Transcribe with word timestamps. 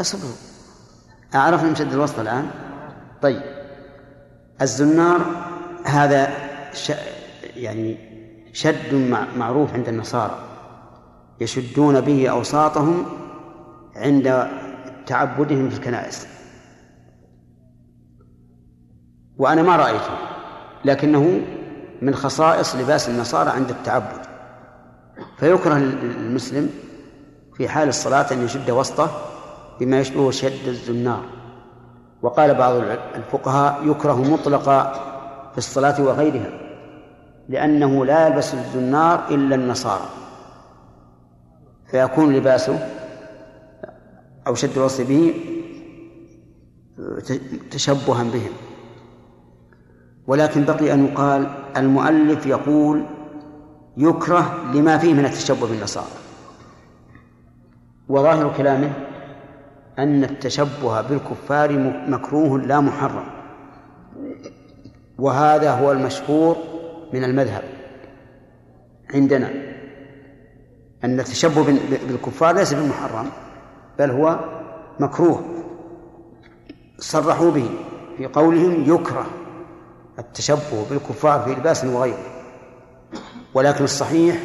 اصبروا 0.00 0.34
أعرف 1.34 1.64
مشد 1.64 1.92
الوسط 1.92 2.18
الآن. 2.18 2.50
طيب. 3.22 3.42
الزنار 4.62 5.20
هذا 5.84 6.30
ش... 6.72 6.92
يعني 7.56 7.96
شد 8.52 8.94
معروف 9.36 9.74
عند 9.74 9.88
النصارى. 9.88 10.38
يشدون 11.40 12.00
به 12.00 12.28
أوساطهم 12.28 13.06
عند 13.96 14.48
تعبدهم 15.06 15.70
في 15.70 15.76
الكنائس. 15.76 16.26
وأنا 19.38 19.62
ما 19.62 19.76
رأيته 19.76 20.18
لكنه 20.84 21.40
من 22.02 22.14
خصائص 22.14 22.76
لباس 22.76 23.08
النصارى 23.08 23.50
عند 23.50 23.70
التعبد. 23.70 24.26
فيكره 25.38 25.76
المسلم 25.76 26.70
في 27.56 27.68
حال 27.68 27.88
الصلاة 27.88 28.32
أن 28.32 28.44
يشد 28.44 28.70
وسطه 28.70 29.33
بما 29.80 30.00
يشبه 30.00 30.30
شد 30.30 30.68
الزنار. 30.68 31.24
وقال 32.22 32.54
بعض 32.54 32.74
الفقهاء 33.14 33.90
يكره 33.90 34.22
مطلقا 34.32 34.92
في 35.52 35.58
الصلاة 35.58 36.02
وغيرها 36.02 36.50
لأنه 37.48 38.04
لا 38.04 38.26
يلبس 38.26 38.54
الزنار 38.54 39.28
إلا 39.28 39.54
النصارى. 39.54 40.08
فيكون 41.90 42.34
لباسه 42.34 42.88
أو 44.46 44.54
شد 44.54 44.76
الوصف 44.76 45.08
به 45.08 45.34
تشبها 47.70 48.24
بهم. 48.24 48.52
ولكن 50.26 50.64
بقي 50.64 50.92
أن 50.92 51.04
يقال 51.06 51.46
المؤلف 51.76 52.46
يقول 52.46 53.04
يكره 53.96 54.72
لما 54.74 54.98
فيه 54.98 55.14
من 55.14 55.24
التشبه 55.24 55.66
بالنصارى. 55.66 56.06
وظاهر 58.08 58.52
كلامه 58.56 58.92
أن 59.98 60.24
التشبه 60.24 61.00
بالكفار 61.00 61.72
مكروه 62.08 62.58
لا 62.58 62.80
محرم. 62.80 63.24
وهذا 65.18 65.70
هو 65.70 65.92
المشهور 65.92 66.56
من 67.12 67.24
المذهب. 67.24 67.62
عندنا 69.14 69.50
أن 71.04 71.20
التشبه 71.20 71.64
بالكفار 72.08 72.54
ليس 72.54 72.74
بمحرم 72.74 73.26
بل 73.98 74.10
هو 74.10 74.38
مكروه. 75.00 75.44
صرحوا 76.98 77.50
به 77.50 77.70
في 78.16 78.26
قولهم 78.26 78.94
يكره 78.94 79.26
التشبه 80.18 80.84
بالكفار 80.90 81.40
في 81.40 81.50
لباس 81.50 81.84
وغيره. 81.84 82.18
ولكن 83.54 83.84
الصحيح 83.84 84.36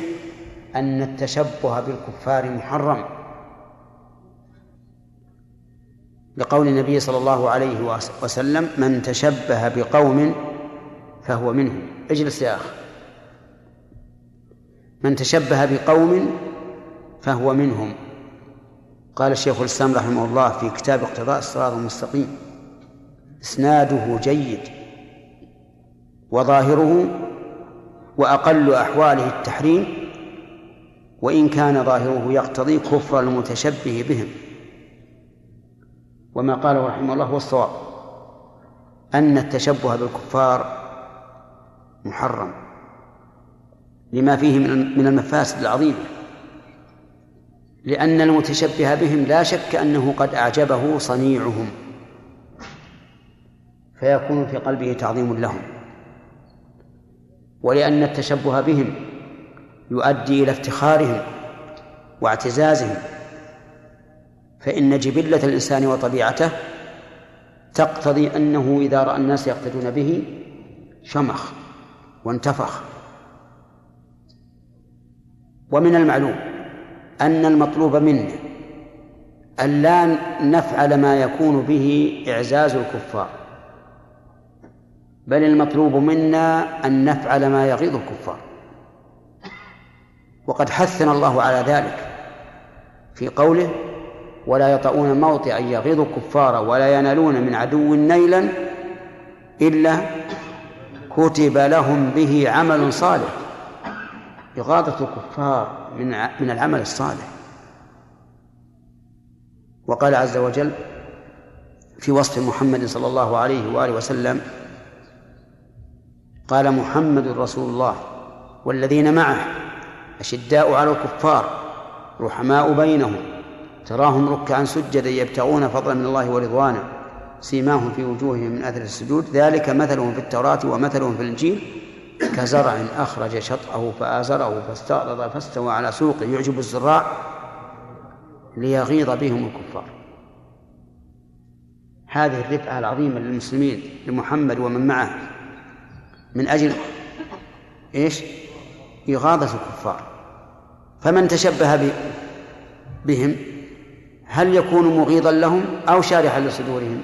أن 0.75 1.02
التشبه 1.02 1.80
بالكفار 1.80 2.50
محرم. 2.50 3.19
لقول 6.39 6.67
النبي 6.67 6.99
صلى 6.99 7.17
الله 7.17 7.49
عليه 7.49 7.99
وسلم 8.23 8.69
من 8.77 9.01
تشبه 9.01 9.67
بقوم 9.67 10.35
فهو 11.23 11.53
منهم. 11.53 11.81
اجلس 12.11 12.41
يا 12.41 12.55
أخ 12.55 12.73
من 15.03 15.15
تشبه 15.15 15.65
بقوم 15.65 16.29
فهو 17.21 17.53
منهم. 17.53 17.93
قال 19.15 19.31
الشيخ 19.31 19.59
الإسلام 19.59 19.93
رحمه 19.93 20.25
الله 20.25 20.49
في 20.49 20.69
كتاب 20.69 21.03
اقتضاء 21.03 21.39
الصراط 21.39 21.73
المستقيم 21.73 22.37
إسناده 23.41 24.19
جيد 24.21 24.59
وظاهره 26.31 27.05
وأقل 28.17 28.73
أحواله 28.73 29.27
التحريم 29.27 29.87
وإن 31.21 31.49
كان 31.49 31.83
ظاهره 31.83 32.31
يقتضي 32.31 32.79
كفر 32.79 33.19
المتشبه 33.19 34.05
بهم. 34.09 34.27
وما 36.39 36.55
قاله 36.55 36.87
رحمه 36.87 37.13
الله 37.13 37.25
هو 37.25 37.37
الصواب 37.37 37.69
أن 39.13 39.37
التشبه 39.37 39.95
بالكفار 39.95 40.79
محرم 42.05 42.53
لما 44.13 44.35
فيه 44.35 44.59
من 44.97 45.07
المفاسد 45.07 45.59
العظيمة 45.59 45.97
لأن 47.85 48.22
المتشبه 48.22 48.95
بهم 48.95 49.23
لا 49.23 49.44
شك 49.44 49.75
أنه 49.75 50.13
قد 50.17 50.35
أعجبه 50.35 50.97
صنيعهم 50.97 51.69
فيكون 53.99 54.47
في 54.47 54.57
قلبه 54.57 54.94
تعظيم 54.94 55.38
لهم 55.38 55.61
ولأن 57.61 58.03
التشبه 58.03 58.61
بهم 58.61 58.94
يؤدي 59.91 60.44
إلى 60.44 60.51
افتخارهم 60.51 61.22
واعتزازهم 62.22 62.95
فإن 64.59 65.00
جبلة 65.00 65.44
الإنسان 65.44 65.88
وطبيعته 65.88 66.50
تقتضي 67.74 68.36
أنه 68.36 68.80
إذا 68.81 69.03
رأى 69.03 69.18
الناس 69.18 69.47
يقتدون 69.47 69.92
به 69.92 70.24
شمخ 71.03 71.52
وانتفخ. 72.25 72.84
ومن 75.72 75.96
المعلوم 75.96 76.36
أن 77.22 77.46
المطلوب 77.46 77.96
منا 77.96 78.36
أن 79.59 79.81
لا 79.81 80.06
نفعل 80.44 81.02
ما 81.02 81.16
يكون 81.16 81.62
به 81.62 82.18
إعزاز 82.28 82.76
الكفار 82.76 83.30
بل 85.28 85.44
المطلوب 85.44 85.96
منا 85.96 86.86
أن 86.86 87.06
نفعل 87.06 87.50
ما 87.50 87.68
يغيظ 87.68 87.96
الكفار. 87.96 88.40
وقد 90.47 90.70
حثنا 90.70 91.12
الله 91.12 91.41
على 91.41 91.72
ذلك 91.72 92.09
في 93.16 93.28
قوله 93.28 93.88
ولا 94.49 94.73
يطؤون 94.73 95.21
موطئا 95.21 95.57
يغيظ 95.59 95.99
الكفار 95.99 96.63
ولا 96.69 96.99
ينالون 96.99 97.41
من 97.41 97.55
عدو 97.55 97.95
نيلا 97.95 98.49
إلا 99.61 99.99
كتب 101.17 101.57
لهم 101.57 102.09
به 102.09 102.49
عمل 102.49 102.93
صالح. 102.93 103.29
إغاظة 104.57 105.05
الكفار 105.05 105.89
من 105.99 106.07
من 106.39 106.49
العمل 106.51 106.81
الصالح. 106.81 107.27
وقال 109.87 110.15
عز 110.15 110.37
وجل 110.37 110.71
في 111.99 112.11
وصف 112.11 112.47
محمد 112.47 112.85
صلى 112.85 113.07
الله 113.07 113.37
عليه 113.37 113.75
وآله 113.75 113.93
وسلم 113.93 114.41
قال 116.47 116.71
محمد 116.71 117.27
رسول 117.27 117.69
الله 117.69 117.95
والذين 118.66 119.13
معه 119.13 119.37
أشداء 120.19 120.73
على 120.73 120.91
الكفار 120.91 121.49
رحماء 122.21 122.73
بينهم 122.73 123.38
تراهم 123.85 124.29
ركعا 124.29 124.66
سجدا 124.66 125.09
يبتغون 125.09 125.67
فضلا 125.67 125.94
من 125.94 126.06
الله 126.06 126.29
ورضوانا 126.29 126.84
سيماهم 127.41 127.91
في 127.91 128.03
وجوههم 128.03 128.51
من 128.51 128.63
أثر 128.63 128.81
السجود. 128.81 129.25
ذلك 129.34 129.69
مثلهم 129.69 130.13
في 130.13 130.19
التوراة 130.19 130.59
ومثلهم 130.66 131.16
في 131.16 131.23
الإنجيل. 131.23 131.62
كزرع 132.35 132.78
أخرج 132.97 133.40
شطأه 133.40 133.91
فآزره 134.00 134.62
فاستغلظ 134.67 135.22
فاستوى 135.22 135.73
على 135.73 135.91
سوقه. 135.91 136.25
يعجب 136.25 136.59
الزراع 136.59 137.06
ليغيظ 138.57 139.09
بهم 139.09 139.45
الكفار. 139.45 139.85
هذه 142.07 142.40
الرفعة 142.40 142.79
العظيمة 142.79 143.19
للمسلمين 143.19 143.81
لمحمد 144.07 144.59
ومن 144.59 144.88
معه. 144.88 145.16
من 146.35 146.47
أجل 146.47 146.73
إيش؟ 147.96 148.23
إغاظة 149.09 149.46
الكفار. 149.46 150.03
فمن 151.01 151.28
تشبه 151.28 151.91
بهم؟ 153.06 153.35
هل 154.31 154.56
يكون 154.56 154.97
مغيظا 154.97 155.31
لهم 155.31 155.63
أو 155.90 156.01
شارحا 156.01 156.40
لصدورهم؟ 156.40 157.01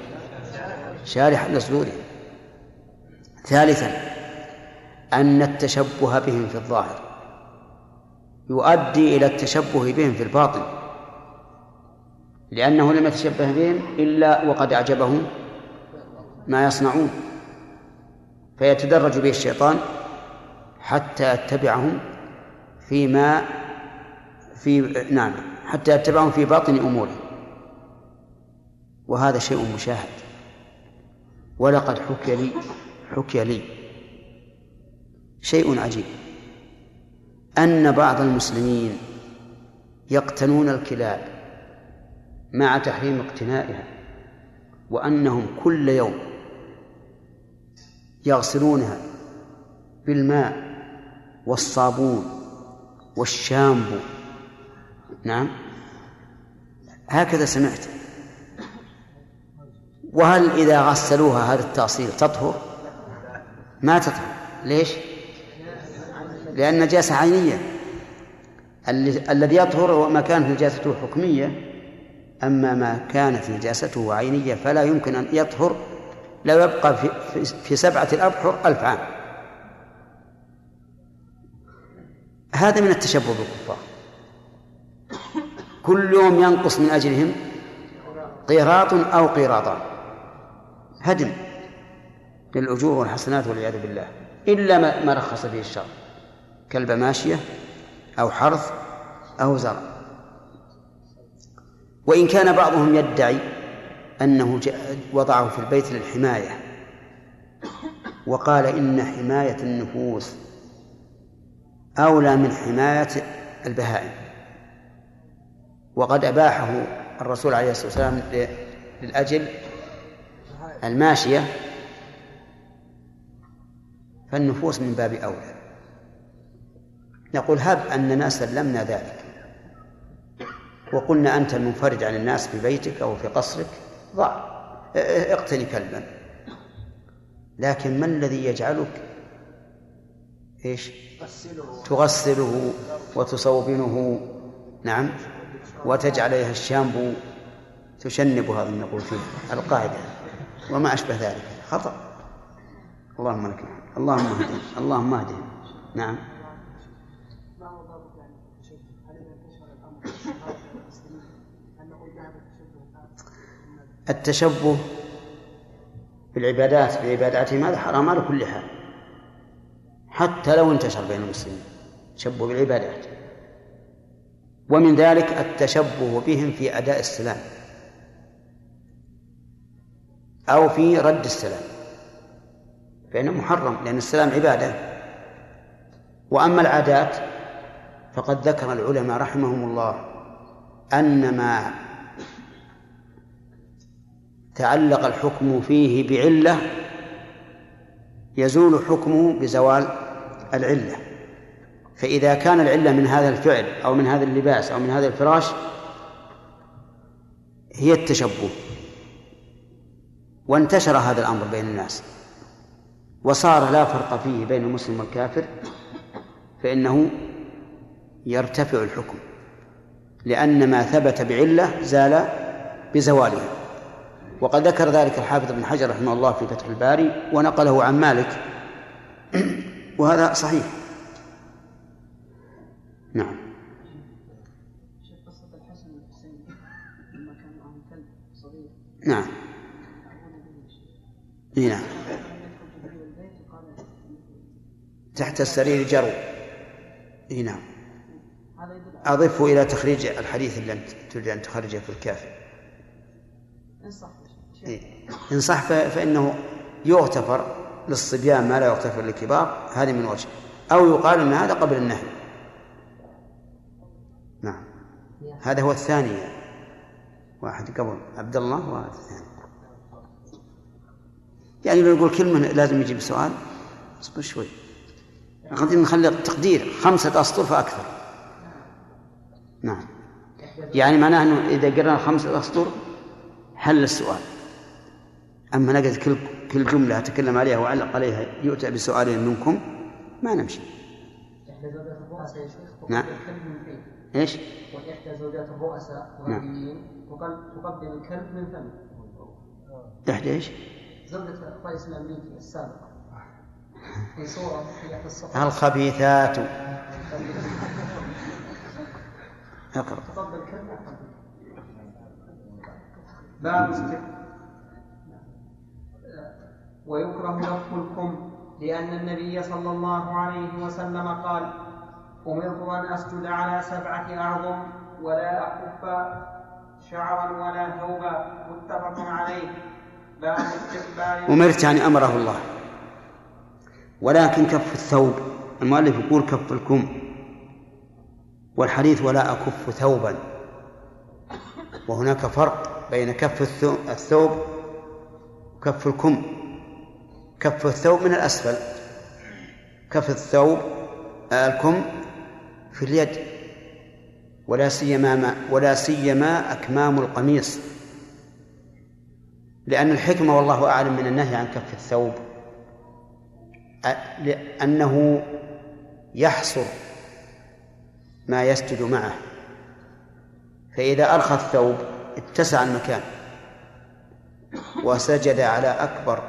شارحا 1.06 1.50
لصدورهم. 1.50 2.06
ثالثا 3.46 3.92
أن 5.14 5.42
التشبه 5.42 6.20
بهم 6.20 6.48
في 6.48 6.56
الظاهر 6.56 7.00
يؤدي 8.50 9.18
إلى 9.18 9.26
التشبه 9.26 9.94
بهم 9.94 10.14
في 10.14 10.24
الباطن 10.24 10.62
لأنه 12.52 12.94
لم 12.94 13.06
يتشبه 13.06 13.52
بهم 13.52 13.82
إلا 14.00 14.46
وقد 14.46 14.74
أعجبهم 14.74 15.24
ما 16.48 16.66
يصنعون 16.66 17.10
فيتدرج 18.60 19.20
به 19.20 19.30
الشيطان 19.30 19.76
حتى 20.80 21.34
يتبعهم 21.34 22.00
فيما 22.90 23.42
في 24.56 24.82
نعم. 25.12 25.34
حتى 25.66 25.96
يتبعهم 25.96 26.32
في 26.32 26.46
باطن 26.46 26.78
أموره 26.78 27.16
وهذا 29.08 29.40
شيء 29.40 29.74
مشاهد. 29.76 30.10
ولقد 31.60 32.00
حكي 32.00 32.36
لي 32.36 32.50
حكي 33.16 33.44
لي. 33.44 33.62
شيء 35.42 35.80
عجيب. 35.80 36.06
أن 37.58 37.92
بعض 37.92 38.22
المسلمين 38.22 38.98
يقتنون 40.12 40.70
الكلاب 40.70 41.22
مع 42.54 42.78
تحريم 42.78 43.20
اقتنائها 43.20 43.84
وأنهم 44.90 45.46
كل 45.64 45.90
يوم 45.90 46.14
يغسلونها 48.26 48.98
بالماء 50.06 50.76
والصابون 51.46 52.26
والشامبو 53.18 53.96
نعم. 55.26 55.50
هكذا 57.10 57.46
سمعت. 57.46 57.86
وهل 60.14 60.50
إذا 60.50 60.82
غسلوها 60.82 61.54
هذا 61.54 61.64
التأصيل 61.64 62.12
تطهر؟ 62.12 62.62
ما 63.82 64.00
تطهر. 64.00 64.36
ليش؟ 64.64 64.94
لأن 66.54 66.80
نجاسة 66.80 67.16
عينية. 67.16 67.62
الذي 69.30 69.56
يطهر 69.56 69.92
هو 69.92 70.10
ما 70.10 70.22
كانت 70.22 70.48
نجاسته 70.48 70.96
حكمية. 71.02 71.72
أما 72.44 72.74
ما 72.74 72.98
كانت 72.98 73.50
نجاسته 73.50 74.14
عينية 74.14 74.56
فلا 74.56 74.84
يمكن 74.84 75.16
أن 75.16 75.28
يطهر. 75.34 75.76
لو 76.46 76.60
يبقى 76.60 76.98
في, 76.98 77.46
في 77.46 77.76
سبعة 77.76 78.08
الأبحر 78.14 78.60
ألف 78.66 78.80
عام. 78.80 79.00
هذا 82.56 82.82
من 82.82 82.88
التشبه 82.88 83.28
بالكفار. 83.28 83.95
كل 85.84 86.14
يوم 86.14 86.44
ينقص 86.44 86.80
من 86.80 86.90
أجلهم 86.90 87.32
قيراط 88.48 88.94
أو 88.94 89.28
قيراطان 89.28 89.78
هدم 91.02 91.32
للأجور 92.56 92.98
والحسنات 92.98 93.48
والعياذ 93.48 93.82
بالله. 93.82 94.08
إلا 94.48 95.06
ما 95.06 95.14
رخص 95.14 95.46
به 95.46 95.60
الشرع 95.60 95.86
كلب 96.72 96.92
ماشية 96.92 97.40
أو 98.20 98.30
حرث 98.30 98.72
أو 99.42 99.58
زرع. 99.58 99.82
وإن 102.06 102.28
كان 102.28 102.56
بعضهم 102.56 102.96
يدعي 102.96 103.40
أنه 104.22 104.60
وضعه 105.14 105.50
في 105.50 105.60
البيت 105.60 105.92
للحماية 105.92 106.60
وقال 108.28 108.66
إن 108.66 109.04
حماية 109.04 109.58
النفوس 109.60 110.36
أولى 112.00 112.36
من 112.36 112.52
حماية 112.52 113.08
البهائم. 113.66 114.25
وقد 115.96 116.26
أباحه 116.26 116.70
الرسول 117.22 117.54
عليه 117.54 117.72
الصلاة 117.72 117.86
والسلام 117.86 118.22
للأجل 119.02 119.48
الماشية 120.84 121.44
فالنفوس 124.32 124.80
من 124.80 124.94
باب 124.94 125.14
أولى. 125.14 125.56
نقول 127.34 127.60
هب 127.60 127.88
أننا 127.88 128.30
سلمنا 128.30 128.84
ذلك. 128.84 129.26
وقلنا 130.94 131.38
أنت 131.38 131.54
المنفرد 131.54 132.04
عن 132.04 132.16
الناس 132.16 132.48
في 132.48 132.60
بيتك 132.60 133.02
أو 133.02 133.16
في 133.16 133.28
قصرك 133.28 133.68
ضع 134.16 134.56
اقتني 134.96 135.66
كلبا. 135.66 136.04
لكن 137.60 138.00
ما 138.00 138.06
الذي 138.06 138.46
يجعلك؟ 138.46 139.02
إيش؟ 140.66 140.92
تغسله 141.86 142.74
وتصوبنه. 143.16 144.20
نعم. 144.84 145.10
وتجعل 145.86 146.26
عليها 146.34 146.52
الشامبو 146.52 147.14
تشنب 148.00 148.50
هذا 148.50 148.70
نقول 148.70 149.02
فيه 149.02 149.18
القاعدة. 149.54 149.98
وما 150.72 150.94
أشبه 150.94 151.16
ذلك. 151.16 151.44
خطأ. 151.70 151.94
اللهم 153.20 153.48
لك 153.48 153.64
اللهم 153.98 154.26
اهدنا. 154.26 154.60
اللهم 154.78 155.14
اهدنا. 155.14 155.38
نعم. 155.96 156.16
التشبه 164.10 164.78
بالعبادات 166.36 167.02
بعباداتهم 167.02 167.64
هذا 167.64 167.78
حرام 167.78 168.10
على 168.10 168.22
كل 168.22 168.46
حال. 168.46 168.64
حتى 170.10 170.56
لو 170.56 170.72
انتشر 170.72 171.08
بين 171.08 171.22
المسلمين. 171.22 171.64
تشبه 172.16 172.48
بالعبادات. 172.48 173.05
ومن 174.70 174.96
ذلك 174.96 175.32
التشبه 175.32 176.22
بهم 176.28 176.52
في 176.52 176.78
أداء 176.78 177.00
السلام 177.00 177.38
أو 180.50 180.70
في 180.70 180.98
رد 180.98 181.26
السلام 181.26 181.62
فإنه 183.14 183.32
محرم 183.32 183.78
لأن 183.86 183.98
السلام 183.98 184.30
عبادة. 184.30 184.76
وأما 186.32 186.62
العادات 186.62 187.16
فقد 188.14 188.48
ذكر 188.48 188.74
العلماء 188.74 189.18
رحمهم 189.18 189.70
الله 189.70 190.06
أن 190.94 191.38
ما 191.38 191.72
تعلق 194.56 195.06
الحكم 195.06 195.62
فيه 195.62 196.10
بعلة 196.10 196.58
يزول 198.38 198.86
حكمه 198.86 199.40
بزوال 199.40 199.88
العلة. 200.54 201.05
فإذا 201.96 202.34
كان 202.34 202.60
العلة 202.60 202.92
من 202.92 203.08
هذا 203.08 203.30
الفعل 203.30 203.66
أو 203.86 203.94
من 203.94 204.08
هذا 204.08 204.24
اللباس 204.24 204.72
أو 204.72 204.80
من 204.80 204.90
هذا 204.90 205.08
الفراش 205.08 205.46
هي 207.76 207.94
التشبه. 207.94 208.50
وانتشر 210.48 210.98
هذا 210.98 211.22
الأمر 211.22 211.44
بين 211.52 211.66
الناس. 211.66 212.04
وصار 213.24 213.72
لا 213.72 213.86
فرق 213.86 214.20
فيه 214.24 214.46
بين 214.46 214.64
المسلم 214.64 215.00
والكافر 215.00 215.44
فإنه 216.64 217.10
يرتفع 218.26 218.84
الحكم. 218.84 219.18
لأن 220.26 220.70
ما 220.70 220.84
ثبت 220.84 221.22
بعلة 221.22 221.82
زال 221.82 222.28
بزواله. 222.96 223.42
وقد 224.42 224.68
ذكر 224.68 224.90
ذلك 224.90 225.18
الحافظ 225.18 225.52
ابن 225.52 225.66
حجر 225.66 225.90
رحمه 225.90 226.14
الله 226.14 226.32
في 226.32 226.48
فتح 226.48 226.68
الباري 226.68 227.30
ونقله 227.34 227.84
عن 227.84 228.00
مالك. 228.00 228.38
وهذا 230.00 230.34
صحيح. 230.34 230.85
نعم. 233.16 233.36
نعم. 239.06 239.28
نعم. 241.58 241.84
تحت 245.16 245.42
السرير 245.42 245.88
جرو. 245.88 246.12
إي 247.32 247.44
نعم. 247.44 247.62
أضفه 249.06 249.46
إلى 249.46 249.66
تخريج 249.66 250.06
الحديث 250.06 250.58
اللي 250.58 250.74
أنت 250.74 250.90
تريد 251.12 251.28
أن 251.28 251.42
تخرجه 251.42 251.78
في 251.78 251.90
الكافي 251.90 252.28
إن 253.86 253.92
صح 253.92 254.10
إن 255.32 255.40
صح 255.40 255.62
فإنه 255.68 256.36
يغتفر 256.86 257.56
للصبيان 257.90 258.50
ما 258.50 258.60
لا 258.60 258.66
يغتفر 258.66 259.02
للكبار. 259.02 259.70
هذه 259.74 259.92
من 259.92 260.06
وجه. 260.06 260.28
أو 260.72 260.90
يقال 260.90 261.20
أن 261.20 261.34
هذا 261.34 261.54
قبل 261.54 261.78
النهي. 261.78 262.25
هذا 265.42 265.62
هو 265.62 265.72
الثاني. 265.72 266.18
واحد 267.42 267.80
قبل 267.80 267.98
عبد 268.18 268.36
الله 268.36 268.70
وهذا 268.70 268.88
الثاني 268.88 269.26
يعني 271.66 271.82
لو 271.82 271.96
يقول 271.96 272.10
كلمة 272.18 272.40
لازم 272.40 272.82
يجيب 272.82 273.00
سؤال. 273.00 273.32
اصبر 274.02 274.22
شوي. 274.22 274.46
قد 275.56 275.74
نخلي 275.74 276.08
التقدير 276.08 276.72
خمسة 276.82 277.22
أسطر 277.22 277.44
فأكثر. 277.44 277.86
نعم. 279.62 279.86
يعني 280.74 280.98
معناه 280.98 281.24
أنه 281.24 281.48
إذا 281.48 281.76
قرأنا 281.76 281.98
خمسة 281.98 282.40
أسطر 282.40 282.68
حل 283.56 283.84
السؤال. 283.84 284.20
أما 285.56 285.74
نجد 285.74 285.96
كل 285.96 286.18
كل 286.52 286.66
جملة 286.66 286.98
أتكلم 286.98 287.38
عليها 287.38 287.58
وأعلق 287.58 287.96
عليها 287.96 288.26
يؤتى 288.44 288.72
بسؤال 288.72 289.20
منكم 289.20 289.60
ما 290.24 290.36
نمشي. 290.36 290.60
نعم. 292.90 293.06
إيش؟ 294.16 294.38
وإحدى 294.74 295.18
زوجات 295.18 295.50
الرؤساء 295.50 296.22
نعم. 296.28 296.78
تقدم 297.10 297.92
الكلب 297.92 298.36
من 298.36 298.46
فمه. 298.46 298.72
إحدى 300.10 300.30
إيش؟ 300.30 300.52
زوجة 301.08 301.48
الرئيس 301.48 301.88
الأمريكي 301.88 302.38
السابق 302.38 302.86
في 304.16 304.28
صورة 304.28 304.64
في 304.82 304.96
إحدى 304.96 305.06
الصفحات. 305.06 305.48
الخبيثات. 305.48 306.38
اقرأ. 309.76 310.00
تقبل 310.16 310.36
الكلب 310.42 310.68
باب 313.42 313.72
ويكره 316.88 317.40
لف 317.40 317.74
الكم 317.74 318.32
لأن 318.62 319.00
النبي 319.00 319.44
صلى 319.44 319.72
الله 319.72 320.14
عليه 320.20 320.64
وسلم 320.66 321.08
قال 321.08 321.65
أمرت 322.28 322.70
أن 322.70 322.94
أسجد 322.94 323.26
على 323.26 323.62
سبعة 323.62 324.18
أعظم 324.18 324.64
ولا 325.02 325.48
أكف 325.48 325.82
شعرا 326.92 327.32
ولا 327.32 327.70
ثوبا 327.80 328.32
متفق 328.50 329.00
عليه. 329.00 329.54
باب 330.22 330.38
استقبال 330.40 331.32
أمرت 331.34 331.64
يعني 331.64 331.86
أمره 331.86 332.16
الله. 332.16 332.36
ولكن 334.02 334.46
كف 334.46 334.74
الثوب. 334.74 335.14
المؤلف 335.62 336.06
يقول 336.06 336.22
كف 336.22 336.52
الكم. 336.52 336.88
والحديث 338.58 339.02
ولا 339.02 339.32
أكف 339.32 339.70
ثوبا. 339.70 340.16
وهناك 341.88 342.18
فرق 342.18 342.88
بين 342.92 343.12
كف 343.12 343.42
الثوب 343.90 344.32
وكف 345.58 345.88
الكم. 345.88 346.24
كف 347.40 347.66
الثوب 347.66 348.02
من 348.02 348.14
الأسفل. 348.14 348.56
كف 349.92 350.10
الثوب 350.10 350.58
الكم 351.34 351.82
في 352.76 352.86
اليد 352.86 353.10
ولا 354.48 354.70
سيما 354.70 355.16
ما 355.16 355.36
ولا 355.52 355.76
سيما 355.76 356.52
أكمام 356.52 357.00
القميص. 357.00 357.60
لأن 359.68 359.92
الحكمة 359.92 360.38
والله 360.38 360.70
أعلم 360.70 360.96
من 360.96 361.08
النهي 361.08 361.36
عن 361.36 361.48
كف 361.48 361.74
الثوب 361.74 362.14
أنه 364.62 365.24
يحصر 366.16 366.64
ما 368.28 368.44
يسجد 368.44 368.82
معه. 368.82 369.14
فإذا 370.78 371.16
أرخى 371.16 371.36
الثوب 371.36 371.76
اتسع 372.18 372.64
المكان 372.64 373.02
وسجد 374.84 375.40
على 375.40 375.68
أكبر 375.68 376.24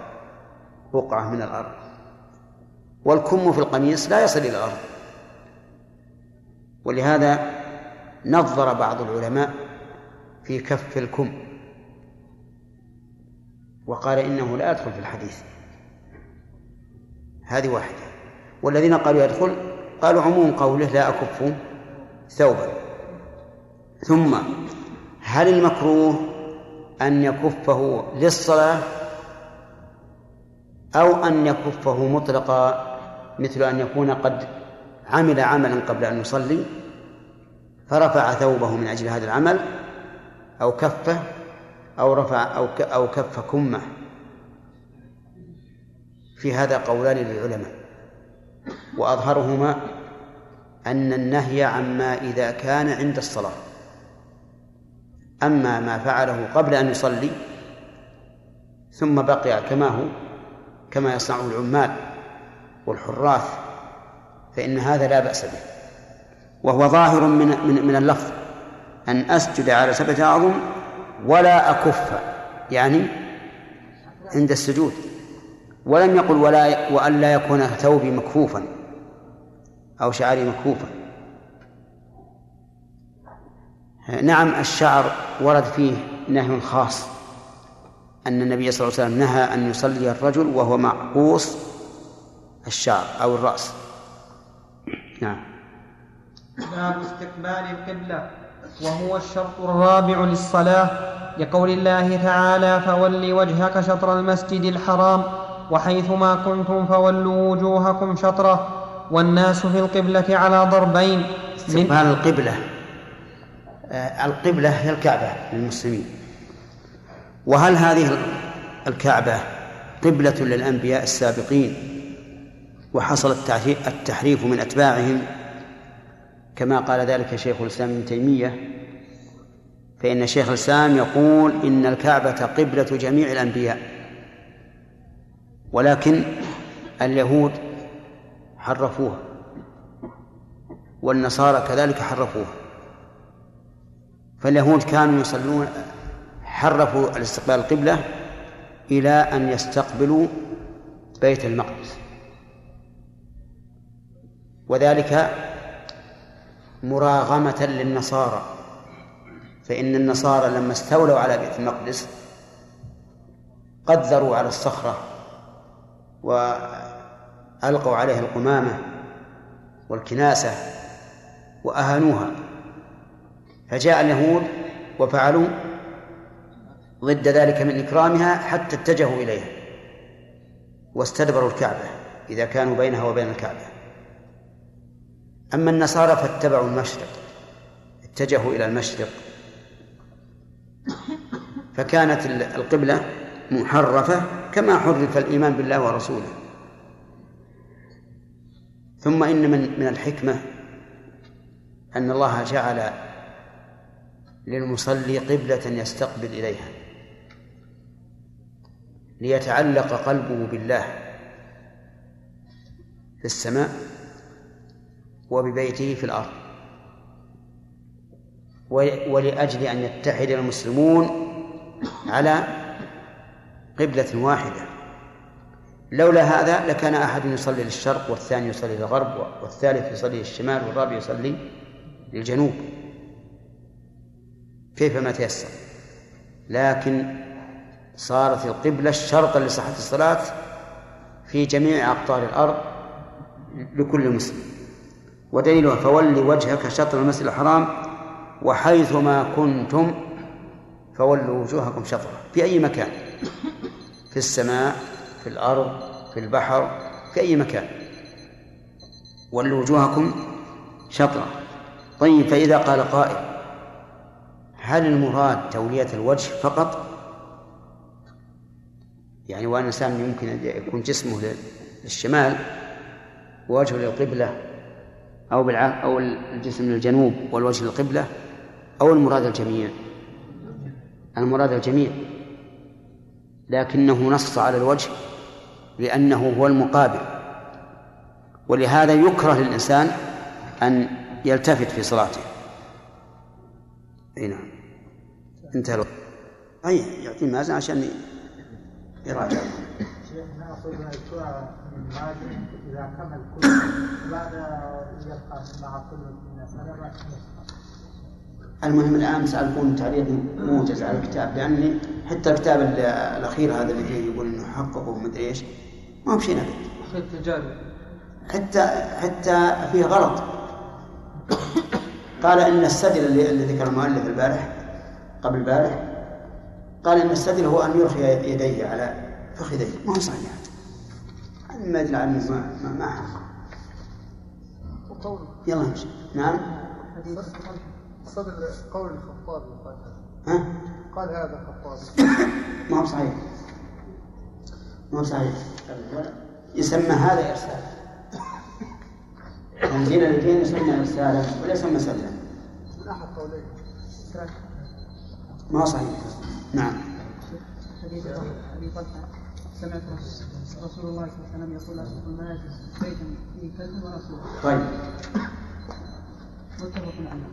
بقعة 0.92 1.30
من 1.30 1.42
الأرض. 1.42 1.72
والكم 3.04 3.52
في 3.52 3.58
القميص 3.58 4.10
لا 4.10 4.24
يصل 4.24 4.40
إلى 4.40 4.50
الأرض. 4.50 4.95
ولهذا 6.86 7.50
نظر 8.26 8.72
بعض 8.72 9.00
العلماء 9.00 9.54
في 10.44 10.58
كف 10.58 10.98
الكم 10.98 11.32
وقال 13.86 14.18
إنه 14.18 14.56
لا 14.56 14.70
يدخل 14.70 14.92
في 14.92 14.98
الحديث. 14.98 15.42
هذه 17.46 17.68
واحدة. 17.68 18.06
والذين 18.62 18.94
قالوا 18.94 19.24
يدخل 19.24 19.56
قالوا 20.02 20.22
عموم 20.22 20.52
قوله 20.52 20.86
لا 20.86 21.08
أكف 21.08 21.54
ثوبا. 22.28 22.72
ثم 24.06 24.34
هل 25.22 25.48
المكروه 25.48 26.14
أن 27.02 27.22
يكفه 27.22 28.04
للصلاة 28.14 28.78
أو 30.96 31.24
أن 31.24 31.46
يكفه 31.46 32.08
مطلقا 32.08 32.96
مثل 33.38 33.62
أن 33.62 33.80
يكون 33.80 34.10
قد 34.10 34.65
عمل 35.10 35.40
عملا 35.40 35.80
قبل 35.80 36.04
أن 36.04 36.20
يصلي 36.20 36.64
فرفع 37.90 38.32
ثوبه 38.32 38.76
من 38.76 38.86
أجل 38.86 39.08
هذا 39.08 39.24
العمل 39.24 39.60
أو 40.60 40.72
كفه 40.72 41.18
أو 41.98 42.14
رفع 42.14 42.56
أو 42.56 42.68
أو 42.80 43.10
كف 43.10 43.40
كمة. 43.40 43.80
في 46.38 46.54
هذا 46.54 46.78
قولان 46.78 47.16
للعلماء. 47.16 47.74
وأظهرهما 48.98 49.80
أن 50.86 51.12
النهي 51.12 51.64
عما 51.64 52.14
إذا 52.14 52.50
كان 52.50 52.88
عند 52.88 53.16
الصلاة. 53.16 53.52
أما 55.42 55.80
ما 55.80 55.98
فعله 55.98 56.48
قبل 56.54 56.74
أن 56.74 56.88
يصلي 56.88 57.30
ثم 58.92 59.22
بقي 59.22 59.62
كما 59.62 59.88
هو 59.88 60.04
كما 60.90 61.14
يصنعه 61.14 61.46
العمال 61.46 61.90
والحراث 62.86 63.65
فإن 64.56 64.78
هذا 64.78 65.08
لا 65.08 65.20
بأس 65.20 65.44
به. 65.44 65.58
وهو 66.62 66.88
ظاهر 66.88 67.20
من 67.20 67.48
من 67.48 67.86
من 67.86 67.96
اللفظ. 67.96 68.30
أن 69.08 69.30
أسجد 69.30 69.70
على 69.70 69.94
سبعة 69.94 70.24
أعظم 70.24 70.52
ولا 71.26 71.70
أكف 71.70 72.12
يعني 72.70 73.06
عند 74.34 74.50
السجود. 74.50 74.92
ولم 75.86 76.16
يقل 76.16 76.36
ولا 76.36 76.92
وأن 76.92 77.20
لا 77.20 77.32
يكون 77.32 77.60
ثوبي 77.60 78.10
مكفوفا 78.10 78.62
أو 80.02 80.12
شعري 80.12 80.44
مكفوفا. 80.44 80.86
نعم 84.22 84.54
الشعر 84.60 85.12
ورد 85.40 85.64
فيه 85.64 85.92
نهي 86.28 86.60
خاص. 86.60 87.06
أن 88.26 88.42
النبي 88.42 88.70
صلى 88.70 88.88
الله 88.88 89.00
عليه 89.00 89.08
وسلم 89.08 89.18
نهى 89.18 89.54
أن 89.54 89.70
يصلي 89.70 90.10
الرجل 90.10 90.46
وهو 90.46 90.76
معقوص 90.76 91.56
الشعر 92.66 93.04
أو 93.22 93.34
الرأس. 93.34 93.72
نعم. 95.22 95.36
باب 96.58 97.00
استقبال 97.00 97.64
القبلة 97.70 98.30
وهو 98.82 99.16
الشرط 99.16 99.60
الرابع 99.64 100.18
للصلاة 100.18 100.90
لقول 101.38 101.70
الله 101.70 102.16
تعالى 102.16 102.80
فول 102.80 103.32
وجهك 103.32 103.80
شطر 103.80 104.18
المسجد 104.18 104.64
الحرام 104.64 105.22
وحيثما 105.70 106.34
كنتم 106.34 106.86
فولوا 106.86 107.50
وجوهكم 107.50 108.16
شطره 108.16 108.68
والناس 109.10 109.66
في 109.66 109.78
القبلة 109.78 110.24
على 110.28 110.70
ضربين. 110.70 111.22
استقبال 111.56 111.92
القبلة. 111.92 112.54
القبلة 114.24 114.68
هي 114.68 114.90
الكعبة 114.90 115.32
للمسلمين. 115.52 116.06
وهل 117.46 117.76
هذه 117.76 118.18
الكعبة 118.86 119.40
قبلة 120.04 120.34
للأنبياء 120.40 121.02
السابقين؟ 121.02 121.95
وحصل 122.96 123.36
التحريف 123.86 124.44
من 124.44 124.60
أتباعهم. 124.60 125.22
كما 126.56 126.78
قال 126.78 127.00
ذلك 127.00 127.36
شيخ 127.36 127.60
الإسلام 127.60 127.90
ابن 127.90 128.04
تيمية. 128.04 128.54
فإن 129.98 130.26
شيخ 130.26 130.48
الإسلام 130.48 130.96
يقول 130.96 131.52
إن 131.64 131.86
الكعبة 131.86 132.46
قبلة 132.46 132.82
جميع 132.82 133.32
الأنبياء. 133.32 133.78
ولكن 135.72 136.24
اليهود 137.02 137.52
حرفوها. 138.58 139.18
والنصارى 141.02 141.66
كذلك 141.68 141.98
حرفوها. 141.98 142.52
فاليهود 144.38 144.82
كانوا 144.82 145.20
يصلون 145.20 145.68
حرفوا 146.42 147.16
الاستقبال 147.16 147.54
القبلة 147.54 148.04
إلى 148.90 149.10
أن 149.10 149.48
يستقبلوا 149.48 150.26
بيت 151.20 151.44
المقدس. 151.44 152.05
وذلك 154.68 155.30
مراغمة 156.82 157.66
للنصارى. 157.66 158.42
فإن 159.64 159.94
النصارى 159.94 160.50
لما 160.50 160.72
استولوا 160.72 161.18
على 161.18 161.38
بيت 161.38 161.58
المقدس 161.58 162.08
قدروا 163.86 164.36
على 164.36 164.48
الصخرة 164.48 164.98
وألقوا 166.22 167.96
عليها 167.96 168.20
القمامة 168.20 168.78
والكناسة 169.88 170.50
وأهانوها. 171.64 172.30
فجاء 173.70 174.00
اليهود 174.00 174.42
وفعلوا 174.98 175.48
ضد 177.04 177.28
ذلك 177.28 177.62
من 177.62 177.78
إكرامها 177.86 178.34
حتى 178.36 178.76
اتجهوا 178.76 179.22
إليها 179.22 179.48
واستدبروا 180.94 181.50
الكعبة 181.50 181.84
إذا 182.30 182.44
كانوا 182.44 182.76
بينها 182.76 183.04
وبين 183.04 183.28
الكعبة. 183.28 183.65
أما 185.56 185.70
النصارى 185.70 186.16
فاتبعوا 186.16 186.68
المشرق 186.68 187.08
اتجهوا 188.04 188.52
إلى 188.52 188.66
المشرق. 188.66 189.08
فكانت 191.74 192.26
القبلة 192.56 193.10
محرفة 193.50 194.50
كما 194.50 194.78
حرف 194.78 195.18
الإيمان 195.18 195.52
بالله 195.52 195.80
ورسوله. 195.84 196.28
ثم 198.98 199.22
إن 199.22 199.50
من 199.50 199.80
من 199.80 199.86
الحكمة 199.86 200.42
أن 201.96 202.10
الله 202.10 202.44
جعل 202.44 202.92
للمصلي 204.46 205.18
قبلة 205.18 205.66
يستقبل 205.66 206.26
إليها 206.26 206.68
ليتعلق 209.20 209.92
قلبه 209.92 210.46
بالله 210.46 210.84
في 213.18 213.24
السماء 213.24 213.95
وببيته 215.30 215.94
في 215.94 216.04
الأرض. 216.04 216.30
ولأجل 219.10 219.62
أن 219.62 219.78
يتحد 219.78 220.30
المسلمون 220.30 221.10
على 222.06 222.44
قبلة 223.78 224.24
واحدة. 224.24 224.66
لولا 225.92 226.22
هذا 226.22 226.66
لكان 226.66 226.94
أحد 226.94 227.24
يصلي 227.24 227.64
للشرق 227.64 228.10
والثاني 228.10 228.48
يصلي 228.48 228.76
للغرب 228.76 229.26
والثالث 229.42 229.92
يصلي 229.92 230.18
للشمال 230.18 230.68
والرابع 230.68 230.96
يصلي 230.96 231.36
للجنوب. 232.12 232.52
كيفما 234.76 235.10
تيسر. 235.12 235.48
لكن 236.48 237.16
صارت 237.96 238.46
القبلة 238.46 238.90
شرطا 238.90 239.40
لصحة 239.40 239.72
الصلاة 239.72 240.22
في 241.26 241.46
جميع 241.46 241.92
أقطار 241.92 242.22
الأرض 242.22 242.56
لكل 243.76 244.10
مسلم. 244.10 244.42
ودليله 245.32 245.74
فول 245.74 246.18
وجهك 246.18 246.68
شطر 246.68 246.98
المسجد 246.98 247.26
الحرام 247.26 247.68
وحيثما 248.42 249.32
كنتم 249.36 249.94
فولوا 250.94 251.42
وجوهكم 251.42 251.84
شطرة. 251.84 252.10
في 252.32 252.42
أي 252.42 252.58
مكان؟ 252.58 252.88
في 254.10 254.16
السماء 254.16 254.76
في 255.22 255.26
الأرض 255.26 255.80
في 256.14 256.20
البحر 256.20 256.80
في 257.14 257.20
أي 257.20 257.36
مكان؟ 257.36 257.64
ولوا 259.32 259.60
وجوهكم 259.60 260.14
شطرة. 260.90 261.26
طيب 262.00 262.26
فإذا 262.26 262.58
قال 262.58 262.80
قائل 262.80 263.16
هل 264.60 264.86
المراد 264.86 265.50
تولية 265.50 265.88
الوجه 265.94 266.28
فقط؟ 266.28 266.86
يعني 269.28 269.46
وأن 269.46 269.60
الإنسان 269.60 270.00
يمكن 270.00 270.28
أن 270.28 270.44
يكون 270.44 270.82
جسمه 270.82 271.22
للشمال 271.84 272.36
ووجهه 273.48 273.76
للقبلة 273.76 274.45
أو 275.32 275.44
بالع... 275.44 275.82
أو 275.82 275.98
الجسم 275.98 276.64
للجنوب 276.64 277.12
والوجه 277.32 277.64
للقبلة 277.64 278.06
أو 278.80 278.92
المراد 278.92 279.24
الجميع. 279.24 279.70
المراد 281.18 281.52
الجميع. 281.52 281.90
لكنه 283.48 284.10
نص 284.10 284.38
على 284.38 284.56
الوجه 284.56 284.90
لأنه 285.78 286.34
هو 286.38 286.46
المقابل. 286.46 287.00
ولهذا 288.48 288.92
يكره 288.92 289.34
للإنسان 289.34 289.90
أن 290.62 290.88
يلتفت 291.24 291.70
في 291.70 291.82
صلاته. 291.82 292.20
أي 294.18 294.28
نعم. 294.28 294.50
انتهى 295.54 295.74
الوقت. 295.74 295.88
أي 296.66 296.78
يعطيه 297.04 297.26
مازن 297.26 297.54
عشان 297.54 297.88
يراجع. 299.06 299.40
المهم 308.64 308.94
الآن 308.94 309.26
سأكون 309.26 309.76
تعليق 309.76 310.06
موجز 310.38 310.82
على 310.82 310.98
الكتاب 310.98 311.36
لأني 311.36 311.78
حتى 312.06 312.30
الكتاب 312.30 312.60
الأخير 313.18 313.52
هذا 313.52 313.70
اللي 313.72 314.06
يقول 314.06 314.26
إنه 314.26 314.44
حقق 314.44 314.88
ومدري 314.88 315.28
إيش 315.28 315.44
ما 316.06 316.12
هو 316.12 316.16
نبت 316.16 316.30
حتى 318.28 318.66
حتى 319.00 319.56
فيه 319.72 319.84
غلط. 319.84 320.22
قال 322.22 322.38
إن 322.38 322.64
السدل 322.64 323.06
اللي, 323.06 323.30
اللي 323.30 323.44
ذكر 323.44 323.66
المؤلف 323.66 324.06
البارح 324.06 324.52
قبل 325.22 325.38
البارح 325.38 325.82
قال 326.84 327.00
إن 327.00 327.10
السدل 327.10 327.44
هو 327.44 327.62
أن 327.62 327.80
يرخي 327.80 328.32
يديه 328.32 328.66
على 328.66 328.94
فخذيه. 329.34 329.66
ما 329.86 329.94
هو 329.94 330.00
صحيح. 330.00 330.30
ما 331.64 331.80
يدل 331.80 331.94
على 331.94 332.10
ما 332.10 332.52
ما, 332.62 332.72
ما 332.72 333.16
يلا 335.46 335.62
نمشي. 335.62 335.86
نعم؟ 336.14 336.38
صدر 338.06 338.32
قول 338.72 338.90
الخطابي 338.90 339.46
قال 339.64 339.76
ها؟ 340.26 340.44
قال 340.96 341.08
هذا 341.08 341.40
الخطابي 341.42 342.10
ما 342.70 342.80
هو 342.80 342.84
صحيح. 342.84 343.14
ما 344.92 344.98
هو 344.98 345.02
صحيح. 345.02 345.34
يسمى 346.54 346.82
هذا 346.88 347.30
إرسال. 347.30 347.60
تنزيل 349.70 350.04
الاثنين 350.04 350.40
يسمى 350.40 350.78
إرسالا 350.80 351.24
ولا 351.42 351.52
يسمى 351.52 351.78
سلا 351.78 352.10
من 352.80 352.88
أحد 352.88 353.06
قولين 353.16 353.44
ما 355.50 355.60
هو 355.60 355.64
صحيح. 355.64 355.88
نعم. 356.54 356.74
حديث 357.82 358.06
طلحة 358.74 359.08
سمعت 359.60 359.82
رسول 360.64 360.84
الله 360.90 361.06
صلى 361.06 361.16
الله 361.16 361.28
عليه 361.34 361.44
وسلم 361.44 361.52
يقول 361.52 361.76
لا 361.76 361.84
تدخل 361.84 362.10
المنازل 362.10 362.48
بيتا 362.80 363.06
فيه 363.40 363.50
كلب 363.58 363.82
ورسول 363.84 364.18
طيب. 364.42 364.60
متفق 366.60 367.10
عليه. 367.10 367.30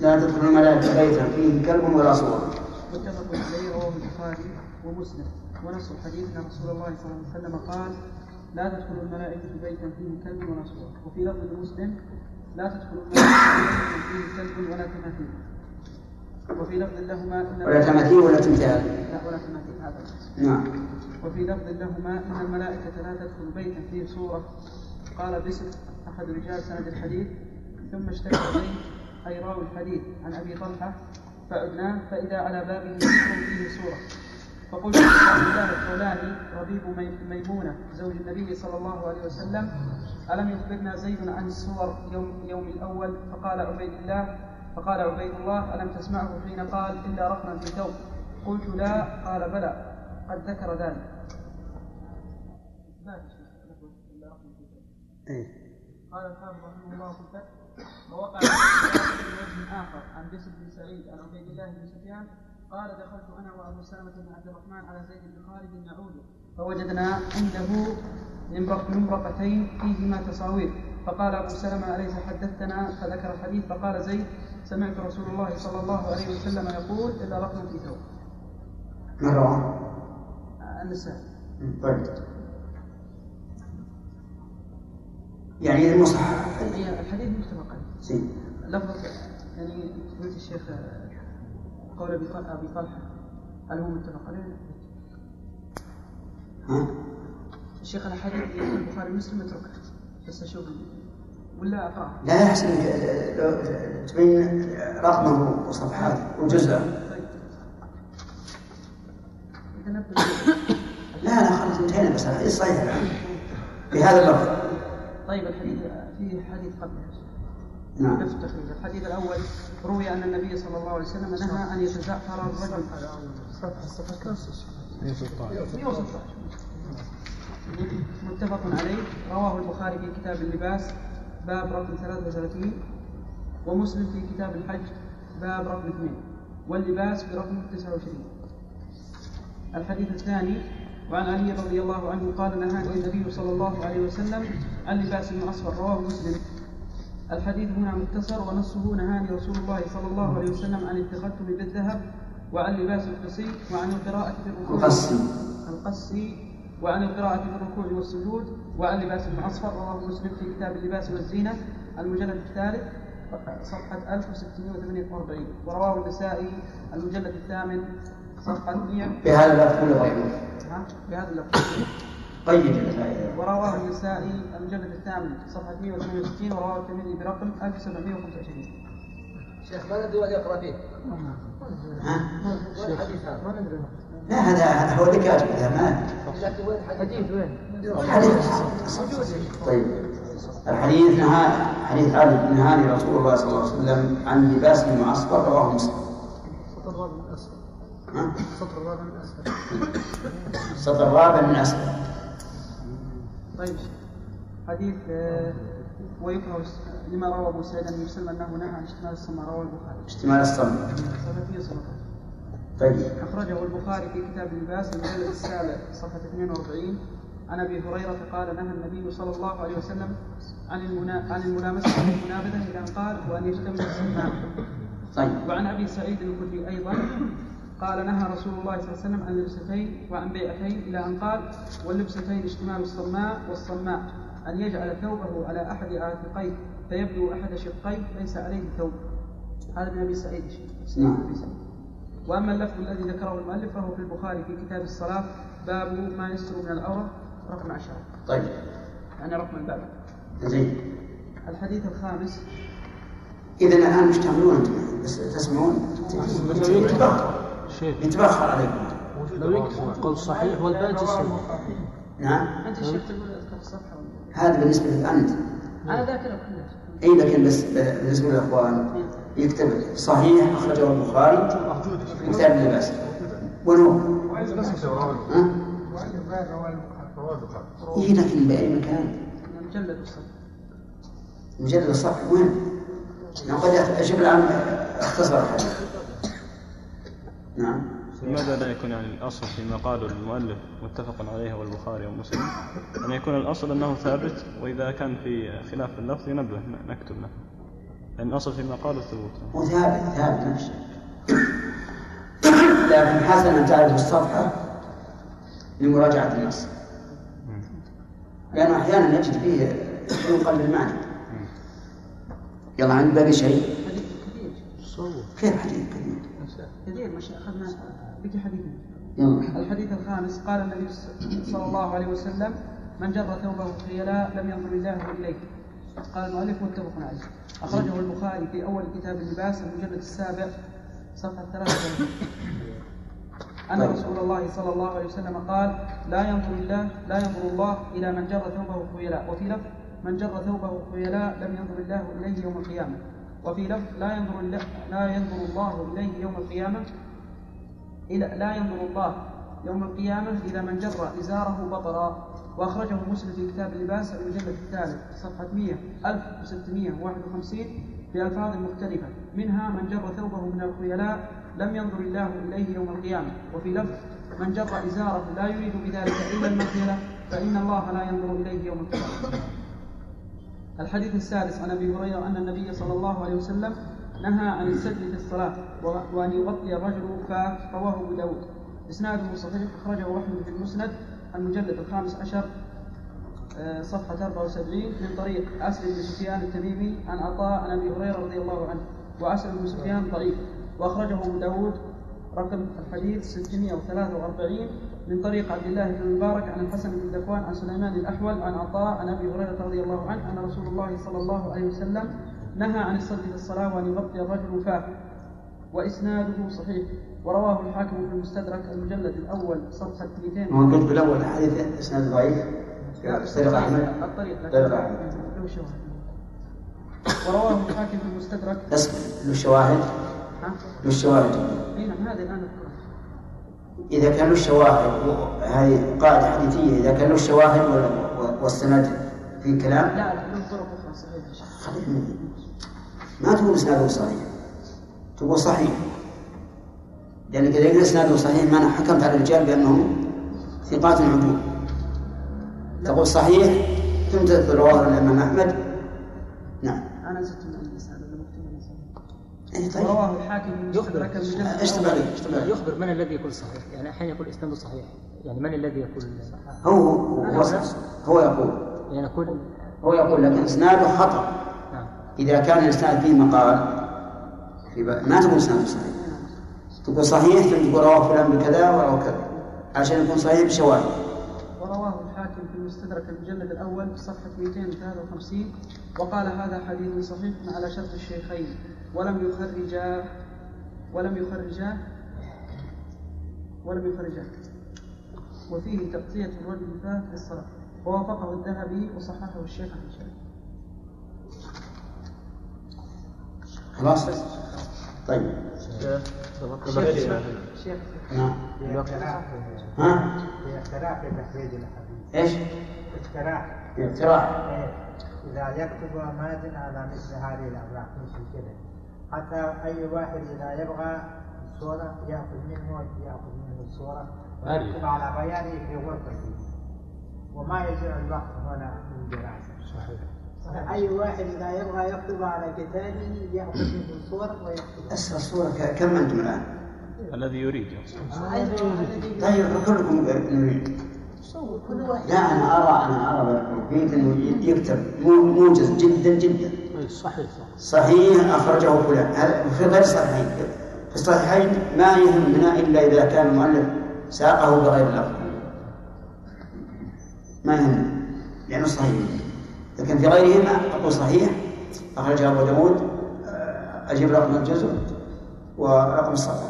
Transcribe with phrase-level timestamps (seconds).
[0.00, 2.50] لا تدخل الملائكة بيتا فيه كلب ولا صورة
[2.94, 4.44] متفق عليه رواه البخاري
[4.84, 5.26] ومسلم.
[5.64, 7.94] ونص الحديث أن رسول الله صلى الله عليه وسلم قال
[8.54, 11.96] لا تدخل الملائكة بيتا فيه كلب ولا صورة وفي لفظ مسلم
[12.56, 15.28] لا تدخل الملائكة بيتا فيه كلب ولا تماثيل
[16.50, 18.84] وفي لفظ لهما ولا تماثيل ولا تمثال.
[19.12, 19.98] لا ولا تماثيل هذا.
[20.36, 20.64] نعم.
[21.24, 24.44] وفي لفظ لهما إن الملائكة لا تدخل بيتا فيه صورة.
[25.18, 25.64] قال بسر
[26.08, 27.26] أحد رجال سند الحديث
[27.92, 28.74] ثم اشتكى إليه
[29.26, 30.92] أي راوي الحديث عن أبي طلحة
[31.50, 33.96] فعدناه فإذا على بابه ذكر فيه صورة.
[34.72, 36.82] فقلت لعبد الله الخولاني ربيب
[37.30, 39.68] ميمونة زوج النبي صلى الله عليه وسلم
[40.32, 44.38] ألم يخبرنا زيد عن الصور يوم يوم الأول؟ فقال عبيد الله
[44.76, 47.94] فقال عبيد الله ألم تسمعه حين قال إلا رقما في ثوب
[48.46, 49.24] قلت لا.
[49.24, 49.94] قال بلى.
[50.30, 51.10] قد ذكر ذلك.
[55.28, 55.46] إيه.
[56.12, 57.48] قال الحافظ رحمه الله في الفتح.
[58.12, 58.46] ووقع في
[59.40, 62.26] وجه آخر عن بسر بن سعيد عن عبيد الله بن سفيان.
[62.70, 66.14] قال دخلت أنا وأبو سلمة بن عبد الرحمن على زيد بن خالد نعود
[66.56, 67.70] فوجدنا عنده
[68.98, 70.72] ممرقتين فيهما تصاوير.
[71.06, 73.64] فقال أبو سلمة أليس حدثتنا؟ فذكر الحديث.
[73.66, 74.26] فقال زيد
[74.64, 77.96] سمعت رسول الله صلى الله عليه وسلم يقول الا رقم في ثوب.
[79.20, 79.80] من رواه؟
[80.82, 81.22] النساء.
[81.82, 82.06] طيب.
[85.60, 88.20] يعني المصحف الحديث متفق عليه.
[88.66, 89.04] لفظ
[89.56, 89.90] يعني
[90.22, 90.62] قلت الشيخ
[91.98, 92.98] قول أبي طلحة
[93.70, 94.56] هل هو متفق عليه؟
[96.68, 96.86] ها؟
[97.82, 99.72] الشيخ الاحاديث في البخاري ومسلم اتركها
[100.28, 100.64] بس أشوف
[101.60, 102.68] ولا أقرأ؟ لا يحسن
[103.38, 103.58] لو
[104.06, 107.04] تبين رقمه وصفحاته وجزءه.
[111.24, 113.08] لا لا خلاص انتهينا بس الحديث صحيح الآن؟
[113.92, 114.48] بهذا اللفظ
[115.28, 115.78] طيب الحديث
[116.18, 117.04] فيه حديث قبله.
[117.98, 118.22] نعم.
[118.22, 119.36] نفس التخريج الحديث الأول
[119.84, 122.84] روي أن النبي صلى الله عليه وسلم نهى أن يتزعفر الرجل.
[123.52, 124.64] صفحة صفحة كاس
[125.02, 126.06] 116
[128.30, 128.96] متفق عليه.
[129.30, 130.82] رواه البخاري في كتاب اللباس.
[131.46, 132.72] باب رقم 33
[133.66, 134.80] ومسلم في كتاب الحج
[135.40, 136.10] باب رقم 2
[136.68, 138.14] واللباس برقم 29
[139.74, 140.56] الحديث الثاني
[141.12, 144.44] وعن علي رضي الله عنه قال نهاني النبي صلى الله عليه وسلم
[144.86, 146.40] عن لباس اصفر رواه مسلم.
[147.32, 152.00] الحديث هنا مختصر ونصه نهاني رسول الله صلى الله عليه وسلم عن التختم بالذهب
[152.52, 154.76] وعن لباس القصي وعن القراءة في الركوع.
[155.68, 156.43] القصي.
[156.84, 161.54] وعن القراءة في الركوع والسجود وعن لباس أصفر رواه مسلم في كتاب اللباس والزينة
[161.98, 162.82] المجلد الثالث
[163.62, 166.48] صفحة 1648 ورواه النسائي
[166.94, 167.84] المجلد الثامن
[168.40, 171.60] صفحة 100 بهذا اللفظ ولا غيره ها؟ بهذا اللفظ
[172.46, 178.84] قيد الفائدة ورواه النسائي المجلد الثامن صفحة 168 ورواه الترمذي برقم 1725
[179.68, 180.74] شيخ ما ندري وين يقرأ فيه.
[182.02, 182.28] ها؟
[182.80, 183.78] وين الحديث هذا؟ ما ندري.
[184.28, 186.06] لا هذا هذا هو اللي كاتب إذا ما
[187.00, 188.60] لكن وين؟ الحديث
[189.66, 189.86] طيب
[190.68, 191.48] الحديث نهى
[191.86, 195.94] حديث علي نهاني رسول الله صلى الله عليه وسلم عن لباس معصفر رواه مسلم
[196.78, 197.54] السطر الرابع من أسفل
[198.14, 199.42] ها؟ السطر الرابع من أسفل
[200.74, 201.92] السطر الرابع من اسفل
[203.58, 203.76] طيب
[204.68, 205.52] حديث آه،
[206.22, 206.64] ويكره
[207.12, 210.68] لما روى أبو سعيد بن مسلم أنه نهى عن اشتمال الصماء رواه البخاري اشتمال صحيح
[212.80, 212.96] طيب.
[213.22, 216.98] أخرجه البخاري في كتاب اللباس المجلد السابع صفحة 42
[217.48, 220.08] عن أبي هريرة قال نهى النبي صلى الله عليه وسلم
[220.68, 220.80] عن.
[221.30, 224.28] عن الملامسة والمنابذة إلى أن قال وأن يشتمل السماع
[225.16, 225.48] طيب.
[225.48, 226.94] وعن أبي سعيد الخدري أيضا
[227.80, 231.40] قال نهى رسول الله صلى الله عليه وسلم عن لبستين وعن بيعتين إلى أن قال
[231.86, 234.02] واللبستين اشتمال الصماء والصماء
[234.46, 236.52] أن يجعل ثوبه على أحد عاتقيه
[236.88, 238.92] فيبدو أحد شقيه ليس عليه ثوب.
[239.76, 240.44] هذا من أبي سعيد.
[240.86, 241.06] سعيد.
[241.06, 241.34] نعم.
[242.28, 245.24] وأما اللفظ الذي ذكره المؤلف فهو في البخاري في كتاب الصلاة
[245.66, 247.10] باب ما يستر من العوره
[247.50, 247.96] رقم عشرة.
[248.26, 248.44] طيب.
[249.20, 249.88] يعني رقم الباب.
[250.42, 250.76] زين.
[251.48, 252.42] الحديث الخامس.
[253.60, 255.96] إذا الآن مش تعملون؟ أنتم بس تسمعون؟
[256.68, 257.34] يتبخر
[257.68, 258.84] شيخ يتبخر عليكم.
[259.32, 261.38] لو يكتب قول صحيح والباقي سنة
[262.18, 262.46] نعم.
[262.66, 265.30] أنت تقول أذكر الصفحة ولا؟ هذا بالنسبة لك أنت.
[265.84, 266.68] أنا ذاكرة كلها.
[267.02, 269.03] أي لكن بس بالنسبة للإخوان.
[269.36, 271.36] يكتب صحيح أخرجه البخاري
[272.32, 272.92] كتاب اللباس
[275.30, 275.50] ها؟
[277.96, 279.18] إيه لكن بأي مكان؟
[281.60, 282.50] مجلد الصفحة وين؟
[283.46, 283.70] يعني قد
[284.00, 284.40] أشوف الآن
[285.00, 285.38] اختصر.
[285.38, 285.78] الحديث
[287.56, 287.82] نعم.
[288.22, 292.40] لماذا لا يكون يعني الأصل فيما قاله المؤلف متفق عليه هو البخاري ومسلم؟
[293.06, 297.28] أن يكون الأصل أنه ثابت وإذا كان في خلاف اللفظ ينبه نكتب له.
[298.18, 299.30] لأن الأصل فيما قاله الثبوت.
[299.54, 300.72] هو ثابت ثابت نفسه
[302.90, 304.52] لكن حسن أن تعرف الصفحة
[305.80, 306.66] لمراجعة النص.
[308.54, 309.72] لأنه أحيانا يجد فيه
[310.30, 310.92] ينقل بالمعنى
[312.78, 316.18] يلا عند باقي شيء؟ حديث كثير كيف حديث كثير
[316.86, 317.66] كثير مش اخذنا
[318.24, 318.60] بقي حديث.
[319.18, 319.60] يلا.
[319.60, 320.92] الحديث الخامس قال النبي
[321.44, 322.54] صلى الله عليه وسلم
[323.00, 325.34] من جر ثوبه خيلاء لم ينظر الله إليه.
[326.14, 327.20] قال المؤلف متفق عليه.
[327.62, 330.46] أخرجه البخاري في أول كتاب اللباس المجلد السابع
[331.16, 332.06] صفحة 33
[333.70, 338.12] أن رسول الله صلى الله عليه وسلم قال لا ينظر الله لا ينظر الله إلى
[338.12, 339.30] من جر ثوبه خيلاء.
[339.30, 339.66] وفي لفظ
[340.04, 342.96] من جر ثوبه خيلاء لم ينظر الله إليه يوم القيامة.
[343.44, 346.80] وفي لفظ لا ينظر الله لا ينظر الله إليه يوم القيامة.
[348.10, 349.14] إلى لا ينظر الله
[349.64, 352.33] يوم القيامة إلى من جر إزاره بطرا.
[352.58, 355.74] وأخرجه مسلم في كتاب اللباس المجلد الثالث صفحة 100
[356.06, 357.66] 1651
[358.14, 359.06] بألفاظ مختلفة.
[359.36, 363.30] منها من جر ثوبه من الخيلاء لم ينظر الله إليه يوم القيامة.
[363.54, 363.90] وفي لفظ
[364.40, 366.98] من جر إزاره لا يريد بذلك إلا المغفرة
[367.30, 369.38] فإن الله لا ينظر إليه يوم القيامة.
[370.80, 373.74] الحديث السادس عن أبي هريرة أن النبي صلى الله عليه وسلم
[374.22, 378.42] نهى عن السجد في الصلاة و- وأن يغطي الرجل فاه رواه ابو داود
[378.90, 380.90] إسناده صحيح أخرجه أحمد في المسند.
[381.34, 382.44] المجلد الخامس عشر
[383.58, 388.38] آه، صفحة 74 من طريق أسر بن سفيان التميمي عن عطاء عن أبي هريرة رضي
[388.38, 388.80] الله عنه.
[389.20, 390.34] وأسر بن سفيان ضعيف.
[390.78, 391.72] وأخرجه أبو داود
[392.36, 394.66] رقم الحديث 643
[395.08, 398.98] من طريق عبد الله بن المبارك عن الحسن بن ذكوان عن سليمان الأحول عن عطاء
[398.98, 402.10] عن أبي هريرة رضي الله عنه أن رسول الله صلى الله عليه وسلم
[402.56, 404.84] نهى عن الصلاة في الصلاة وأن يغطي الرجل فاه.
[405.72, 406.86] وإسناده صحيح.
[407.24, 412.44] ورواه الحاكم في المستدرك المجلد الأول صفحة 200 هو قلت بالأول حديث إسناد ضعيف.
[414.04, 415.84] الطريق له شواهد.
[417.28, 418.58] ورواه الحاكم في المستدرك.
[418.72, 418.92] اسم
[419.28, 419.78] له شواهد.
[420.42, 420.52] ها؟
[420.84, 421.34] له شواهد.
[421.76, 422.42] اي نعم هذه الآن
[423.92, 425.08] إذا كان له شواهد
[425.42, 428.90] هذه قاعدة حديثية إذا كان له شواهد وال- والسند
[429.42, 430.66] في كلام؟ لا له طرق.
[431.60, 432.14] خليك مني.
[433.20, 434.18] ما تقول إسناده صحيح؟
[435.16, 435.70] تقول صحيح.
[437.34, 439.96] لأنك إذا قلت إسناده صحيح أنا حكمت على الرجال بأنهم
[440.64, 441.36] ثقات عدول
[442.84, 443.66] تقول صحيح
[444.12, 445.54] ثم تذكر رواه الإمام أحمد.
[446.62, 446.84] نعم.
[447.06, 447.44] أنا زدت.
[449.54, 449.84] إيه طيب.
[449.84, 450.50] ورواه الحاكم
[451.60, 452.04] إيش تبغى عليك؟
[452.48, 453.62] يخبر من الذي يقول صحيح.
[453.74, 454.84] يعني أحيانا يقول إسناده صحيح.
[455.24, 456.04] يعني من الذي يقول؟
[456.64, 457.60] هو هو, هو,
[458.04, 458.50] هو يقول.
[458.92, 459.38] يعني يقول
[459.84, 461.32] هو يقول لكن إسناده خطأ.
[461.72, 461.86] نعم.
[462.18, 463.54] إذا كان الإسناد فيه مقال
[465.08, 466.03] ما تقول إسناده صحيح.
[466.84, 469.28] تقول صحيح ثم تقول رواه فلان بكذا ورواه كذا.
[469.74, 470.84] عشان يكون صحيح بشواهد.
[471.60, 475.52] ورواه الحاكم في المستدرك المجلد الأول صفحة 253
[475.98, 478.46] وقال هذا حديث صحيح على شرط الشيخين.
[478.94, 480.04] ولم يخرجاه
[480.94, 481.76] ولم يخرجاه
[483.64, 484.24] ولم يخرجاه
[485.50, 487.44] وفيه تغطية الرجل فاه في الصلاة.
[487.86, 490.10] ووافقه الذهبي وصححه الشيخ أحمد شاكر
[493.78, 494.06] خلاص؟
[495.08, 495.32] طيب.
[497.54, 497.78] شيخ
[498.12, 498.34] نعم.
[498.58, 499.24] في اقتراح
[499.78, 502.14] ها؟ في اقتراح في تخريج الحديث.
[502.14, 502.36] إيش؟
[503.00, 503.72] اقتراح.
[503.78, 504.28] اقتراح.
[504.48, 504.72] إيه.
[505.30, 508.54] إذا يكتب مازن على مثل هذه الأوراق مش كذا.
[509.12, 511.02] حتى أي واحد إذا يبغى
[511.54, 514.08] الصورة يأخذ منه يأخذ منه الصورة.
[514.46, 516.34] ويكتب على بيانه في غرفته
[517.34, 520.00] وما يجمع الوقت هنا من دراسة صحيح.
[520.72, 524.92] أي واحد إذا يبغى يكتب على كتابه يأخذ منه الصور ويكتب.
[524.92, 526.42] أسرع الصورة ك- كم أنتم الآن؟
[527.14, 527.66] الذي يريد
[529.20, 530.68] طيب كلكم نريد.
[532.08, 533.46] لا أنا أرى أنا أرى
[533.94, 534.16] أنه
[534.48, 534.78] يكتب.
[535.02, 536.50] مو- موجز جدا جدا.
[536.88, 537.26] صحيح.
[537.58, 539.12] صحيح أخرجه فلان.
[539.12, 540.26] هذا في غير صحيحين
[540.90, 543.66] في الصحيحين ما يهمنا إلا إذا كان المؤلف
[544.10, 545.12] ساقه بغير لفظ.
[547.44, 547.92] ما يهمنا
[548.48, 548.92] لأنه صحيح.
[549.84, 551.30] لكن في غيرهما أقول صحيح.
[551.96, 552.90] أخرجه أبو داود
[553.26, 554.78] آه، أجيب رقم الجزء
[555.58, 556.48] ورقم الصفحة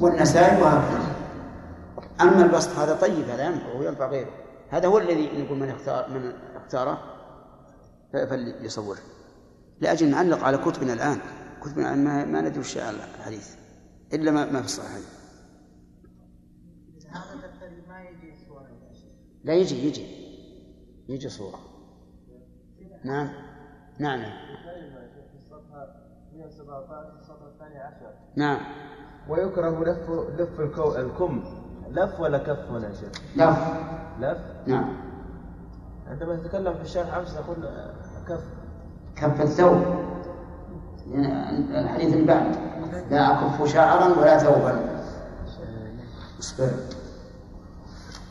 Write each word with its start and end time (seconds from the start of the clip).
والنسائي 0.00 0.62
وهكذا. 0.62 1.14
أما 2.20 2.44
البسط 2.44 2.78
هذا 2.78 2.94
طيب 2.94 3.28
هذا 3.28 3.46
ينفع 3.46 3.74
وينفع 3.78 4.06
غيره. 4.06 4.30
هذا 4.70 4.88
هو 4.88 4.98
الذي 4.98 5.42
نقول 5.42 5.58
من 5.58 5.68
اختار 5.68 6.10
من 6.10 6.32
اختاره؟ 6.56 6.98
فليصوره. 8.12 8.98
لأجل 9.80 10.10
نعلق 10.10 10.44
على 10.44 10.58
كتبنا 10.58 10.92
الآن. 10.92 11.18
كتبنا 11.62 11.94
الآن 11.94 12.04
ما, 12.04 12.24
ما 12.24 12.40
ندري 12.40 12.60
وش 12.60 12.78
الحديث. 12.78 13.54
إلا 14.12 14.30
ما, 14.30 14.50
ما 14.50 14.62
في 14.62 14.68
شيخ. 14.68 14.84
لا 19.44 19.54
يجي 19.54 19.86
يجي. 19.86 20.06
يجي 21.08 21.28
صورة. 21.28 21.71
نعم. 23.04 23.28
نعم. 23.98 24.20
نعم. 24.20 24.32
نعم 28.36 28.58
ويكره 29.28 29.84
لف 29.84 30.10
لف 30.38 30.60
الكو 30.60 30.96
الكم. 30.96 31.44
لف 31.90 32.20
ولا 32.20 32.38
كف 32.38 32.70
هنا 32.70 32.88
يا 32.88 32.94
شيخ؟ 32.94 33.22
لا. 33.36 33.50
لف؟ 34.20 34.38
نعم. 34.66 34.96
عندما 36.08 36.36
نتكلم 36.36 36.74
في 36.74 36.82
الشرح 36.82 37.14
أمس 37.14 37.34
نقول 37.34 37.56
كف. 38.28 38.44
كف 39.16 39.40
الثوب. 39.40 39.82
يعني 41.06 41.80
الحديث 41.80 42.14
اللي 42.14 42.26
بعد. 42.26 42.56
لا 43.10 43.32
أكف 43.32 43.72
شعرا 43.72 44.04
ولا 44.20 44.38
ثوبا. 44.38 45.02
اصبر 46.40 46.70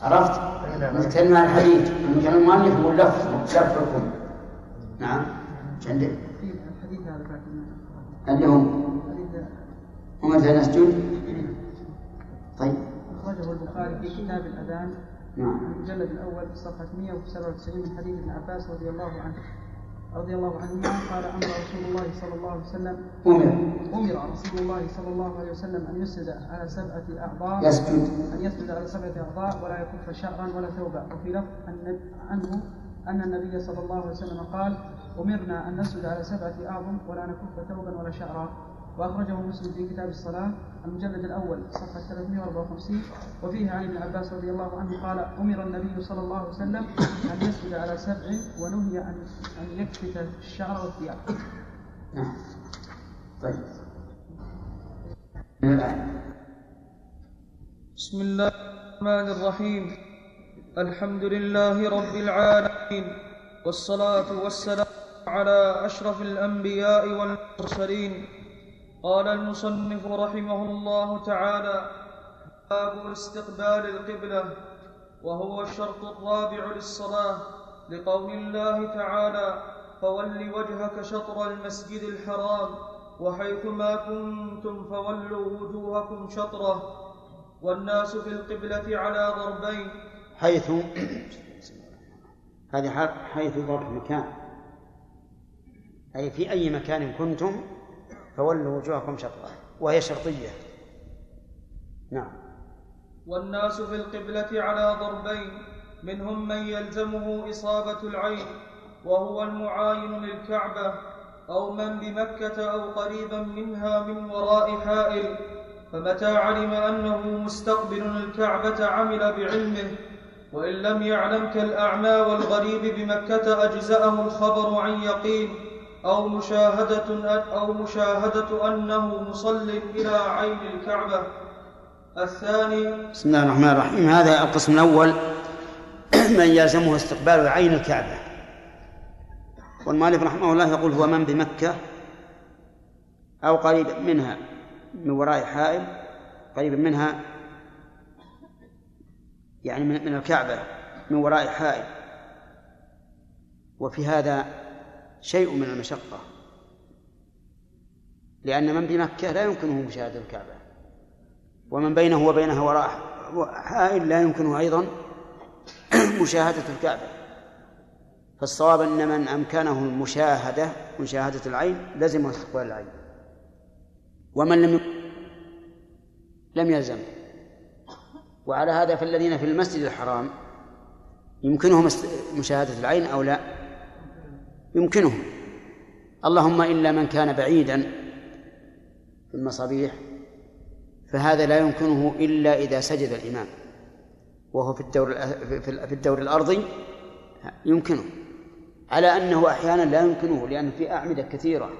عرفت؟ 0.02 0.40
نتكلم 0.82 1.36
عن 1.36 1.44
الحديث. 1.44 1.90
نتكلم 1.90 2.34
المؤلف 2.34 2.80
يقول 2.80 2.98
لف 2.98 3.28
لف 3.44 3.78
الكم. 3.78 4.10
نعم. 5.02 5.24
إيش 5.76 5.88
عندك؟ 5.88 6.18
في 6.40 6.52
الحديث 6.76 7.06
هذا 7.06 7.24
لكن 8.26 8.34
اللي 8.34 8.46
هم 8.46 9.02
حديث 9.10 9.42
ومتى 10.22 10.58
نسجد؟ 10.58 10.94
طيب. 12.58 12.74
أخرجه 13.22 13.52
البخاري 13.52 13.98
في 13.98 14.08
كتاب 14.08 14.46
الأذان. 14.46 14.94
نعم. 15.36 15.60
المجلد 15.76 16.10
الأول 16.10 16.44
صفحة 16.54 16.86
197 16.98 17.78
من 17.78 17.96
حديث 17.96 18.18
ابن 18.18 18.30
عباس 18.30 18.70
رضي 18.70 18.88
الله 18.88 19.10
عنه. 19.24 19.34
رضي 20.14 20.34
الله 20.34 20.60
عنهما 20.60 20.88
قال 21.10 21.24
أمر 21.24 21.44
رسول 21.44 21.84
الله 21.88 22.04
صلى 22.20 22.34
الله 22.34 22.50
عليه 22.50 22.62
وسلم 22.62 22.96
أمر. 23.26 23.44
أمر 23.94 24.30
رسول 24.32 24.60
الله 24.60 24.88
صلى 24.88 25.08
الله 25.08 25.38
عليه 25.38 25.50
وسلم 25.50 25.86
أن 25.86 26.02
يسجد 26.02 26.28
على 26.28 26.68
سبعة 26.68 27.04
أعضاء. 27.18 27.68
يسجد. 27.68 28.08
أن 28.32 28.40
يسجد 28.40 28.70
على 28.70 28.86
سبعة 28.86 29.14
أعضاء 29.16 29.64
ولا 29.64 29.82
يكف 29.82 30.16
شعرا 30.16 30.48
ولا 30.56 30.70
ثوبا. 30.70 31.06
وفي 31.14 31.32
لفظ 31.32 31.46
عنه 32.30 32.62
أن 33.08 33.22
النبي 33.22 33.60
صلى 33.60 33.78
الله 33.78 34.00
عليه 34.00 34.10
وسلم 34.10 34.38
قال 34.52 34.76
أمرنا 35.18 35.68
أن 35.68 35.80
نسجد 35.80 36.04
على 36.04 36.24
سبعة 36.24 36.54
أعظم 36.68 36.98
ولا 37.08 37.26
نكف 37.26 37.68
ثوبا 37.68 37.90
ولا 37.98 38.10
شعرا. 38.10 38.72
وأخرجه 38.98 39.34
مسلم 39.40 39.72
في 39.72 39.88
كتاب 39.88 40.08
الصلاة 40.08 40.50
المجلد 40.84 41.24
الأول 41.24 41.62
صفحة 41.70 42.00
354 42.08 43.02
وفيه 43.42 43.70
عن 43.70 43.84
ابن 43.84 43.96
عباس 43.96 44.32
رضي 44.32 44.50
الله 44.50 44.80
عنه 44.80 45.02
قال 45.02 45.18
أمر 45.18 45.62
النبي 45.62 46.02
صلى 46.02 46.20
الله 46.20 46.36
عليه 46.38 46.48
وسلم 46.48 46.84
أن 47.32 47.48
يسجد 47.48 47.74
على 47.74 47.96
سبع 47.96 48.28
ونهي 48.60 48.98
أن 48.98 49.16
أن 49.62 49.68
يكفت 49.78 50.16
الشعر 50.38 50.84
والثياب. 50.84 51.16
نعم. 52.14 52.36
طيب. 53.42 53.60
بسم 57.96 58.20
الله 58.20 58.48
الرحمن 58.48 59.26
الرحيم. 59.32 59.96
الحمد 60.78 61.24
لله 61.24 61.88
رب 61.88 62.14
العالمين. 62.14 63.04
والصلاة 63.66 64.42
والسلام 64.44 65.01
على 65.28 65.86
أشرف 65.86 66.22
الأنبياء 66.22 67.08
والمرسلين. 67.08 68.26
قال 69.02 69.28
المصنف 69.28 70.06
رحمه 70.06 70.64
الله 70.64 71.24
تعالى 71.24 71.90
باب 72.70 73.10
استقبال 73.10 73.90
القبلة 73.90 74.44
وهو 75.22 75.62
الشرط 75.62 76.04
الرابع 76.04 76.64
للصلاة 76.74 77.38
لقول 77.90 78.32
الله 78.32 78.86
تعالى 78.86 79.62
فول 80.00 80.54
وجهك 80.54 81.02
شطر 81.02 81.50
المسجد 81.50 82.02
الحرام 82.02 82.74
وحيثما 83.20 83.96
كنتم 83.96 84.84
فولوا 84.84 85.60
وجوهكم 85.60 86.28
شطره 86.30 86.82
والناس 87.62 88.16
في 88.16 88.28
القبلة 88.28 88.98
على 88.98 89.34
ضربين 89.38 89.90
حيث 90.36 90.70
هذه 92.74 93.14
حيث 93.34 93.58
ظرف 93.58 93.88
مكان. 93.88 94.41
أي 96.16 96.30
في 96.30 96.50
أي 96.50 96.70
مكان 96.70 97.12
كنتم 97.12 97.60
فولوا 98.36 98.78
وجوهكم 98.78 99.16
شطرة 99.16 99.50
وهي 99.80 100.00
شرطية. 100.00 100.48
نعم. 102.12 102.32
والناس 103.26 103.80
في 103.80 103.94
القبلة 103.94 104.62
على 104.62 104.96
ضربين 105.00 105.62
منهم 106.02 106.48
من 106.48 106.56
يلزمه 106.56 107.50
إصابة 107.50 108.02
العين 108.02 108.46
وهو 109.04 109.42
المعاين 109.42 110.24
للكعبة 110.24 110.94
أو 111.50 111.72
من 111.72 111.98
بمكة 111.98 112.70
أو 112.70 112.90
قريبا 112.90 113.42
منها 113.42 114.02
من 114.02 114.30
وراء 114.30 114.80
حائل. 114.80 115.36
فمتى 115.92 116.36
علم 116.36 116.70
أنه 116.70 117.38
مستقبل 117.38 118.02
الكعبة 118.02 118.86
عمل 118.86 119.18
بعلمه 119.18 119.96
وإن 120.52 120.74
لم 120.74 121.02
يعلم 121.02 121.50
كالأعمى 121.50 122.10
والغريب 122.10 122.94
بمكة 122.94 123.64
أجزأه 123.64 124.26
الخبر 124.26 124.80
عن 124.80 125.02
يقين. 125.02 125.54
أو 126.04 126.28
مشاهدة 126.28 127.30
أو 127.52 127.72
مشاهدة 127.72 128.68
أنه 128.68 129.22
مصل 129.30 129.70
إلى 129.70 130.16
عين 130.16 130.58
الكعبة. 130.74 131.22
الثاني 132.18 133.10
بسم 133.10 133.28
الله 133.28 133.42
الرحمن 133.42 133.68
الرحيم. 133.68 134.08
هذا 134.08 134.42
القسم 134.42 134.72
الأول 134.72 135.12
من 136.38 136.46
يلزمه 136.46 136.96
استقبال 136.96 137.48
عين 137.48 137.74
الكعبة. 137.74 138.18
والمؤلف 139.86 140.22
رحمه 140.22 140.52
الله 140.52 140.68
يقول 140.68 140.92
هو 140.92 141.06
من 141.06 141.24
بمكة 141.24 141.74
أو 143.44 143.56
قريب 143.56 143.86
منها 144.06 144.36
من 144.94 145.10
وراء 145.10 145.44
حائل 145.44 145.86
قريب 146.56 146.78
منها 146.78 147.20
يعني 149.64 149.84
من 149.84 150.14
الكعبة 150.14 150.58
من 151.10 151.16
وراء 151.16 151.46
حائل. 151.46 151.84
وفي 153.80 154.06
هذا 154.06 154.61
شيء 155.22 155.54
من 155.54 155.64
المشقة. 155.64 156.20
لأن 158.44 158.74
من 158.74 158.86
بمكة 158.86 159.32
لا 159.32 159.44
يمكنه 159.44 159.82
مشاهدة 159.82 160.18
الكعبة. 160.18 160.54
ومن 161.70 161.94
بينه 161.94 162.26
وبينها 162.26 162.60
وراء 162.60 162.90
حائل 163.52 164.08
لا 164.08 164.22
يمكنه 164.22 164.58
أيضا 164.58 164.86
مشاهدة 166.22 166.62
الكعبة. 166.76 167.08
فالصواب 168.40 168.80
أن 168.80 169.08
من 169.08 169.28
أمكنه 169.28 169.78
المشاهدة 169.78 170.72
مشاهدة 171.00 171.40
العين 171.46 171.86
لزم 171.96 172.26
استقبال 172.26 172.66
العين. 172.66 172.88
ومن 174.34 174.62
لم 174.62 174.80
لم 176.54 176.70
يلزم. 176.70 176.98
وعلى 178.46 178.70
هذا 178.70 178.96
فالذين 178.96 179.38
في 179.38 179.44
المسجد 179.44 179.82
الحرام 179.82 180.30
يمكنهم 181.42 181.88
مشاهدة 182.36 182.78
العين 182.78 183.06
أو 183.06 183.22
لا؟ 183.22 183.61
يمكنهم. 184.74 185.22
اللهم 186.24 186.62
إلا 186.62 186.92
من 186.92 187.06
كان 187.06 187.32
بعيدا 187.32 187.82
في 189.30 189.34
المصابيح 189.34 189.94
فهذا 191.12 191.46
لا 191.46 191.58
يمكنه 191.58 192.14
إلا 192.18 192.58
إذا 192.58 192.80
سجد 192.80 193.08
الإمام. 193.12 193.46
وهو 194.52 194.74
في 194.74 194.80
الدور 194.80 195.14
في 195.86 195.92
الدور 195.92 196.18
الأرضي 196.18 196.64
يمكنه. 197.64 198.04
على 198.90 199.06
أنه 199.06 199.48
أحيانا 199.48 199.82
لا 199.82 200.00
يمكنه 200.00 200.48
لأن 200.48 200.70
في 200.70 200.92
أعمدة 200.92 201.22
كثيرة 201.22 201.70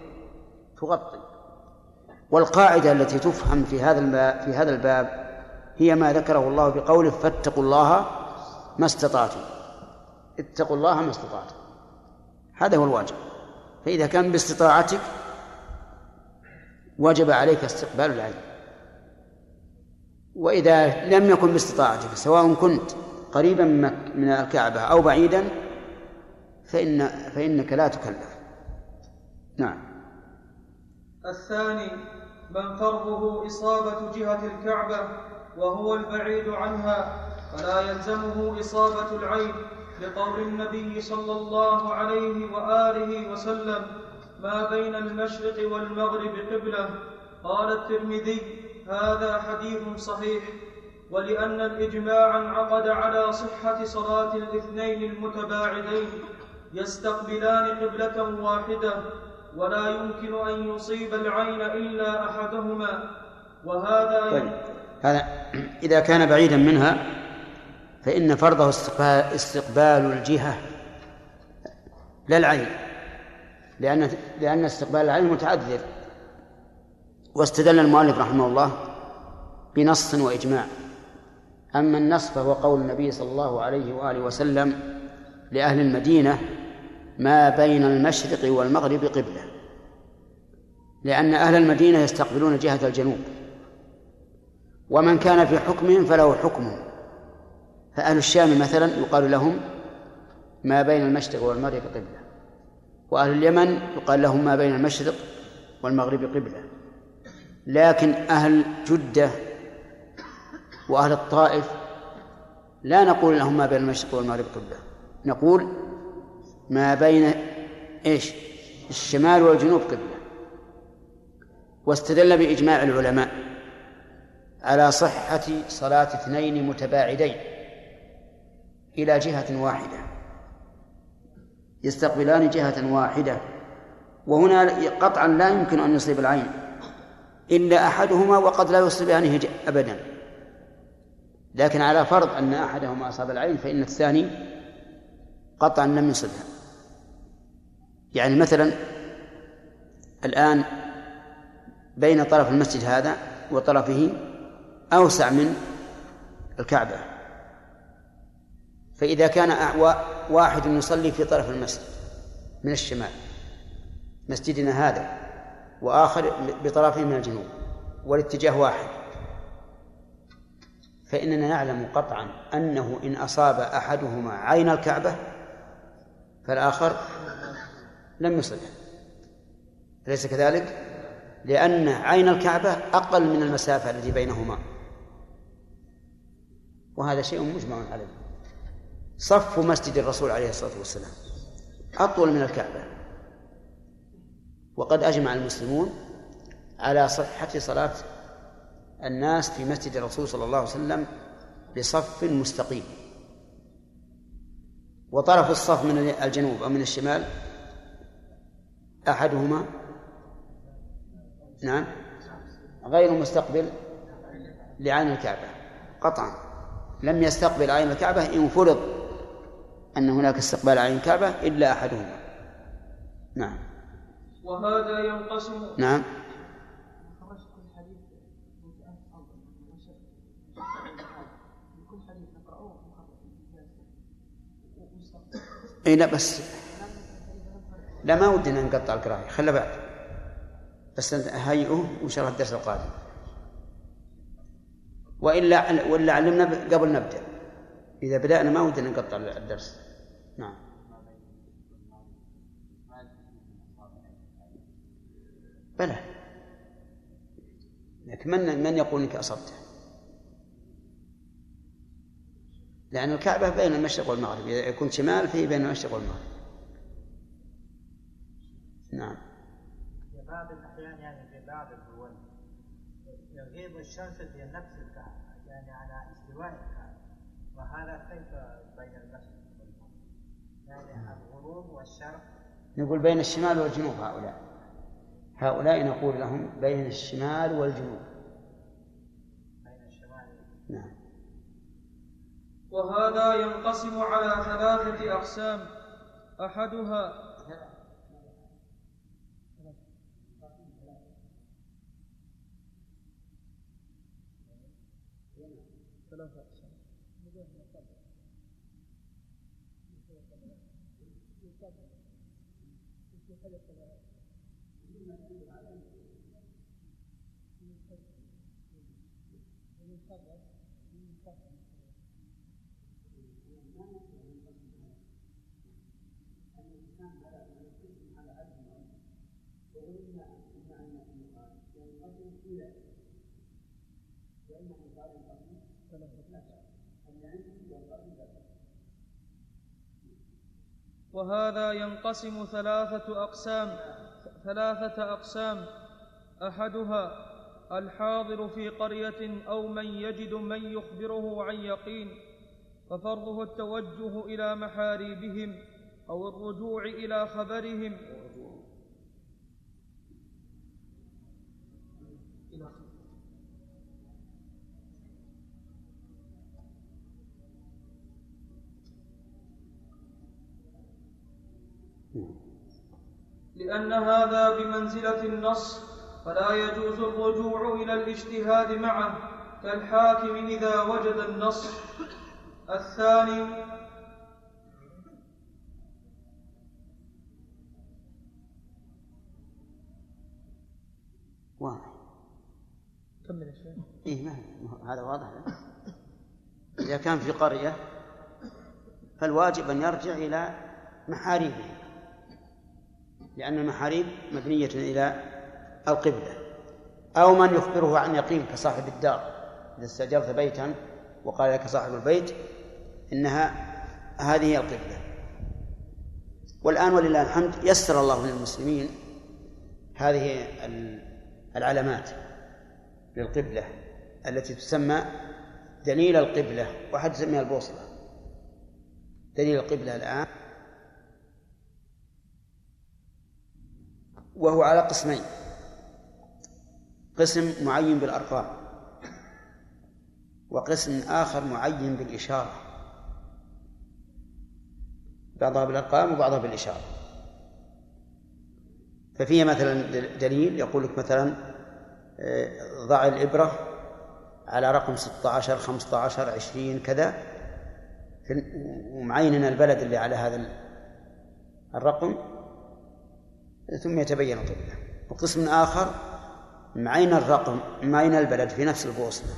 تغطي. 0.81 1.19
والقاعدة 2.31 2.93
التي 2.93 3.19
تفهم 3.19 3.65
في 3.65 3.81
هذا 3.81 4.01
الباب 4.01 4.41
في 4.41 4.51
هذا 4.51 4.71
الباب 4.71 5.33
هي 5.77 5.95
ما 5.95 6.13
ذكره 6.13 6.49
الله 6.49 6.69
بقوله 6.69 7.11
فاتقوا 7.11 7.63
الله 7.63 8.07
ما 8.79 8.87
استطعتم. 8.87 9.41
اتقوا 10.39 10.77
الله 10.77 11.03
ما 11.03 11.11
استطعتم. 11.11 11.62
هذا 12.55 12.77
هو 12.77 12.85
الواجب. 12.85 13.15
فإذا 13.85 14.07
كان 14.07 14.33
باستطاعتك 14.33 15.01
وجب 16.99 17.31
عليك 17.31 17.65
استقبال 17.65 18.11
العين 18.11 18.35
وإذا 20.35 21.05
لم 21.05 21.31
يكن 21.31 21.53
باستطاعتك 21.53 22.15
سواء 22.15 22.55
كنت 22.55 22.91
قريبا 23.33 23.65
من 24.15 24.29
الكعبة 24.29 24.81
أو 24.81 25.03
بعيدا 25.03 25.49
فإن 26.65 27.09
فإنك 27.09 27.73
لا 27.73 27.89
تكلف. 27.89 28.37
نعم. 29.59 29.93
الثاني 31.27 31.91
من 32.51 32.77
فرضه 32.77 33.47
إصابة 33.47 34.13
جهة 34.13 34.47
الكعبة 34.47 35.09
وهو 35.57 35.95
البعيد 35.95 36.49
عنها 36.49 37.29
فلا 37.53 37.81
يلزمه 37.81 38.61
إصابة 38.61 39.17
العين. 39.17 39.55
لقول 40.03 40.41
النبي 40.41 41.01
صلى 41.01 41.33
الله 41.33 41.95
عليه 41.95 42.53
وآله 42.53 43.31
وسلم 43.33 43.83
ما 44.43 44.69
بين 44.71 44.95
المشرق 44.95 45.73
والمغرب 45.73 46.35
قبلة 46.53 46.89
قال 47.45 47.73
الترمذي 47.73 48.41
هذا 48.89 49.43
حديث 49.49 49.81
صحيح 49.97 50.43
ولأن 51.11 51.61
الإجماع 51.61 52.39
انعقد 52.39 52.89
على 52.89 53.33
صحة 53.33 53.85
صلاة 53.85 54.35
الاثنين 54.37 55.11
المتباعدين 55.11 56.09
يستقبلان 56.75 57.79
قبلة 57.79 58.43
واحدة 58.43 58.95
ولا 59.57 59.89
يمكن 59.89 60.49
أن 60.49 60.69
يصيب 60.77 61.15
العين 61.15 61.61
إلا 61.61 62.31
أحدهما 62.31 63.11
وهذا 63.65 64.31
طيب. 64.31 64.53
هذا 65.03 65.27
إذا 65.83 66.01
كان 66.01 66.29
بعيدا 66.29 66.57
منها 66.57 67.22
فإن 68.05 68.37
فرضه 68.37 68.69
استقبال, 69.35 70.13
الجهة 70.13 70.59
لا 72.29 72.37
العين 72.37 72.67
لأن 73.81 74.11
لأن 74.41 74.65
استقبال 74.65 75.01
العين 75.01 75.25
متعذر. 75.25 75.81
واستدل 77.35 77.79
المؤلف 77.79 78.19
رحمه 78.19 78.47
الله 78.47 78.73
بنص 79.77 80.15
وإجماع. 80.15 80.65
أما 81.77 81.99
النص 81.99 82.29
فهو 82.29 82.53
قول 82.53 82.81
النبي 82.81 83.11
صلى 83.11 83.31
الله 83.31 83.63
عليه 83.63 83.95
وآله 83.95 84.21
وسلم 84.21 84.99
لأهل 85.53 85.81
المدينة 85.81 86.39
ما 87.19 87.49
بين 87.49 87.85
المشرق 87.85 88.53
والمغرب 88.53 89.05
قبلة. 89.05 89.45
لأن 91.05 91.35
أهل 91.35 91.55
المدينة 91.55 91.99
يستقبلون 91.99 92.59
جهة 92.59 92.87
الجنوب. 92.87 93.19
ومن 94.91 95.19
كان 95.19 95.47
في 95.47 95.59
حكمهم 95.59 96.05
فله 96.05 96.35
حكمه. 96.35 96.92
فأهل 97.97 98.17
الشام 98.17 98.59
مثلا 98.59 98.87
يقال 98.87 99.31
لهم 99.31 99.61
ما 100.65 100.83
بين 100.83 101.03
المشرق 101.03 101.43
والمغرب 101.43 101.83
قبلة 101.95 102.23
وأهل 103.11 103.31
اليمن 103.31 103.81
يقال 103.97 104.23
لهم 104.23 104.45
ما 104.45 104.57
بين 104.57 104.75
المشرق 104.75 105.15
والمغرب 105.83 106.25
قبلة. 106.25 106.65
لكن 107.67 108.13
أهل 108.13 108.65
جدة 108.87 109.31
وأهل 110.89 111.13
الطائف 111.13 111.71
لا 112.83 113.05
نقول 113.05 113.39
لهم 113.39 113.57
ما 113.57 113.67
بين 113.67 113.79
المشرق 113.79 114.15
والمغرب 114.15 114.45
قبلة. 114.55 114.77
نقول 115.25 115.69
ما 116.71 116.95
بين 116.95 117.35
إيش؟ 118.07 118.33
الشمال 118.91 119.43
والجنوب 119.43 119.81
قبلة. 119.81 120.17
واستدل 121.87 122.39
بإجماع 122.39 122.83
العلماء 122.83 123.29
على 124.63 124.93
صحة 124.93 125.45
صلاة 125.69 126.05
اثنين 126.05 126.67
متباعدين. 126.67 127.52
إلى 128.99 129.19
جهة 129.19 129.63
واحدة. 129.63 129.99
يستقبلان 131.83 132.51
جهة 132.51 132.93
واحدة. 132.93 133.41
وهنا 134.27 134.89
قطعا 135.01 135.29
لا 135.29 135.49
يمكن 135.49 135.81
أن 135.81 135.95
يصيب 135.95 136.19
العين. 136.19 136.47
إلا 137.51 137.87
أحدهما 137.87 138.39
وقد 138.39 138.71
لا 138.71 138.79
يصيبانه 138.79 139.41
أبدا. 139.69 139.97
لكن 141.55 141.81
على 141.81 142.07
فرض 142.07 142.29
أن 142.29 142.55
أحدهما 142.55 143.09
أصاب 143.09 143.31
العين 143.31 143.57
فإن 143.57 143.83
الثاني 143.83 144.31
قطعا 145.61 145.87
لم 145.87 146.11
يصبها. 146.11 146.45
يعني 148.15 148.37
مثلا 148.37 148.73
الآن 150.25 150.65
بين 151.97 152.25
طرف 152.25 152.51
المسجد 152.51 152.85
هذا 152.85 153.17
وطرفه 153.53 154.11
أوسع 154.93 155.31
من 155.31 155.57
الكعبة. 156.61 157.12
فإذا 159.03 159.27
كان 159.27 159.79
واحد 160.31 160.67
يصلي 160.67 161.13
في 161.13 161.25
طرف 161.25 161.51
المسجد 161.51 161.83
من 162.65 162.73
الشمال 162.73 163.11
مسجدنا 164.29 164.89
هذا 164.89 165.19
وآخر 165.83 166.33
بطرفه 166.65 167.05
من 167.05 167.17
الجنوب 167.17 167.45
والاتجاه 168.07 168.59
واحد. 168.59 168.89
فإننا 171.07 171.49
نعلم 171.49 171.89
قطعا 171.95 172.29
أنه 172.55 173.01
إن 173.05 173.17
أصاب 173.17 173.61
أحدهما 173.61 174.33
عين 174.33 174.69
الكعبة 174.69 175.17
فالآخر 176.47 176.97
لم 178.21 178.39
يصلح. 178.39 178.71
أليس 180.09 180.27
كذلك؟ 180.27 180.87
لأن 181.45 181.89
عين 181.89 182.29
الكعبة 182.29 182.71
أقل 182.71 183.37
من 183.37 183.43
المسافة 183.43 183.91
التي 183.91 184.11
بينهما. 184.11 184.59
وهذا 186.97 187.23
شيء 187.23 187.41
مجمع 187.41 187.77
عليه. 187.93 188.22
صف 189.19 189.59
مسجد 189.59 189.99
الرسول 189.99 190.31
عليه 190.31 190.49
الصلاة 190.49 190.79
والسلام. 190.79 191.11
أطول 191.99 192.33
من 192.33 192.43
الكعبة. 192.43 192.85
وقد 194.77 195.03
أجمع 195.03 195.35
المسلمون 195.35 195.91
على 196.79 197.09
صحة 197.09 197.59
صلاة 197.59 197.93
الناس 199.05 199.51
في 199.51 199.65
مسجد 199.65 199.97
الرسول 199.97 200.29
صلى 200.29 200.45
الله 200.45 200.59
عليه 200.59 200.69
وسلم 200.69 201.07
بصف 201.79 202.25
مستقيم. 202.25 202.85
وطرف 205.13 205.51
الصف 205.51 205.85
من 205.85 205.99
الجنوب 205.99 206.63
أو 206.63 206.69
من 206.69 206.81
الشمال 206.81 207.25
أحدهما. 209.09 209.65
نعم. 211.63 211.87
غير 212.85 213.13
مستقبل 213.13 213.71
لعين 214.81 215.09
الكعبة. 215.09 215.49
قطعا. 216.01 216.53
لم 217.03 217.23
يستقبل 217.23 217.71
عين 217.71 217.91
الكعبة 217.91 218.35
إن 218.35 218.49
فرض 218.49 218.92
أن 219.97 220.11
هناك 220.11 220.37
استقبال 220.37 220.79
عين 220.79 220.97
الكعبة 220.97 221.29
إلا 221.29 221.73
أحدهما. 221.73 222.17
نعم. 223.35 223.59
وهذا 224.45 224.99
ينقسم 224.99 225.77
نعم. 225.79 226.03
اي 235.87 235.97
لا 235.97 236.07
بس 236.07 236.41
لا 238.05 238.21
ما 238.21 238.29
ودنا 238.29 238.63
نقطع 238.63 238.95
القراءة 238.95 239.29
خلى 239.29 239.53
بعد. 239.53 239.71
بس 240.99 241.15
هيئه 241.15 241.99
وان 242.03 242.09
شاء 242.09 242.25
الله 242.25 242.35
الدرس 242.35 242.53
القادم. 242.53 242.91
وإلا 245.21 245.87
ولا 245.87 246.13
علمنا 246.13 246.45
قبل 246.73 246.93
نبدأ. 246.93 247.23
إذا 248.03 248.19
بدأنا 248.19 248.51
ما 248.51 248.61
ودنا 248.61 248.91
نقطع 248.91 249.17
الدرس. 249.17 249.82
نعم. 250.39 250.73
بلى. 255.79 255.97
لكن 258.07 258.31
من 258.31 258.63
من 258.63 258.77
يقول 258.77 259.03
إنك 259.03 259.17
اصبته 259.17 259.53
لأن 262.91 263.13
الكعبة 263.13 263.51
بين 263.57 263.73
المشرق 263.73 264.11
والمغرب. 264.11 264.47
إذا 264.47 264.69
يكون 264.69 264.91
شمال 264.91 265.29
فهي 265.29 265.47
بين 265.47 265.65
المشرق 265.65 265.95
والمغرب. 265.95 266.33
نعم. 268.93 269.17
في 270.11 270.27
بعض 270.29 270.53
الأحيان 270.53 270.99
يعني 270.99 271.29
في 271.29 271.47
بعض 271.47 271.73
الدول 271.73 272.11
يغيب 273.31 273.77
الشمس 273.77 274.17
في 274.17 274.45
نفس 274.45 274.73
الكعبة 274.79 275.47
يعني 275.47 275.71
على 275.71 276.13
استواء 276.13 276.49
الكعبة. 276.49 277.03
وهذا 277.57 278.09
كيف 278.11 278.29
بين 278.77 278.97
المشرق 278.97 279.43
والمغرب 279.61 279.63
يعني 279.63 279.73
الغروب 279.73 280.62
والشرق 280.62 280.62
نقول 282.79 282.99
بين 282.99 283.21
الشمال 283.21 283.59
والجنوب 283.59 283.95
هؤلاء. 283.95 284.41
هؤلاء 285.37 285.87
نقول 285.87 286.21
لهم 286.21 286.61
بين 286.61 286.87
الشمال 286.87 287.59
والجنوب. 287.59 288.01
بين 289.65 289.87
الشمال 289.89 290.27
نعم. 290.69 290.93
وهذا 292.71 293.35
ينقسم 293.35 294.01
على 294.01 294.45
ثلاثة 294.45 295.15
أقسام. 295.15 295.61
أحدها 296.41 297.22
Gracias. 313.43 313.82
وهذا 341.13 341.73
ينقسم 341.73 342.45
ثلاثة 342.45 343.23
أقسام 343.23 343.77
ثلاثة 344.45 345.13
أقسام. 345.13 345.67
أحدها 346.43 347.27
الحاضر 347.73 348.49
في 348.49 348.69
قرية 348.69 349.49
أو 349.49 349.67
من 349.67 349.87
يجد 349.87 350.35
من 350.35 350.65
يخبره 350.65 351.45
عن 351.45 351.55
يقين 351.55 352.09
ففرضه 352.91 353.43
التوجه 353.43 354.25
إلى 354.25 354.55
محاريبهم 354.55 355.55
أو 356.11 356.29
الرجوع 356.29 356.85
إلى 356.85 357.27
خبرهم. 357.27 357.97
لأن 373.57 373.93
هذا 373.93 374.57
بمنزلة 374.57 375.25
النص 375.25 375.93
فلا 376.25 376.55
يجوز 376.55 377.01
الرجوع 377.01 377.75
إلى 377.75 377.93
الاجتهاد 377.95 378.79
معه 378.79 379.33
كالحاكم 379.63 380.47
إذا 380.47 380.83
وجد 380.83 381.17
النص. 381.17 381.81
الثاني 382.71 383.65
واضح. 391.61 391.93
كمل 393.29 393.43
يا 393.43 393.53
شيخ. 393.53 393.85
إيه 394.07 394.25
ما 394.25 394.95
هذا 394.95 395.03
واضح. 395.03 395.27
لا؟ 395.29 395.55
إذا 396.81 396.97
كان 396.97 397.19
في 397.19 397.31
قرية 397.31 397.77
فالواجب 399.19 399.71
أن 399.71 399.83
يرجع 399.83 400.15
إلى 400.15 400.73
محاريبه 401.09 401.82
لأن 403.37 403.59
المحاريب 403.59 404.07
مبنية 404.33 404.67
إلى 404.75 405.23
القبلة 405.89 406.35
أو 407.17 407.35
من 407.35 407.55
يخبره 407.55 407.99
عن 407.99 408.15
يقين 408.15 408.47
كصاحب 408.53 408.89
الدار 408.89 409.33
إذا 409.79 409.85
استأجرت 409.85 410.31
بيتا 410.31 410.75
وقال 411.25 411.53
لك 411.53 411.67
صاحب 411.67 411.95
البيت 411.95 412.35
إنها 413.13 413.55
هذه 414.21 414.45
هي 414.45 414.57
القبلة. 414.59 414.99
والآن 416.63 416.93
ولله 416.95 417.23
الحمد 417.23 417.65
يسر 417.65 418.01
الله 418.01 418.27
للمسلمين 418.27 418.89
هذه 419.97 420.43
ال- 420.67 421.03
العلامات 421.57 422.11
للقبلة 423.17 423.65
التي 424.27 424.55
تسمى 424.55 425.03
دليل 425.87 426.17
القبلة 426.17 426.67
وحد 426.93 427.13
يسميها 427.13 427.41
البوصلة. 427.41 427.81
دليل 429.37 429.59
القبلة 429.59 429.97
الآن 429.97 430.27
وهو 434.37 434.63
على 434.63 434.81
قسمين. 434.81 435.23
قسم 437.19 437.65
معين 437.65 437.99
بالأرقام 437.99 438.47
وقسم 440.51 441.01
آخر 441.09 441.45
معين 441.45 441.97
بالإشارة. 441.97 442.53
بعضها 445.41 445.65
بالأرقام 445.65 446.13
وبعضها 446.13 446.39
بالإشارة. 446.39 446.81
ففيها 449.19 449.45
مثلا 449.45 450.01
دليل 450.19 450.59
يقول 450.59 450.85
لك 450.85 450.99
مثلا 450.99 451.35
آه، 452.21 452.87
ضع 452.87 453.07
الإبرة 453.07 453.53
على 454.49 454.73
رقم 454.73 454.97
16 454.97 455.57
15 455.57 456.31
20 456.31 456.79
كذا. 456.79 457.15
ومعيننا 458.93 459.49
البلد 459.49 459.79
اللي 459.79 459.97
على 459.97 460.15
هذا 460.15 460.49
الرقم 461.75 462.32
ثم 463.83 463.99
يتبين 463.99 464.39
القبلة 464.39 464.75
وقسم 465.11 465.49
آخر 465.49 465.95
معين 466.77 467.13
الرقم 467.13 467.61
معين 467.83 468.15
البلد 468.15 468.49
في 468.49 468.65
نفس 468.65 468.87
البوصلة 468.87 469.35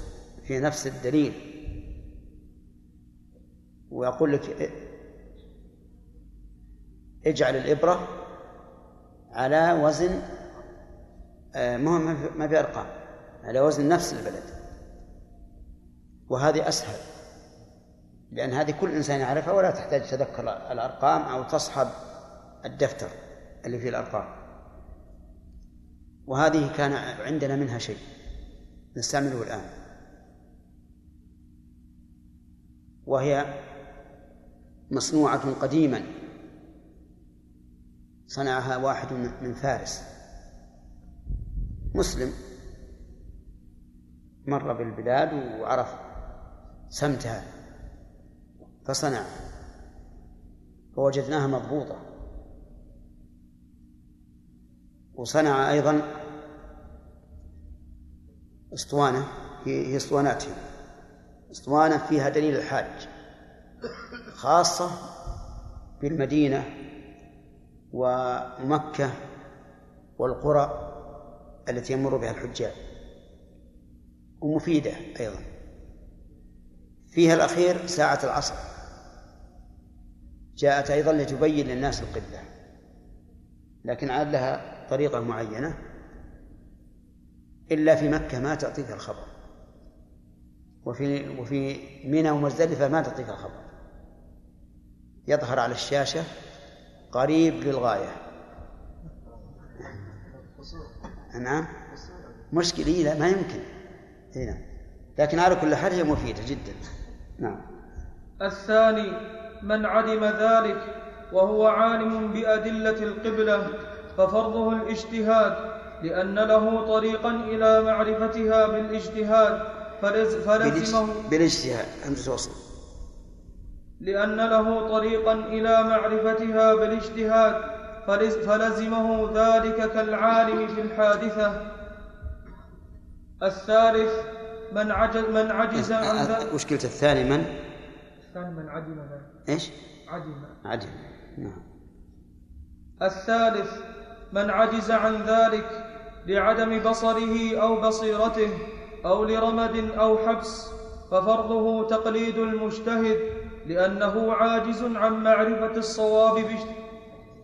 في 0.47 0.61
نفس 0.61 0.87
الدليل. 0.87 1.33
ويقول 3.91 4.33
لك 4.33 4.73
اجعل 7.27 7.57
الإبرة 7.57 8.09
على 9.31 9.73
وزن 9.83 10.23
آه، 11.57 11.77
في- 12.15 12.39
ما 12.39 12.49
في 12.49 12.59
أرقام 12.59 12.87
على 13.45 13.61
وزن 13.61 13.89
نفس 13.89 14.13
البلد. 14.13 14.43
وهذه 16.29 16.69
أسهل 16.69 16.99
لأن 18.33 18.53
هذه 18.53 18.71
كل 18.81 18.91
إنسان 18.91 19.21
يعرفها 19.21 19.53
ولا 19.53 19.71
تحتاج 19.71 20.03
تذكر 20.11 20.43
الأرقام 20.73 21.23
أو 21.23 21.43
تصحب 21.43 21.89
الدفتر. 22.65 23.09
اللي 23.67 23.79
فيه 23.79 23.89
الأرقام. 23.89 24.45
وهذه 26.27 26.77
كان 26.77 26.93
عندنا 27.27 27.57
منها 27.57 27.79
شيء 27.79 27.99
نستعمله 28.97 29.43
الآن. 29.43 29.65
وهي 33.07 33.61
مصنوعة 34.91 35.55
قديما. 35.55 36.03
صنعها 38.27 38.77
واحد 38.77 39.13
من 39.43 39.55
فارس. 39.55 40.03
مسلم. 41.95 42.33
مر 44.47 44.73
بالبلاد 44.73 45.61
وعرف 45.61 45.95
سمتها. 46.89 47.45
فصنع. 48.85 49.25
فوجدناها 50.97 51.47
مضبوطة. 51.47 52.14
وصنع 55.17 55.73
أيضا 55.73 56.03
اسطوانة 58.75 59.25
هي 59.65 59.97
اسطواناتهم. 59.97 60.55
اسطوانة 61.51 61.99
فيها 61.99 62.29
دليل 62.29 62.57
الحاج 62.57 63.09
خاصة 64.33 64.91
بالمدينة 66.01 66.65
ومكة 67.93 69.11
والقرى 70.19 70.91
التي 71.69 71.93
يمر 71.93 72.17
بها 72.17 72.31
الحجاج 72.31 72.73
ومفيدة 74.41 74.93
أيضا. 75.21 75.41
فيها 77.09 77.35
الأخير 77.35 77.87
ساعة 77.87 78.19
العصر. 78.25 78.55
جاءت 80.57 80.91
أيضا 80.91 81.13
لتبين 81.13 81.67
للناس 81.67 82.03
القبلة 82.03 82.43
لكن 83.85 84.11
عاد 84.11 84.29
لها 84.29 84.74
طريقة 84.91 85.21
معينة 85.21 85.79
إلا 87.73 87.95
في 87.97 88.09
مكة 88.09 88.41
ما 88.41 88.55
تعطيك 88.55 88.91
الخبر. 88.91 89.25
وفي 90.85 91.29
وفي 91.39 91.81
منى 92.05 92.31
ومزدلفة 92.31 92.89
ما 92.89 93.03
تعطيك 93.03 93.29
الخبر. 93.29 93.65
يظهر 95.29 95.59
على 95.59 95.73
الشاشة 95.73 96.23
قريب 97.13 97.55
للغاية. 97.55 98.13
نعم. 101.41 101.67
مشكلة 102.53 102.87
إيه 102.87 103.05
لا 103.05 103.19
ما 103.19 103.29
يمكن. 103.29 103.61
هنا 104.37 104.59
لكن 105.19 105.39
على 105.39 105.57
كل 105.57 105.75
حال 105.75 105.93
هي 105.93 106.05
مفيدة 106.05 106.41
جدا. 106.47 106.73
نعم. 107.39 107.61
الثاني 108.43 109.13
من 109.63 109.87
عدم 109.87 110.25
ذلك 110.25 111.05
وهو 111.33 111.67
عالم 111.67 112.33
بأدلة 112.33 113.03
القبلة. 113.03 113.69
ففرضه 114.19 114.73
الاجتهاد 114.73 115.57
لأن 116.03 116.35
له 116.35 116.87
طريقا 116.87 117.31
إلى 117.31 117.83
معرفتها 117.83 118.67
بالاجتهاد 118.67 119.63
فلز 120.03 120.35
فلزمه 120.35 121.07
بالاجتهاد. 121.31 121.87
أنت 122.09 122.19
توصل 122.19 122.51
لأن 124.01 124.37
له 124.37 124.89
طريقا 124.89 125.33
إلى 125.33 125.83
معرفتها 125.83 126.75
بالاجتهاد 126.75 127.55
فلز- 128.07 128.47
فلزمه 128.49 129.31
ذلك 129.35 129.93
كالعالم 129.93 130.69
في 130.69 130.81
الحادثة. 130.81 131.71
الثالث 133.43 134.13
من 134.73 134.91
عجز 134.91 135.25
من 135.25 135.51
عجز 135.51 135.93
عن 135.93 136.27
ذلك 136.27 136.55
وش 136.55 136.67
قلت؟ 136.67 136.85
الثاني 136.85 137.25
من؟ 137.25 137.45
الثاني 138.29 138.55
من 138.55 138.69
عدم 138.69 138.93
ذلك 139.01 139.49
إيش؟ 139.49 139.71
عدم 140.09 140.35
عدل 140.65 140.87
نعم. 141.39 141.63
الثالث 143.03 143.71
من 144.35 144.51
عجز 144.51 144.91
عن 144.91 145.23
ذلك 145.23 145.85
لعدم 146.27 146.79
بصره 146.79 147.59
أو 147.63 147.81
بصيرته 147.81 148.51
أو 149.07 149.25
لرمد 149.25 149.91
أو 149.99 150.19
حبس 150.19 150.71
ففرضه 151.11 151.87
تقليد 151.87 152.39
المجتهد 152.39 153.19
لأنه 153.67 154.33
عاجز 154.33 154.85
عن 154.95 155.23
معرفة 155.23 155.77
الصواب. 155.77 156.45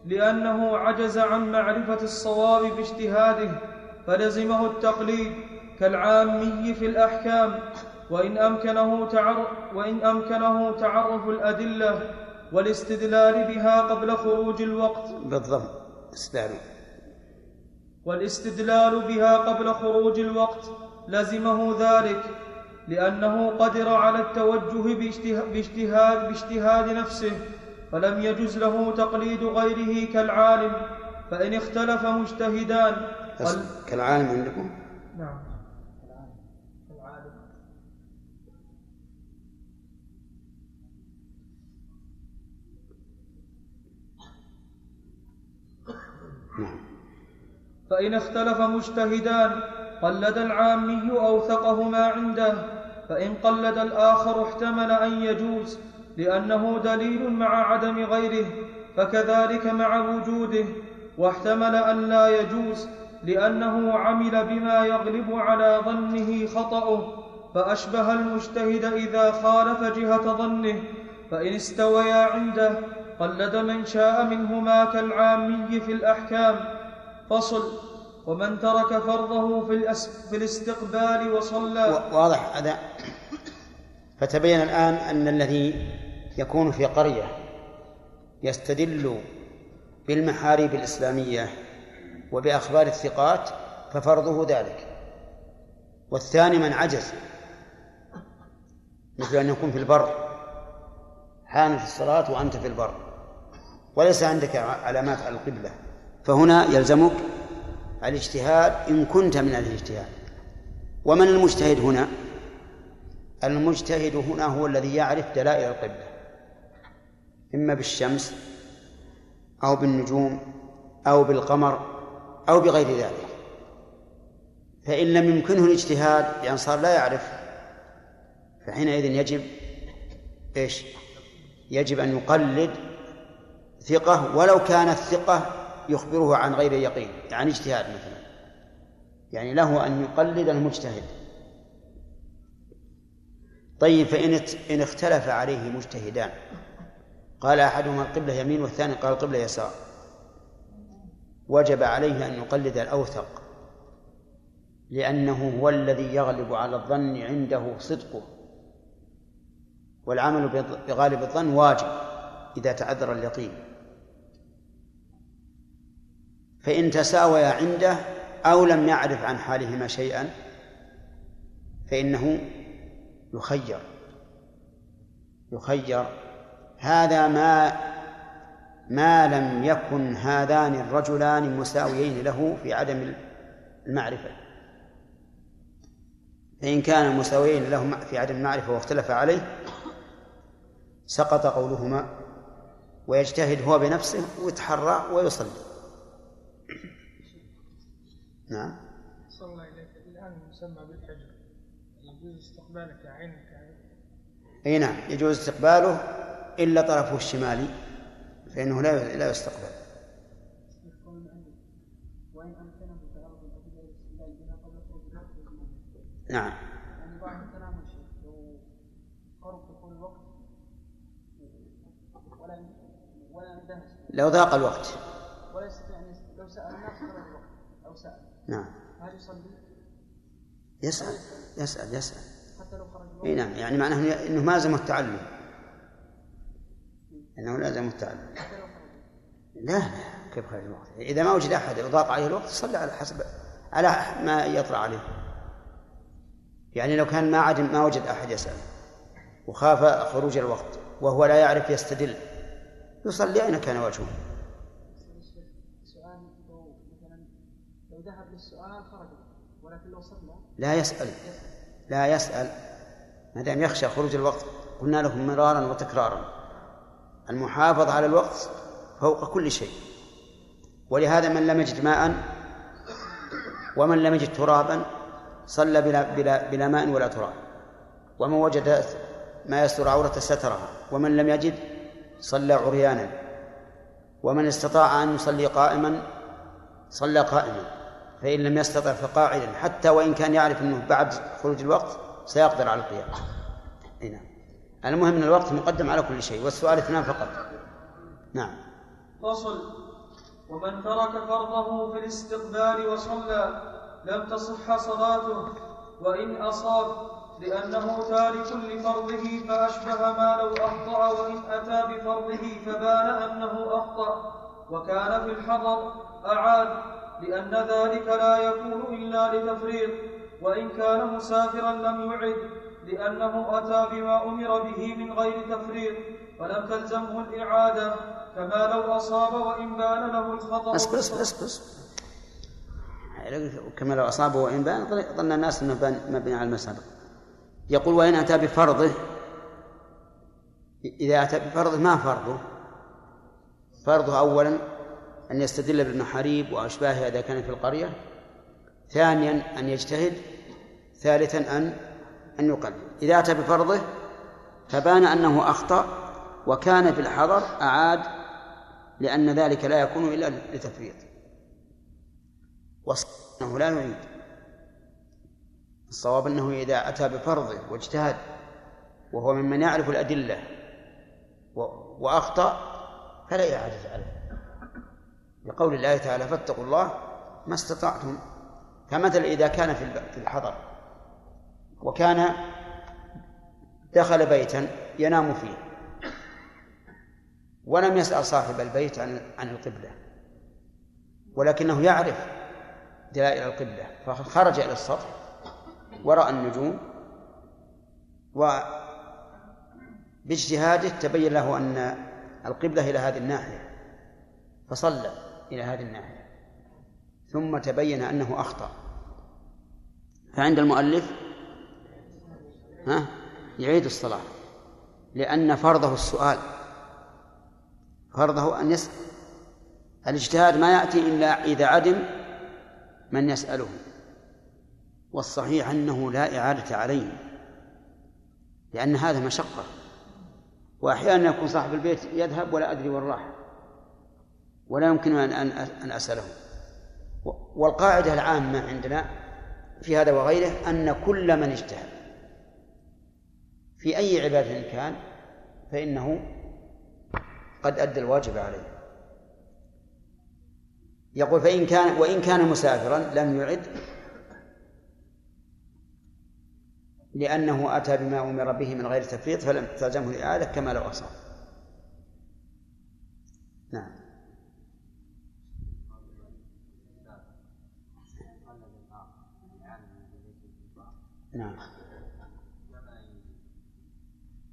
لأنه 0.06 0.76
عجز 0.76 1.18
عن 1.18 1.52
معرفة 1.52 2.02
الصواب 2.02 2.76
باجتهاده 2.76 3.50
فلزمه 4.06 4.66
التقليد 4.66 5.32
كالعامي 5.80 6.74
في 6.74 6.86
الأحكام 6.86 7.58
وإن 8.10 8.38
أمكنه 8.38 9.08
تعرف 9.08 9.46
وإن 9.74 10.04
أمكنه 10.04 10.72
تعرف 10.72 11.28
الأدلة 11.28 12.00
والاستدلال 12.52 13.44
بها 13.54 13.80
قبل 13.80 14.16
خروج 14.16 14.62
الوقت 14.62 15.10
بالضبط 15.24 15.70
استعلم 16.14 16.58
والاستدلال 18.04 19.00
بها 19.00 19.36
قبل 19.38 19.72
خروج 19.74 20.18
الوقت 20.20 20.64
لزمه 21.08 21.76
ذلك 21.80 22.22
لأنه 22.88 23.50
قدر 23.50 23.88
على 23.88 24.18
التوجه 24.20 24.94
باجته- 24.94 25.44
باجتهاد, 25.52 26.28
باجتهاد 26.28 26.88
نفسه 26.96 27.32
فلم 27.92 28.22
يجز 28.22 28.58
له 28.58 28.92
تقليد 28.96 29.42
غيره 29.44 30.12
كالعالم 30.12 30.72
فإن 31.30 31.54
اختلف 31.54 32.06
مجتهدان. 32.06 32.96
كالعالم 33.86 34.28
عندكم؟ 34.28 34.70
نعم. 35.18 35.49
فإن 47.90 48.14
اختلف 48.14 48.60
مجتهدان 48.60 49.60
قلد 50.02 50.38
العامي 50.38 51.10
أوثقه 51.10 51.82
ما 51.82 52.04
عنده 52.06 52.54
فإن 53.08 53.34
قلد 53.42 53.78
الآخر 53.78 54.42
احتمل 54.42 54.90
أن 54.90 55.22
يجوز 55.22 55.78
لأنه 56.16 56.80
دليل 56.84 57.30
مع 57.30 57.72
عدم 57.72 58.04
غيره 58.04 58.46
فكذلك 58.96 59.66
مع 59.66 59.98
وجوده 59.98 60.64
واحتمل 61.18 61.74
أن 61.74 62.08
لا 62.08 62.40
يجوز 62.40 62.88
لأنه 63.24 63.98
عمل 63.98 64.44
بما 64.44 64.86
يغلب 64.86 65.34
على 65.34 65.80
ظنه 65.84 66.46
خطأه 66.46 67.24
فأشبه 67.54 68.12
المجتهد 68.12 68.84
إذا 68.84 69.32
خالف 69.32 69.82
جهة 69.98 70.36
ظنه 70.36 70.82
فإن 71.30 71.54
استويا 71.54 72.24
عنده 72.24 72.70
قلد 73.20 73.56
من 73.56 73.86
شاء 73.86 74.24
منهما 74.24 74.84
كالعامي 74.84 75.80
في 75.80 75.92
الأحكام. 75.92 76.79
فصل 77.30 77.72
ومن 78.26 78.58
ترك 78.58 78.98
فرضه 78.98 79.66
في, 79.66 79.72
الأس 79.72 80.08
في 80.08 80.36
الاستقبال 80.36 81.32
وصلى. 81.32 82.10
واضح 82.12 82.56
هذا. 82.56 82.78
فتبين 84.20 84.60
الآن 84.60 84.94
أن 84.94 85.28
الذي 85.28 85.88
يكون 86.38 86.70
في 86.70 86.84
قرية 86.86 87.24
يستدل 88.42 89.20
بالمحاريب 90.08 90.74
الإسلامية 90.74 91.48
وبأخبار 92.32 92.86
الثقات 92.86 93.48
ففرضه 93.92 94.46
ذلك. 94.58 94.86
والثاني 96.10 96.58
من 96.58 96.72
عجز 96.72 97.12
مثل 99.18 99.36
أن 99.36 99.48
يكون 99.48 99.70
في 99.72 99.78
البر. 99.78 100.28
حانت 101.46 101.82
الصلاة 101.82 102.30
وأنت 102.30 102.56
في 102.56 102.66
البر. 102.66 102.94
وليس 103.96 104.22
عندك 104.22 104.56
علامات 104.56 105.22
على 105.22 105.34
القبلة. 105.34 105.89
فهنا 106.30 106.64
يلزمك 106.64 107.12
الاجتهاد 108.04 108.90
إن 108.90 109.04
كنت 109.04 109.36
من 109.36 109.54
الاجتهاد. 109.54 110.06
ومن 111.04 111.28
المجتهد 111.28 111.80
هنا؟ 111.80 112.08
المجتهد 113.44 114.16
هنا 114.16 114.44
هو 114.44 114.66
الذي 114.66 114.94
يعرف 114.94 115.34
دلائل 115.34 115.70
القبلة. 115.70 116.06
إما 117.54 117.74
بالشمس 117.74 118.34
أو 119.64 119.76
بالنجوم 119.76 120.40
أو 121.06 121.24
بالقمر 121.24 121.86
أو 122.48 122.60
بغير 122.60 122.86
ذلك. 122.86 123.28
فإن 124.86 125.06
لم 125.06 125.30
يمكنه 125.30 125.64
الاجتهاد 125.64 126.44
لأن 126.44 126.56
صار 126.56 126.80
لا 126.80 126.94
يعرف 126.94 127.32
فحينئذ 128.66 129.04
يجب 129.04 129.42
إيش؟ 130.56 130.84
يجب 131.70 131.98
أن 131.98 132.16
يقلد 132.16 132.70
ثقة 133.80 134.36
ولو 134.36 134.58
كان 134.64 134.88
الثقة 134.88 135.59
يخبره 135.88 136.36
عن 136.36 136.54
غير 136.54 136.72
يقين 136.72 137.08
يعني 137.30 137.50
اجتهاد 137.50 137.84
مثلا. 137.84 138.20
يعني 139.32 139.54
له 139.54 139.86
أن 139.86 140.02
يقلد 140.02 140.48
المجتهد. 140.48 141.02
طيب 143.80 144.06
فإن 144.06 144.40
إن 144.70 144.80
اختلف 144.80 145.28
عليه 145.28 145.70
مجتهدان. 145.70 146.30
قال 147.40 147.60
أحدهما 147.60 148.02
القبلة 148.02 148.32
يمين 148.32 148.62
والثاني 148.62 148.94
قال 148.94 149.12
القبلة 149.12 149.38
يسار. 149.38 149.70
وجب 151.48 151.82
عليه 151.82 152.26
أن 152.26 152.32
يقلد 152.32 152.78
الأوثق 152.78 153.42
لأنه 154.90 155.60
هو 155.60 155.68
الذي 155.68 156.14
يغلب 156.14 156.54
على 156.54 156.76
الظن 156.76 157.16
عنده 157.16 157.78
صدقه. 157.78 158.22
والعمل 160.06 160.48
بغالب 160.88 161.22
الظن 161.22 161.48
واجب 161.48 161.86
إذا 162.56 162.72
تعذر 162.72 163.12
اليقين. 163.12 163.69
فإن 166.62 166.90
تساويا 166.90 167.48
عنده 167.48 167.96
أو 168.46 168.64
لم 168.64 168.88
يعرف 168.88 169.24
عن 169.24 169.38
حالهما 169.38 169.86
شيئا 169.86 170.30
فإنه 171.90 172.40
يخير. 173.34 173.78
يخير. 175.52 176.04
هذا 176.78 177.28
ما 177.28 177.72
ما 178.90 179.26
لم 179.26 179.64
يكن 179.64 180.16
هذان 180.16 180.74
الرجلان 180.74 181.56
مساويين 181.56 182.24
له 182.24 182.56
في 182.62 182.72
عدم 182.72 183.12
المعرفة. 183.86 184.30
فإن 186.62 186.82
كان 186.82 187.16
مساويين 187.16 187.70
له 187.70 187.90
في 188.10 188.18
عدم 188.18 188.36
المعرفة 188.36 188.72
واختلف 188.72 189.10
عليه 189.10 189.58
سقط 191.06 191.46
قولهما 191.46 192.06
ويجتهد 193.06 193.62
هو 193.62 193.78
بنفسه 193.78 194.24
ويتحرى 194.44 195.06
ويصلي. 195.12 195.69
نعم. 198.50 198.76
صلى 199.28 199.52
الله 199.52 199.68
إليك. 199.68 199.88
الآن 200.06 200.32
يسمى 200.50 200.84
بالحجر. 200.88 201.30
يجوز 202.02 202.38
استقبالك 202.38 203.06
عينك 203.06 203.50
أي 204.66 204.78
نعم 204.78 205.10
يجوز 205.10 205.38
استقباله 205.38 205.94
إلا 206.58 206.80
طرفه 206.82 207.16
الشمالي 207.16 207.68
فإنه 208.54 208.82
لا 208.82 209.16
لا 209.16 209.30
يستقبل. 209.30 209.80
وإن 212.34 212.54
أمكنه 212.54 212.98
تعرض 213.14 213.44
الأدلة 224.10 225.09
نعم. 228.50 228.66
هل 229.00 229.16
يصلي؟ 229.16 229.40
يسأل 230.82 231.14
يسأل 231.56 231.94
يسأل. 231.94 232.22
حتى 232.60 232.76
لو 232.76 232.88
خرج؟ 232.88 233.26
إي 233.26 233.34
نعم 233.34 233.52
يعني 233.52 233.78
معناه 233.78 234.26
انه 234.26 234.42
ما 234.42 234.56
لزم 234.56 234.74
التعلم. 234.74 235.18
إنه 237.38 237.58
لازم 237.58 237.88
التعلم. 237.88 238.34
لا 239.54 239.72
لا 239.72 239.82
كيف 240.34 240.46
خرج 240.46 240.64
الوقت 240.64 240.88
إذا 240.98 241.22
ما 241.22 241.32
وجد 241.32 241.52
أحد 241.52 241.80
وضاق 241.80 242.06
عليه 242.10 242.26
الوقت 242.26 242.48
صلى 242.48 242.78
على 242.78 242.92
حسب 242.92 243.22
على 243.72 243.88
ما 244.24 244.46
يطرأ 244.46 244.76
عليه. 244.76 245.02
يعني 246.74 246.96
لو 246.96 247.06
كان 247.06 247.30
ما 247.30 247.38
عدم 247.38 247.72
ما 247.72 247.84
وجد 247.84 248.02
أحد 248.02 248.30
يسأل 248.30 248.56
وخاف 249.46 250.12
خروج 250.12 250.38
الوقت 250.38 250.78
وهو 251.00 251.24
لا 251.24 251.34
يعرف 251.34 251.70
يستدل 251.70 252.14
يصلي 253.06 253.42
أين 253.42 253.60
كان 253.60 253.76
وجهه 253.76 254.06
السؤال 255.82 256.20
لو 256.48 256.76
مثلا 256.92 257.26
للسؤال 258.40 258.84
خرج 258.92 259.08
ولكن 259.62 259.90
لو 259.90 260.00
صلى 260.00 260.34
لا 260.58 260.74
يسأل. 260.74 261.08
لا 261.88 262.06
يسأل. 262.06 262.50
ما 263.36 263.42
دام 263.42 263.62
يخشى 263.62 263.88
خروج 263.88 264.14
الوقت 264.14 264.44
قلنا 264.80 265.02
له 265.02 265.16
مرارا 265.16 265.60
وتكرارا. 265.60 266.24
المحافظة 267.30 267.92
على 267.92 268.06
الوقت 268.06 268.50
فوق 269.00 269.32
كل 269.32 269.50
شيء. 269.50 269.70
ولهذا 270.90 271.28
من 271.28 271.46
لم 271.46 271.60
يجد 271.60 271.84
ماء 271.84 272.14
ومن 273.76 274.02
لم 274.02 274.14
يجد 274.14 274.32
ترابا 274.32 274.82
صلى 275.46 275.82
بلا, 275.82 276.14
بلا, 276.14 276.50
بلا 276.50 276.68
ماء 276.68 276.88
ولا 276.88 277.08
تراب. 277.08 277.34
ومن 278.18 278.34
وجد 278.34 278.84
ما 279.46 279.64
يستر 279.64 279.88
عورة 279.88 280.12
سترها. 280.18 280.68
ومن 280.92 281.16
لم 281.16 281.28
يجد 281.28 281.54
صلى 282.20 282.54
عريانا. 282.54 283.10
ومن 284.22 284.46
استطاع 284.46 285.02
أن 285.02 285.14
يصلي 285.14 285.46
قائما 285.46 286.02
صلى 286.90 287.20
قائما. 287.20 287.79
فإن 288.22 288.40
لم 288.40 288.58
يستطع 288.58 288.92
فقاعدا 288.92 289.52
حتى 289.52 289.88
وإن 289.88 290.14
كان 290.14 290.34
يعرف 290.34 290.62
أنه 290.62 290.86
بعد 290.88 291.14
خروج 291.42 291.60
الوقت 291.60 291.98
سيقدر 292.26 292.68
على 292.68 292.80
القيام. 292.80 293.08
نعم. 294.02 294.30
المهم 294.84 295.16
أن 295.16 295.22
الوقت 295.22 295.52
مقدم 295.52 295.90
على 295.90 296.02
كل 296.02 296.22
شيء 296.22 296.44
والسؤال 296.44 296.78
اثنان 296.78 297.02
فقط. 297.02 297.28
نعم. 298.34 298.56
فصل. 299.22 299.80
ومن 300.50 300.82
ترك 300.84 301.10
فرضه 301.10 301.92
في 301.92 301.98
الاستقبال 301.98 302.88
وصلى 302.88 303.62
لم 304.04 304.24
تصح 304.24 304.76
صلاته 304.76 305.48
وإن 306.00 306.42
أصاب 306.42 307.10
لأنه 307.40 308.02
تارك 308.08 308.52
لفرضه 308.52 309.46
فأشبه 309.48 310.12
ما 310.12 310.36
لو 310.40 310.54
أخطأ 310.54 311.22
وإن 311.22 311.42
أتى 311.50 311.94
بفرضه 311.94 312.58
فبان 312.66 313.06
أنه 313.06 313.66
أخطأ 313.68 314.32
وكان 314.70 315.24
في 315.24 315.30
الحضر 315.30 315.92
أعاد. 316.26 316.99
لأن 317.22 317.54
ذلك 317.54 318.06
لا 318.06 318.38
يكون 318.38 318.94
إلا 318.94 319.34
لتفريط 319.34 319.90
وإن 320.42 320.68
كان 320.68 321.06
مسافرا 321.06 321.72
لم 321.72 322.12
يعد 322.12 322.36
لأنه 322.86 323.58
أتى 323.58 323.94
بما 323.94 324.22
أمر 324.24 324.62
به 324.62 324.94
من 324.94 325.12
غير 325.12 325.56
تفريط 325.56 325.96
ولم 326.40 326.66
تلزمه 326.70 327.20
الإعادة 327.20 327.94
كما 328.34 328.70
لو 328.72 328.80
أصاب 328.96 329.34
وإن 329.34 329.76
بان 329.76 330.10
له 330.10 330.32
الخطأ 330.32 330.76
اصبر 330.76 330.98
اصبر 330.98 331.22
اصبر 331.22 331.80
كما 333.76 333.94
لو 333.94 334.08
أصابه 334.08 334.38
وإن 334.40 334.64
بان 334.64 335.04
ظن 335.16 335.32
الناس 335.32 335.62
أنه 335.62 336.00
مبني 336.08 336.34
على 336.34 336.44
المسابق 336.44 336.82
يقول 337.70 337.94
وإن 337.94 338.14
أتى 338.14 338.38
بفرضه 338.38 338.90
إذا 340.84 341.22
أتى 341.22 341.38
بفرضه 341.38 341.76
ما 341.76 341.96
فرضه؟ 341.96 342.38
فرضه 343.86 344.18
أولا 344.18 344.58
أن 345.30 345.42
يستدل 345.42 345.84
بالمحاريب 345.84 346.52
وأشباهها 346.52 347.08
إذا 347.08 347.20
كان 347.20 347.42
في 347.42 347.48
القرية. 347.48 347.90
ثانيا 348.88 349.58
أن 349.58 349.68
يجتهد. 349.68 350.12
ثالثا 350.94 351.56
أن 351.56 351.76
أن 352.40 352.48
يقلد 352.48 352.74
إذا 353.02 353.18
أتى 353.18 353.34
بفرضه 353.34 353.80
فبان 354.68 355.04
أنه 355.04 355.50
أخطأ 355.50 355.86
وكان 356.46 356.94
في 356.94 357.00
الحضر 357.00 357.42
أعاد 357.62 358.00
لأن 359.00 359.30
ذلك 359.30 359.64
لا 359.64 359.80
يكون 359.80 360.08
إلا 360.14 360.30
لتفريط. 360.30 360.94
وأنه 362.84 363.58
لا 363.58 363.70
يعيد. 363.70 363.96
الصواب 365.88 366.26
أنه 366.26 366.50
إذا 366.50 366.88
أتى 366.88 367.08
بفرضه 367.08 367.70
واجتهد 367.70 368.16
وهو 369.12 369.34
ممن 369.34 369.62
يعرف 369.62 369.90
الأدلة 369.90 370.42
وأخطأ 372.00 372.70
فلا 373.30 373.56
إعادة 373.56 373.90
عليه. 373.92 374.19
لقول 375.44 375.74
الله 375.74 375.96
تعالى 375.96 376.28
فاتقوا 376.28 376.64
الله 376.64 376.94
ما 377.46 377.54
استطعتم. 377.54 378.18
كمثل 378.90 379.18
إذا 379.22 379.48
كان 379.48 379.74
في 380.12 380.18
الحضر 380.18 380.54
وكان 381.80 382.34
دخل 383.94 384.26
بيتا 384.26 384.68
ينام 384.98 385.34
فيه 385.34 385.56
ولم 387.64 387.96
يسأل 387.96 388.24
صاحب 388.24 388.60
البيت 388.60 388.98
عن 388.98 389.20
عن 389.38 389.48
القبلة 389.48 389.90
ولكنه 391.34 391.82
يعرف 391.82 392.26
دلائل 393.12 393.42
القبلة 393.42 393.86
فخرج 394.06 394.60
إلى 394.60 394.72
السطح 394.72 395.06
ورأى 396.04 396.30
النجوم 396.30 396.78
وباجتهاده 400.24 400.88
تبين 400.88 401.32
له 401.32 401.56
أن 401.56 401.96
القبلة 402.46 402.90
إلى 402.90 402.98
هذه 402.98 403.18
الناحية 403.18 403.70
فصلى. 404.70 405.29
إلى 405.52 405.62
هذه 405.62 405.80
الناحية. 405.80 406.30
ثم 407.28 407.58
تبين 407.58 408.02
أنه 408.02 408.40
أخطأ. 408.40 408.70
فعند 410.34 410.58
المؤلف 410.58 411.12
ها 412.86 413.06
يعيد 413.58 413.84
الصلاة 413.84 414.20
لأن 415.14 415.56
فرضه 415.56 415.94
السؤال. 415.94 416.38
فرضه 418.14 418.60
أن 418.60 418.70
يسأل 418.70 418.92
الاجتهاد 420.06 420.56
ما 420.56 420.72
يأتي 420.72 420.98
إلا 420.98 421.44
إذا 421.44 421.66
عدم 421.66 421.98
من 423.12 423.30
يسأله. 423.30 423.68
والصحيح 425.12 425.70
أنه 425.70 426.12
لا 426.12 426.38
إعادة 426.38 426.76
عليه 426.76 427.12
لأن 428.74 428.96
هذا 428.96 429.20
مشقة. 429.20 429.64
وأحيانا 430.80 431.30
يكون 431.30 431.48
صاحب 431.48 431.74
البيت 431.74 432.04
يذهب 432.04 432.52
ولا 432.52 432.72
أدري 432.72 432.88
وين 432.88 433.02
راح. 433.02 433.39
ولا 434.70 434.86
يمكن 434.86 435.16
أن 435.16 435.32
أن 435.32 435.50
أن 435.82 435.92
أسأله 435.92 436.22
والقاعدة 437.56 438.14
العامة 438.14 438.68
عندنا 438.68 439.04
في 439.82 439.96
هذا 439.96 440.12
وغيره 440.12 440.70
أن 440.70 440.92
كل 441.06 441.36
من 441.36 441.50
اجتهد. 441.50 441.88
في 443.78 443.96
أي 443.96 444.20
عبادة 444.20 444.70
كان 444.72 444.94
فإنه 445.72 446.20
قد 447.62 447.78
أدى 447.78 448.00
الواجب 448.00 448.36
عليه. 448.38 448.80
يقول 451.14 451.40
فإن 451.40 451.66
كان 451.66 451.96
وإن 452.00 452.20
كان 452.20 452.48
مسافرا 452.48 452.98
لم 452.98 453.40
يعد 453.40 453.66
لأنه 457.14 457.76
أتى 457.76 457.96
بما 457.96 458.20
أمر 458.20 458.52
به 458.52 458.74
من 458.74 458.86
غير 458.86 459.02
تفريط 459.02 459.40
فلم 459.40 459.66
تلزمه 459.76 460.10
الإعادة 460.10 460.44
كما 460.44 460.72
لو 460.72 460.80
أصاب 460.80 461.10
نعم 463.72 464.00
نعم. 471.32 471.56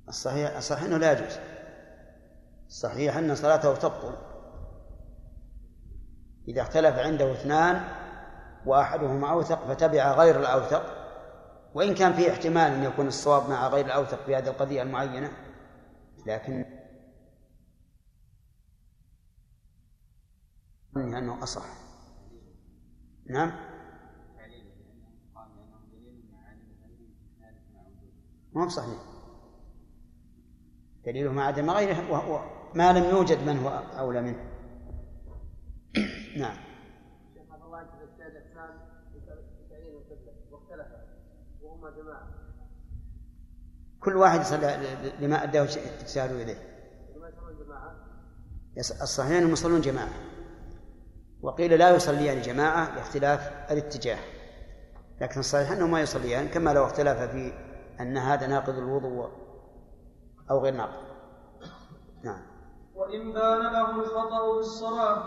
الصحيح 0.07 0.55
الصحيح 0.57 0.83
إنه 0.83 0.97
لا 0.97 1.11
يجوز. 1.11 1.37
الصحيح 2.67 3.17
أن 3.17 3.35
صلاته 3.35 3.75
تبطل. 3.75 4.15
إذا 6.47 6.61
اختلف 6.61 6.99
عنده 6.99 7.31
اثنان 7.31 7.81
وأحدهما 8.65 9.31
أوثق 9.31 9.67
فتبع 9.67 10.11
غير 10.11 10.39
الأوثق 10.39 10.97
وإن 11.73 11.95
كان 11.95 12.13
في 12.13 12.31
احتمال 12.31 12.71
أن 12.71 12.83
يكون 12.83 13.07
الصواب 13.07 13.49
مع 13.49 13.67
غير 13.67 13.85
الأوثق 13.85 14.25
في 14.25 14.35
هذه 14.35 14.47
القضية 14.47 14.81
المعينة 14.81 15.31
لكن 16.25 16.65
انه 20.97 21.43
أصح. 21.43 21.65
نعم. 23.29 23.66
ما 28.53 28.63
هو 28.63 28.69
صحيح 28.69 28.99
دليله 31.05 31.31
ما 31.31 31.43
عدم 31.43 31.69
غيره 31.69 32.11
وهو 32.11 32.57
ما 32.75 32.93
لم 32.93 33.03
يوجد 33.03 33.37
من 33.47 33.57
هو 33.57 33.69
أولى 33.99 34.21
منه. 34.21 34.57
نعم. 36.37 36.57
كل 43.99 44.15
واحد 44.15 44.41
يصلي 44.41 44.97
لما 45.19 45.43
أداه 45.43 45.63
اجتهاد 45.63 46.31
إليه. 46.31 46.77
الصحيح 48.77 49.37
أنهم 49.37 49.51
يصلون 49.51 49.81
جماعة؟ 49.81 50.09
وقيل 51.41 51.79
لا 51.79 51.95
يصليان 51.95 52.41
جماعة 52.41 52.95
لاختلاف 52.95 53.71
الاتجاه. 53.71 54.19
لكن 55.21 55.39
الصحيح 55.39 55.71
أنه 55.71 55.87
ما 55.87 56.01
يصليان 56.01 56.47
كما 56.47 56.73
لو 56.73 56.85
اختلف 56.85 57.19
في 57.19 57.66
أن 58.01 58.17
هذا 58.17 58.47
ناقض 58.47 58.77
الوضوء 58.77 59.29
أو 60.51 60.59
غير 60.59 60.73
ناقض. 60.73 61.07
نعم. 62.23 62.41
وإن 62.95 63.31
بان 63.33 63.59
له 63.59 63.91
الخطأ 63.91 64.53
في 64.53 64.59
الصلاة 64.59 65.23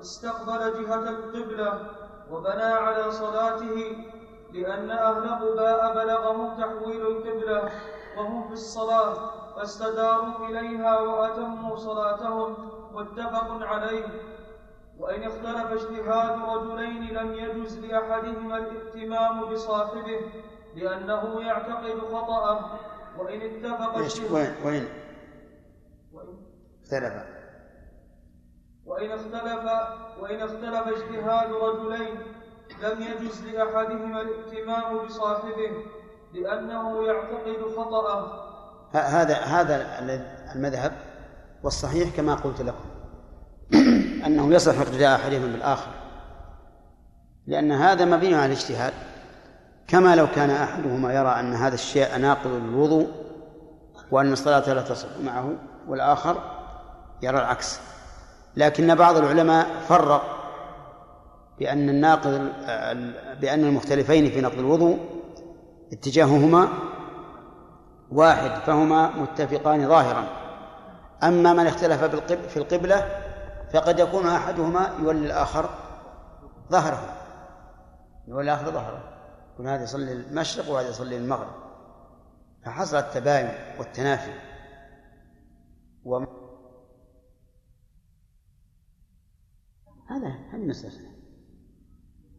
استقبل 0.00 0.82
جهة 0.82 1.10
القبلة 1.10 1.90
وبنى 2.30 2.62
على 2.62 3.10
صلاته 3.10 4.04
لأن 4.52 4.90
أهل 4.90 5.28
قباء 5.28 5.94
بلغهم 5.94 6.56
تحويل 6.56 7.06
القبلة 7.06 7.70
وهم 8.16 8.46
في 8.46 8.52
الصلاة 8.52 9.14
فاستداروا 9.56 10.46
إليها 10.46 11.00
وأتموا 11.00 11.76
صلاتهم 11.76 12.70
متفق 12.92 13.66
عليه. 13.66 14.06
وإن 14.98 15.22
اختلف 15.22 15.72
اجتهاد 15.72 16.38
رجلين 16.48 17.14
لم 17.14 17.32
يجز 17.32 17.78
لأحدهما 17.78 18.56
الائتمام 18.56 19.44
بصاحبه. 19.44 20.20
لأنه 20.78 21.40
يعتقد 21.40 21.98
خطأه. 22.12 22.78
وإن 23.18 23.40
اتفق 23.40 23.96
وين؟ 24.32 24.54
وين؟ 24.64 24.88
اختلف. 26.82 27.12
وإن 28.86 29.10
اختلف 29.10 29.64
وإن 30.20 30.40
اختلف 30.40 30.96
اجتهاد 30.96 31.50
رجلين 31.52 32.16
لم 32.82 33.02
يجز 33.02 33.44
لأحدهما 33.44 34.20
الائتمام 34.20 35.06
بصاحبه 35.06 35.84
لأنه 36.34 37.06
يعتقد 37.06 37.76
خطأه. 37.76 38.48
هذا 38.92 39.34
هذا 39.34 39.98
المذهب 40.54 40.92
والصحيح 41.62 42.16
كما 42.16 42.34
قلت 42.34 42.60
لكم. 42.60 42.88
أنه 44.26 44.54
يصح 44.54 44.78
اقتداء 44.78 45.14
أحدهما 45.14 45.46
بالآخر. 45.46 45.90
لأن 47.46 47.72
هذا 47.72 48.04
مبني 48.04 48.34
على 48.34 48.46
الاجتهاد. 48.46 48.92
كما 49.88 50.16
لو 50.16 50.26
كان 50.26 50.50
أحدهما 50.50 51.12
يرى 51.12 51.28
أن 51.28 51.54
هذا 51.54 51.74
الشيء 51.74 52.16
ناقض 52.18 52.46
للوضوء 52.46 53.08
وأن 54.10 54.32
الصلاة 54.32 54.74
لا 54.74 54.82
تصح 54.82 55.08
معه 55.24 55.52
والآخر 55.88 56.36
يرى 57.22 57.38
العكس. 57.38 57.80
لكن 58.56 58.94
بعض 58.94 59.16
العلماء 59.16 59.66
فرق 59.88 60.22
بأن 61.58 61.88
الناقض 61.88 62.52
بأن 63.40 63.64
المختلفين 63.64 64.30
في 64.30 64.40
نقض 64.40 64.58
الوضوء 64.58 64.98
اتجاههما 65.92 66.68
واحد 68.12 68.50
فهما 68.60 69.10
متفقان 69.10 69.88
ظاهرا. 69.88 70.24
أما 71.22 71.52
من 71.52 71.66
اختلف 71.66 72.04
في 72.48 72.56
القبلة 72.56 73.06
فقد 73.74 73.98
يكون 73.98 74.26
أحدهما 74.26 74.90
يولي 75.02 75.26
الآخر 75.26 75.68
ظهره 76.70 77.00
يولي 78.28 78.42
الآخر 78.42 78.70
ظهره. 78.70 79.17
يكون 79.58 79.70
هذا 79.70 79.82
يصلي 79.82 80.12
المشرق 80.12 80.70
وهذا 80.70 80.88
يصلي 80.88 81.16
المغرب. 81.16 81.54
فحصل 82.64 82.96
التباين 82.96 83.78
والتنافي. 83.78 84.32
و... 86.04 86.16
هذا 90.08 90.28
هذه 90.28 90.66
مسألة. 90.66 91.12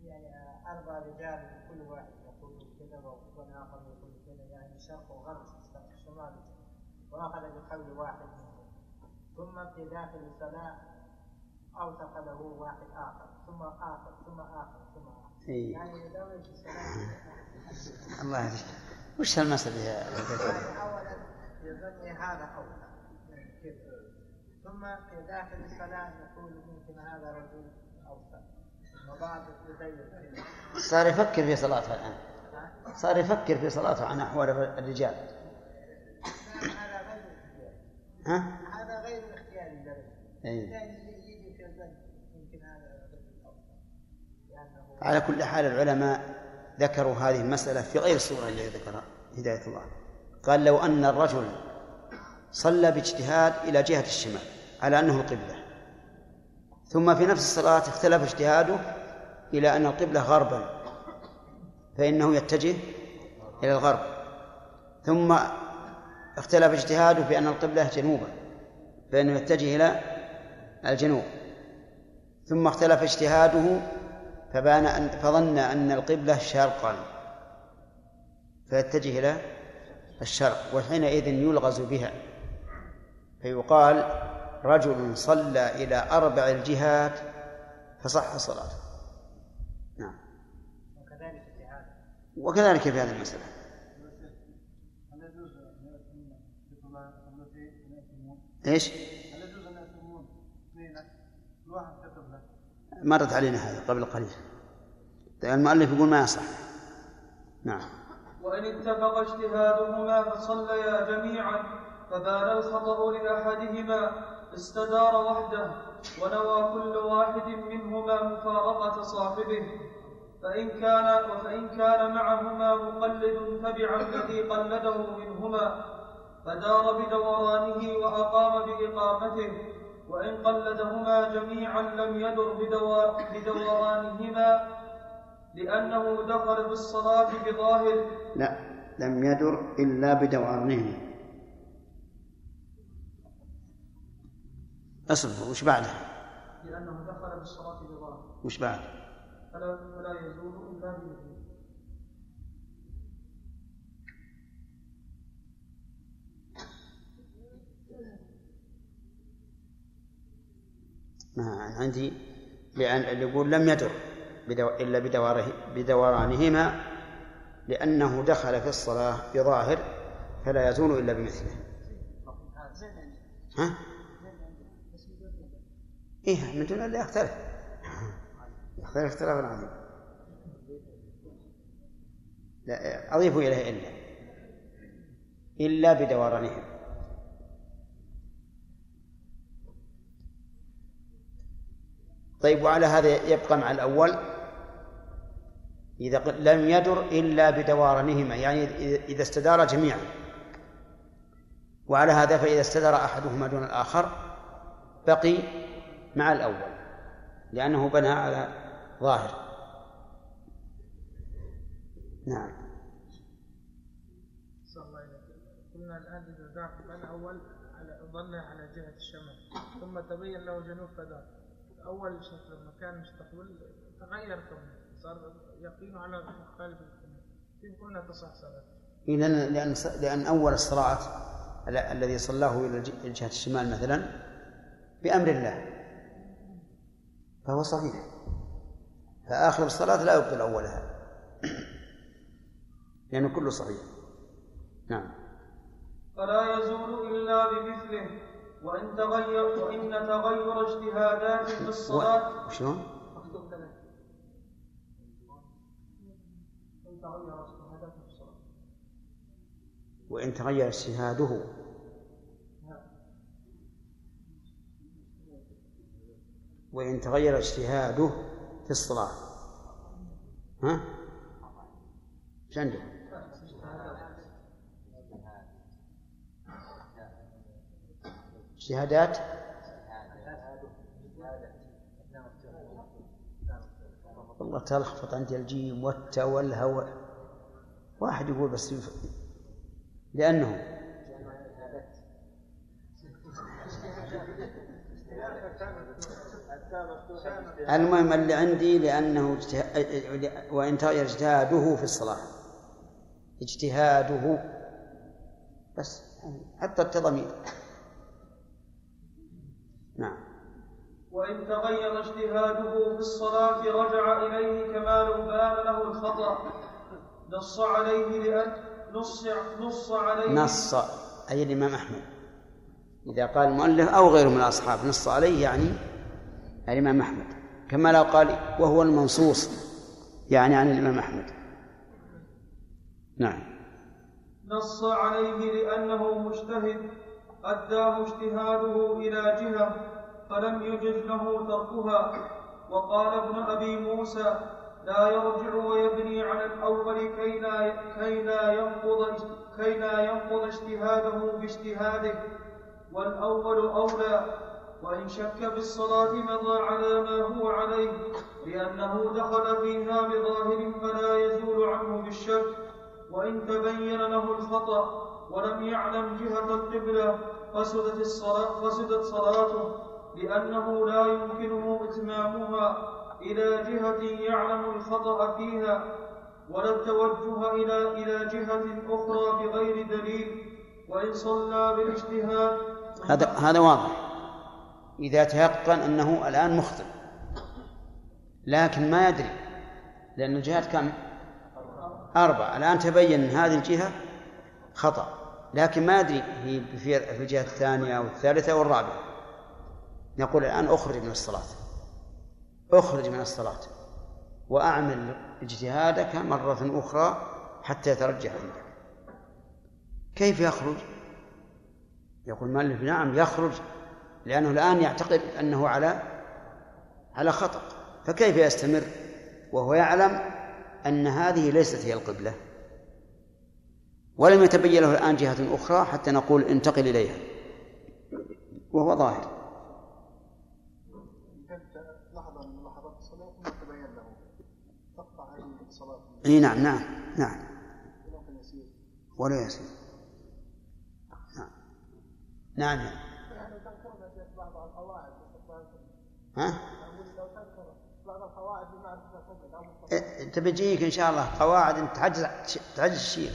يعني 0.04 0.28
أربع 0.68 1.00
رجال 1.00 1.68
كل 1.70 1.82
واحد 1.82 2.14
يقول 2.26 2.68
كذا 2.80 3.00
والآخر 3.36 3.82
يقول 3.88 4.12
كذا 4.26 4.46
يعني 4.46 4.80
شرق 4.80 5.12
وغرب 5.12 5.46
شمال 6.06 6.36
وأخذ 7.12 7.42
بقول 7.42 7.98
واحد. 7.98 8.30
ثم 9.38 9.70
في 9.76 9.90
داخل 9.90 10.20
الصلاة 10.28 10.78
أوثق 11.76 12.20
له 12.20 12.42
واحد 12.42 12.88
آخر 12.96 13.30
ثم 13.48 13.62
آخر 13.62 14.12
ثم 14.26 14.40
آخر 14.40 14.80
ثم 14.96 15.08
آخر 15.08 15.19
إيه. 15.48 15.74
يعني 15.74 15.92
الله 18.22 18.46
يهديك. 18.46 18.66
وش 19.20 19.40
هالمسألة 19.40 19.76
يا 19.76 20.04
أولا 20.82 21.12
يظن 21.64 22.08
هذا 22.18 22.46
أولى. 22.46 22.90
ثم 24.64 24.82
في 24.82 25.28
داخل 25.28 25.58
الصلاة 25.66 26.10
يقول 26.10 26.52
يمكن 26.52 27.00
هذا 27.00 27.32
رجل 27.32 27.72
وبعض. 29.10 29.42
صار 30.78 31.08
يفكر 31.08 31.44
في 31.46 31.56
صلاته 31.56 31.94
الآن. 31.94 32.14
صار 32.96 33.18
يفكر 33.18 33.58
في 33.58 33.70
صلاته 33.70 34.06
عن 34.06 34.20
أحوال 34.20 34.50
الرجال. 34.50 35.16
هذا 38.26 39.02
غير 39.02 39.24
اختياري 39.34 39.96
إيه. 40.46 40.76
يمكن 42.36 42.66
هذا 42.66 43.08
لأنه 43.12 43.29
على 45.02 45.22
كل 45.22 45.44
حال 45.44 45.66
العلماء 45.66 46.22
ذكروا 46.80 47.16
هذه 47.16 47.42
المسألة 47.42 47.82
في 47.82 48.00
غير 48.00 48.16
الصورة 48.16 48.48
اللي 48.48 48.68
ذكرها 48.68 49.04
هداية 49.38 49.68
الله. 49.68 49.82
قال 50.44 50.66
لو 50.66 50.78
أن 50.78 51.06
الرجل 51.06 51.52
صلى 52.52 52.92
باجتهاد 52.92 53.54
إلى 53.64 53.84
جهة 53.84 54.02
الشمال 54.02 54.42
على 54.82 55.00
أنه 55.00 55.16
القبلة 55.22 55.56
ثم 56.88 57.16
في 57.16 57.26
نفس 57.26 57.42
الصلاة 57.42 57.80
اختلف 57.80 58.24
اجتهاده 58.24 58.76
إلى 59.54 59.76
أن 59.76 59.86
القبلة 59.86 60.22
غربا 60.22 60.70
فإنه 61.98 62.36
يتجه 62.36 62.76
إلى 63.64 63.72
الغرب 63.72 64.00
ثم 65.04 65.38
اختلف 66.38 66.74
اجتهاده 66.74 67.24
بأن 67.24 67.48
القبلة 67.48 67.90
جنوبا 67.96 68.28
فإنه 69.12 69.34
يتجه 69.34 69.76
إلى 69.76 70.00
الجنوب 70.86 71.24
ثم 72.46 72.68
اختلف 72.68 73.02
اجتهاده 73.02 73.80
فبان 74.54 74.86
أن 74.86 75.10
فظن 75.10 75.58
أن 75.58 75.92
القبلة 75.92 76.38
شرقا. 76.38 76.96
فيتجه 78.70 79.20
إلى 79.20 79.42
الشرق 80.22 80.76
وحينئذ 80.76 81.28
يلغز 81.28 81.82
بها. 81.82 82.12
فيقال 83.42 84.26
رجل 84.64 85.18
صلى 85.18 85.84
إلى 85.84 86.08
أربع 86.12 86.50
الجهات 86.50 87.20
فصح 88.00 88.38
صلاته. 88.38 88.78
نعم. 89.98 90.16
وكذلك 91.02 91.44
في 91.58 91.66
هذا. 91.66 91.86
وكذلك 92.38 92.82
في 92.82 92.90
هذه 92.90 93.12
المسألة. 93.12 93.44
هل 95.14 95.24
يجوز 95.24 95.52
ان 95.58 95.86
يأتون 95.86 96.40
في 96.70 96.76
صلاة 96.82 97.14
التي 97.38 97.72
يأتمون؟ 97.96 98.38
إيش؟ 98.68 98.92
هل 99.34 99.42
يجوز 99.50 99.66
ان 99.66 99.74
يأتمون 99.74 100.28
اثنين 100.72 100.94
كل 101.66 101.72
واحد 101.72 101.94
كتب 102.04 102.32
له؟ 102.32 102.42
مرت 103.04 103.34
علينا 103.34 103.58
هذا 103.58 103.84
قبل 103.88 104.06
قليل. 104.06 104.30
المؤلف 105.44 105.94
يقول 105.94 106.10
ما 106.10 106.22
يصح. 106.22 106.42
نعم. 107.64 107.82
وإن 108.44 108.66
اتفق 108.66 109.18
اجتهادهما 109.18 110.24
فصليا 110.24 111.12
جميعا 111.12 111.64
فبان 112.12 112.58
الخطأ 112.58 113.12
لأحدهما 113.12 114.12
استدار 114.56 115.16
وحده 115.16 115.72
ونوى 116.22 116.74
كل 116.74 116.98
واحد 116.98 117.48
منهما 117.48 118.24
مفارقة 118.24 119.02
صاحبه. 119.02 119.72
فإن 120.44 120.70
كان 120.70 121.32
وفإن 121.32 121.70
كان 121.70 122.16
معهما 122.16 122.76
مقلد 122.76 123.60
تبع 123.64 124.00
الذي 124.02 124.42
قلده 124.42 124.98
منهما 125.18 125.86
فدار 126.46 126.94
بدورانه 126.94 127.98
وأقام 127.98 128.66
بإقامته. 128.66 129.79
وإن 130.10 130.44
قلدهما 130.44 131.34
جميعا 131.34 131.82
لم 131.82 132.16
يدر 132.16 132.54
بدورانهما 133.34 134.68
لأنه 135.56 136.28
دخل 136.28 136.70
بالصلاة 136.70 137.32
بظاهر 137.46 138.06
لا 138.36 138.60
لم 139.00 139.24
يدر 139.24 139.76
إلا 139.80 140.14
بدورانه 140.14 141.10
اصبر 145.12 145.52
وش 145.52 145.64
بعده؟ 145.64 145.94
لأنه 146.66 147.06
دخل 147.08 147.40
بالصلاة 147.40 147.80
بظاهر 147.84 148.40
وش 148.44 148.58
بعد؟ 148.58 148.80
فلا 149.54 149.78
فلا 149.78 150.20
يزول 150.20 150.56
إلا 150.72 150.92
بإذنه 150.92 151.29
ما 161.40 161.76
عندي 161.78 162.14
لأن 162.76 163.22
يقول 163.22 163.52
لم 163.52 163.70
يدر 163.70 163.92
بدو... 164.48 164.68
إلا 164.68 165.00
بدواره 165.00 165.54
بدورانهما 165.76 166.82
لأنه 167.68 168.24
دخل 168.24 168.62
في 168.62 168.70
الصلاة 168.70 169.34
بظاهر 169.34 169.78
فلا 170.46 170.70
يزول 170.70 171.00
إلا 171.00 171.14
بمثله. 171.14 171.56
ها؟ 173.58 173.78
إيه 176.28 176.60
من 176.60 176.66
دون 176.66 176.80
أن 176.80 176.96
يختلف. 176.96 177.32
يختلف 178.78 179.06
اختلافا 179.06 179.48
عظيما 179.48 179.80
لا 182.66 183.16
أضيف 183.16 183.38
إليه 183.38 183.70
إلا. 183.70 183.90
إلا 185.60 185.94
بدورانهم 185.94 186.79
طيب 192.42 192.64
وعلى 192.64 192.86
هذا 192.86 193.08
يبقى 193.08 193.58
مع 193.58 193.72
الأول. 193.72 194.16
إذا 196.00 196.24
لم 196.32 196.70
يدر 196.70 197.02
إلا 197.02 197.50
بدورانهما 197.50 198.36
يعني 198.36 198.64
إذا 198.96 199.22
استدار 199.22 199.66
جميعا. 199.68 200.00
وعلى 201.88 202.12
هذا 202.12 202.38
فإذا 202.38 202.62
استدار 202.62 202.96
أحدهما 202.96 203.48
دون 203.48 203.64
الآخر 203.64 204.12
بقي 205.08 205.38
مع 206.16 206.32
الأول 206.32 206.80
لأنه 207.52 207.90
بنى 207.90 208.10
على 208.10 208.48
ظاهر. 209.02 209.50
نعم. 212.28 212.70
قلنا 215.74 215.98
الآن 215.98 216.24
إذا 216.24 216.96
الأول 216.96 217.42
على 217.80 218.00
ظن 218.12 218.36
على 218.36 218.70
جهة 218.76 218.96
الشمال 218.96 219.36
ثم 219.82 220.00
تبين 220.00 220.40
له 220.40 220.60
جنوب 220.60 220.90
فذاك 220.98 221.26
أول 221.86 222.24
شكل 222.26 222.54
لما 222.56 222.72
كان 222.80 223.02
مستقبل 223.02 223.58
تغير 224.00 224.40
كونه 224.50 224.80
صار 225.04 225.34
يقينه 225.60 226.00
على 226.00 226.18
مخالف 226.24 226.78
القبلة 226.82 227.20
كيف 227.62 227.82
قلنا 227.82 228.02
تصح 228.02 228.34
صلاته 228.34 228.80
لأن 229.08 229.54
لأن 229.54 229.74
لأن 230.02 230.26
أول 230.28 230.54
الصلاة 230.54 231.00
ال- 231.68 231.78
الذي 231.78 232.18
صلاه 232.18 232.60
إلى 232.60 232.80
جهة 232.82 233.28
الشمال 233.28 233.72
مثلا 233.72 234.26
بأمر 235.04 235.28
الله. 235.28 235.66
فهو 237.48 237.64
صحيح. 237.64 237.94
فآخر 239.30 239.66
الصلاة 239.66 240.04
لا 240.04 240.16
يبطل 240.16 240.42
أولها. 240.42 241.00
لأنه 243.12 243.36
كله 243.36 243.50
صحيح. 243.50 243.78
نعم. 244.90 245.12
فلا 246.18 246.54
يزول 246.60 247.16
إلا 247.16 247.50
بمثله. 247.52 248.10
وإن 248.64 248.96
تغير 248.96 249.46
وإن 249.46 249.92
تغير 249.92 250.68
اجتهادات 250.68 251.50
في 251.50 251.70
الصلاة 251.70 252.48
وشلون؟ 252.48 252.84
مكتوب 253.16 253.50
كذا. 253.50 253.70
إن 256.88 257.02
تغير 257.02 257.44
اجتهادات 257.44 257.94
في 257.94 258.06
الصلاة. 258.06 258.36
وإن 260.10 260.34
تغير 260.34 260.68
اجتهاده. 260.68 261.46
وإن 266.74 267.00
تغير 267.00 267.38
اجتهاده 267.38 268.10
في 268.66 268.72
الصلاة. 268.72 269.12
ها؟ 270.64 270.82
إيش 272.50 272.58
اجتهادات؟ 278.70 279.18
والله 284.40 284.60
تلخبط 284.60 285.14
عندي 285.14 285.36
الجيم 285.36 285.84
والتا 285.84 286.24
والهوى 286.24 286.94
واحد 288.00 288.30
يقول 288.30 288.50
بس 288.50 288.72
يف... 288.72 288.90
لأنه. 290.14 290.66
المهم 297.70 298.14
اللي 298.14 298.34
عندي 298.34 298.80
لأنه 298.80 299.34
اجته... 299.34 299.64
وإن 300.54 300.78
تغير 300.78 301.06
اجتهاده 301.06 301.76
في 301.76 301.84
الصلاة. 301.84 302.18
اجتهاده. 303.42 304.44
بس 305.78 306.04
حتى 306.60 306.82
التضمير. 306.82 307.36
وإن 311.12 311.48
تغير 311.48 312.00
اجتهاده 312.00 312.94
في 312.96 313.00
الصلاة 313.00 313.62
رجع 313.62 314.26
إليه 314.26 314.74
كما 314.74 315.04
لو 315.04 315.14
بان 315.14 315.66
له 315.66 315.84
الخطأ. 315.84 316.38
نص 317.32 317.60
عليه 317.60 318.20
لأن 318.20 318.54
نص 318.94 319.28
نص 319.60 319.92
عليه 319.92 320.32
نص 320.32 320.74
أي 321.32 321.44
الإمام 321.44 321.74
أحمد. 321.74 322.02
إذا 323.08 323.26
قال 323.26 323.48
المؤلف 323.48 323.90
أو 323.90 324.10
غيره 324.10 324.30
من 324.30 324.38
الأصحاب 324.38 324.86
نص 324.86 325.08
عليه 325.08 325.44
يعني 325.44 325.70
الإمام 326.70 327.02
أحمد. 327.02 327.26
كما 327.70 327.92
لو 327.92 328.04
قال 328.04 328.28
وهو 328.60 328.82
المنصوص 328.82 329.50
يعني 330.30 330.56
عن 330.56 330.72
الإمام 330.72 331.00
أحمد. 331.00 331.26
نعم. 333.18 333.44
نص 334.48 334.84
عليه 334.84 335.52
لأنه 335.52 336.20
مجتهد 336.20 336.90
أداه 337.44 338.02
اجتهاده 338.02 338.98
إلى 338.98 339.22
جهة 339.22 339.99
فلم 340.30 340.62
يجز 340.62 341.06
له 341.06 341.46
تركها. 341.48 342.30
وقال 342.70 343.08
ابن 343.08 343.40
أبي 343.44 343.78
موسى 343.78 344.36
لا 344.86 345.10
يرجع 345.10 345.56
ويبني 345.56 346.24
على 346.24 346.46
الأول 346.46 347.08
كي 347.08 347.40
لا 347.40 347.76
كي 348.00 348.24
لا 348.24 348.54
ينقض 348.54 349.06
كي 349.58 349.78
لا 349.78 350.00
ينقض 350.00 350.44
اجتهاده 350.44 351.32
باجتهاده. 351.42 352.14
والأول 352.94 353.58
أولى. 353.68 354.26
وإن 354.84 355.08
شك 355.08 355.44
بالصلاة 355.56 356.14
مضى 356.14 356.60
على 356.60 357.02
ما 357.02 357.22
هو 357.22 357.50
عليه 357.50 357.92
لأنه 358.46 359.12
دخل 359.16 359.58
فيها 359.62 360.02
بظاهر 360.02 360.72
فلا 360.82 361.18
يزول 361.18 361.70
عنه 361.70 362.02
بالشك. 362.02 362.46
وإن 363.12 363.46
تبين 363.48 364.02
له 364.02 364.24
الخطأ 364.24 365.10
ولم 365.32 365.64
يعلم 365.64 366.18
جهة 366.22 366.56
القبلة 366.56 367.20
فسدت 367.54 368.00
الصلاة 368.02 368.70
فسدت 368.70 369.04
صلاته. 369.04 369.89
لأنه 370.24 370.86
لا 370.86 371.06
يمكنه 371.06 371.80
إتمامها 371.90 372.78
إلى 373.22 373.64
جهة 373.64 374.22
يعلم 374.30 374.66
الخطأ 374.76 375.38
فيها 375.38 375.84
ولا 376.50 376.70
التوجه 376.70 377.52
إلى 377.52 377.92
إلى 377.92 378.26
جهة 378.26 378.64
أخرى 378.90 379.48
بغير 379.48 379.88
دليل 379.88 380.56
وإن 380.90 381.14
صلى 381.14 381.76
بالاجتهاد. 381.76 382.58
هذا 383.10 383.28
هذا 383.28 383.60
واضح. 383.60 383.92
إذا 385.00 385.24
تيقن 385.24 385.80
أنه 385.80 386.28
الآن 386.28 386.58
مخطئ. 386.58 386.84
لكن 388.48 388.92
ما 388.92 389.10
يدري 389.10 389.30
لأن 390.18 390.36
الجهات 390.36 390.66
كم؟ 390.66 390.92
أربعة. 392.18 392.58
الآن 392.58 392.80
تبين 392.80 393.24
أن 393.24 393.30
هذه 393.30 393.56
الجهة 393.56 393.92
خطأ. 394.74 395.08
لكن 395.54 395.86
ما 395.86 396.00
يدري 396.00 396.24
هي 396.44 396.62
في 396.78 397.22
الجهة 397.22 397.42
الثانية 397.42 397.98
أو 397.98 398.04
الثالثة 398.04 398.52
أو 398.52 398.62
الرابعة. 398.62 399.09
نقول 400.20 400.46
الآن 400.46 400.68
أخرج 400.68 400.98
من 400.98 401.12
الصلاة. 401.12 401.46
أخرج 402.74 403.10
من 403.10 403.20
الصلاة. 403.20 403.60
وأعمل 404.50 405.16
اجتهادك 405.42 406.16
مرة 406.16 406.80
أخرى 406.80 407.22
حتى 407.64 407.90
يترجح 407.90 408.32
عندك. 408.32 408.64
كيف 410.16 410.40
يخرج؟ 410.40 410.76
يقول 412.28 412.50
المؤلف 412.50 412.82
نعم 412.82 413.18
يخرج 413.18 413.52
لأنه 414.26 414.52
الآن 414.52 414.82
يعتقد 414.82 415.22
أنه 415.40 415.68
على 415.68 416.02
على 417.16 417.32
خطأ. 417.32 417.62
فكيف 418.06 418.38
يستمر؟ 418.38 418.84
وهو 419.52 419.74
يعلم 419.74 420.22
أن 420.86 421.08
هذه 421.08 421.52
ليست 421.52 421.86
هي 421.86 421.94
القبلة. 421.94 422.34
ولم 424.18 424.44
يتبين 424.44 424.82
له 424.82 424.92
الآن 424.92 425.16
جهة 425.16 425.56
أخرى 425.56 425.86
حتى 425.86 426.12
نقول 426.12 426.44
انتقل 426.44 426.88
إليها. 426.88 427.18
وهو 428.72 428.96
ظاهر. 428.96 429.39
إي 436.26 436.40
نعم 436.40 436.64
نعم 436.64 436.82
نعم. 437.18 437.40
ولا 439.18 439.42
يسير. 439.42 439.68
نعم. 441.38 441.50
نعم, 442.56 442.78
نعم. 442.78 443.10
ها؟ 446.38 446.60
أنت 450.20 450.40
بيجيك 450.40 450.84
إن 450.84 450.92
شاء 450.92 451.10
الله 451.10 451.40
قواعد 451.40 451.94
تعجز 451.94 452.28
تعجز 452.76 452.96
الشيء 452.96 453.32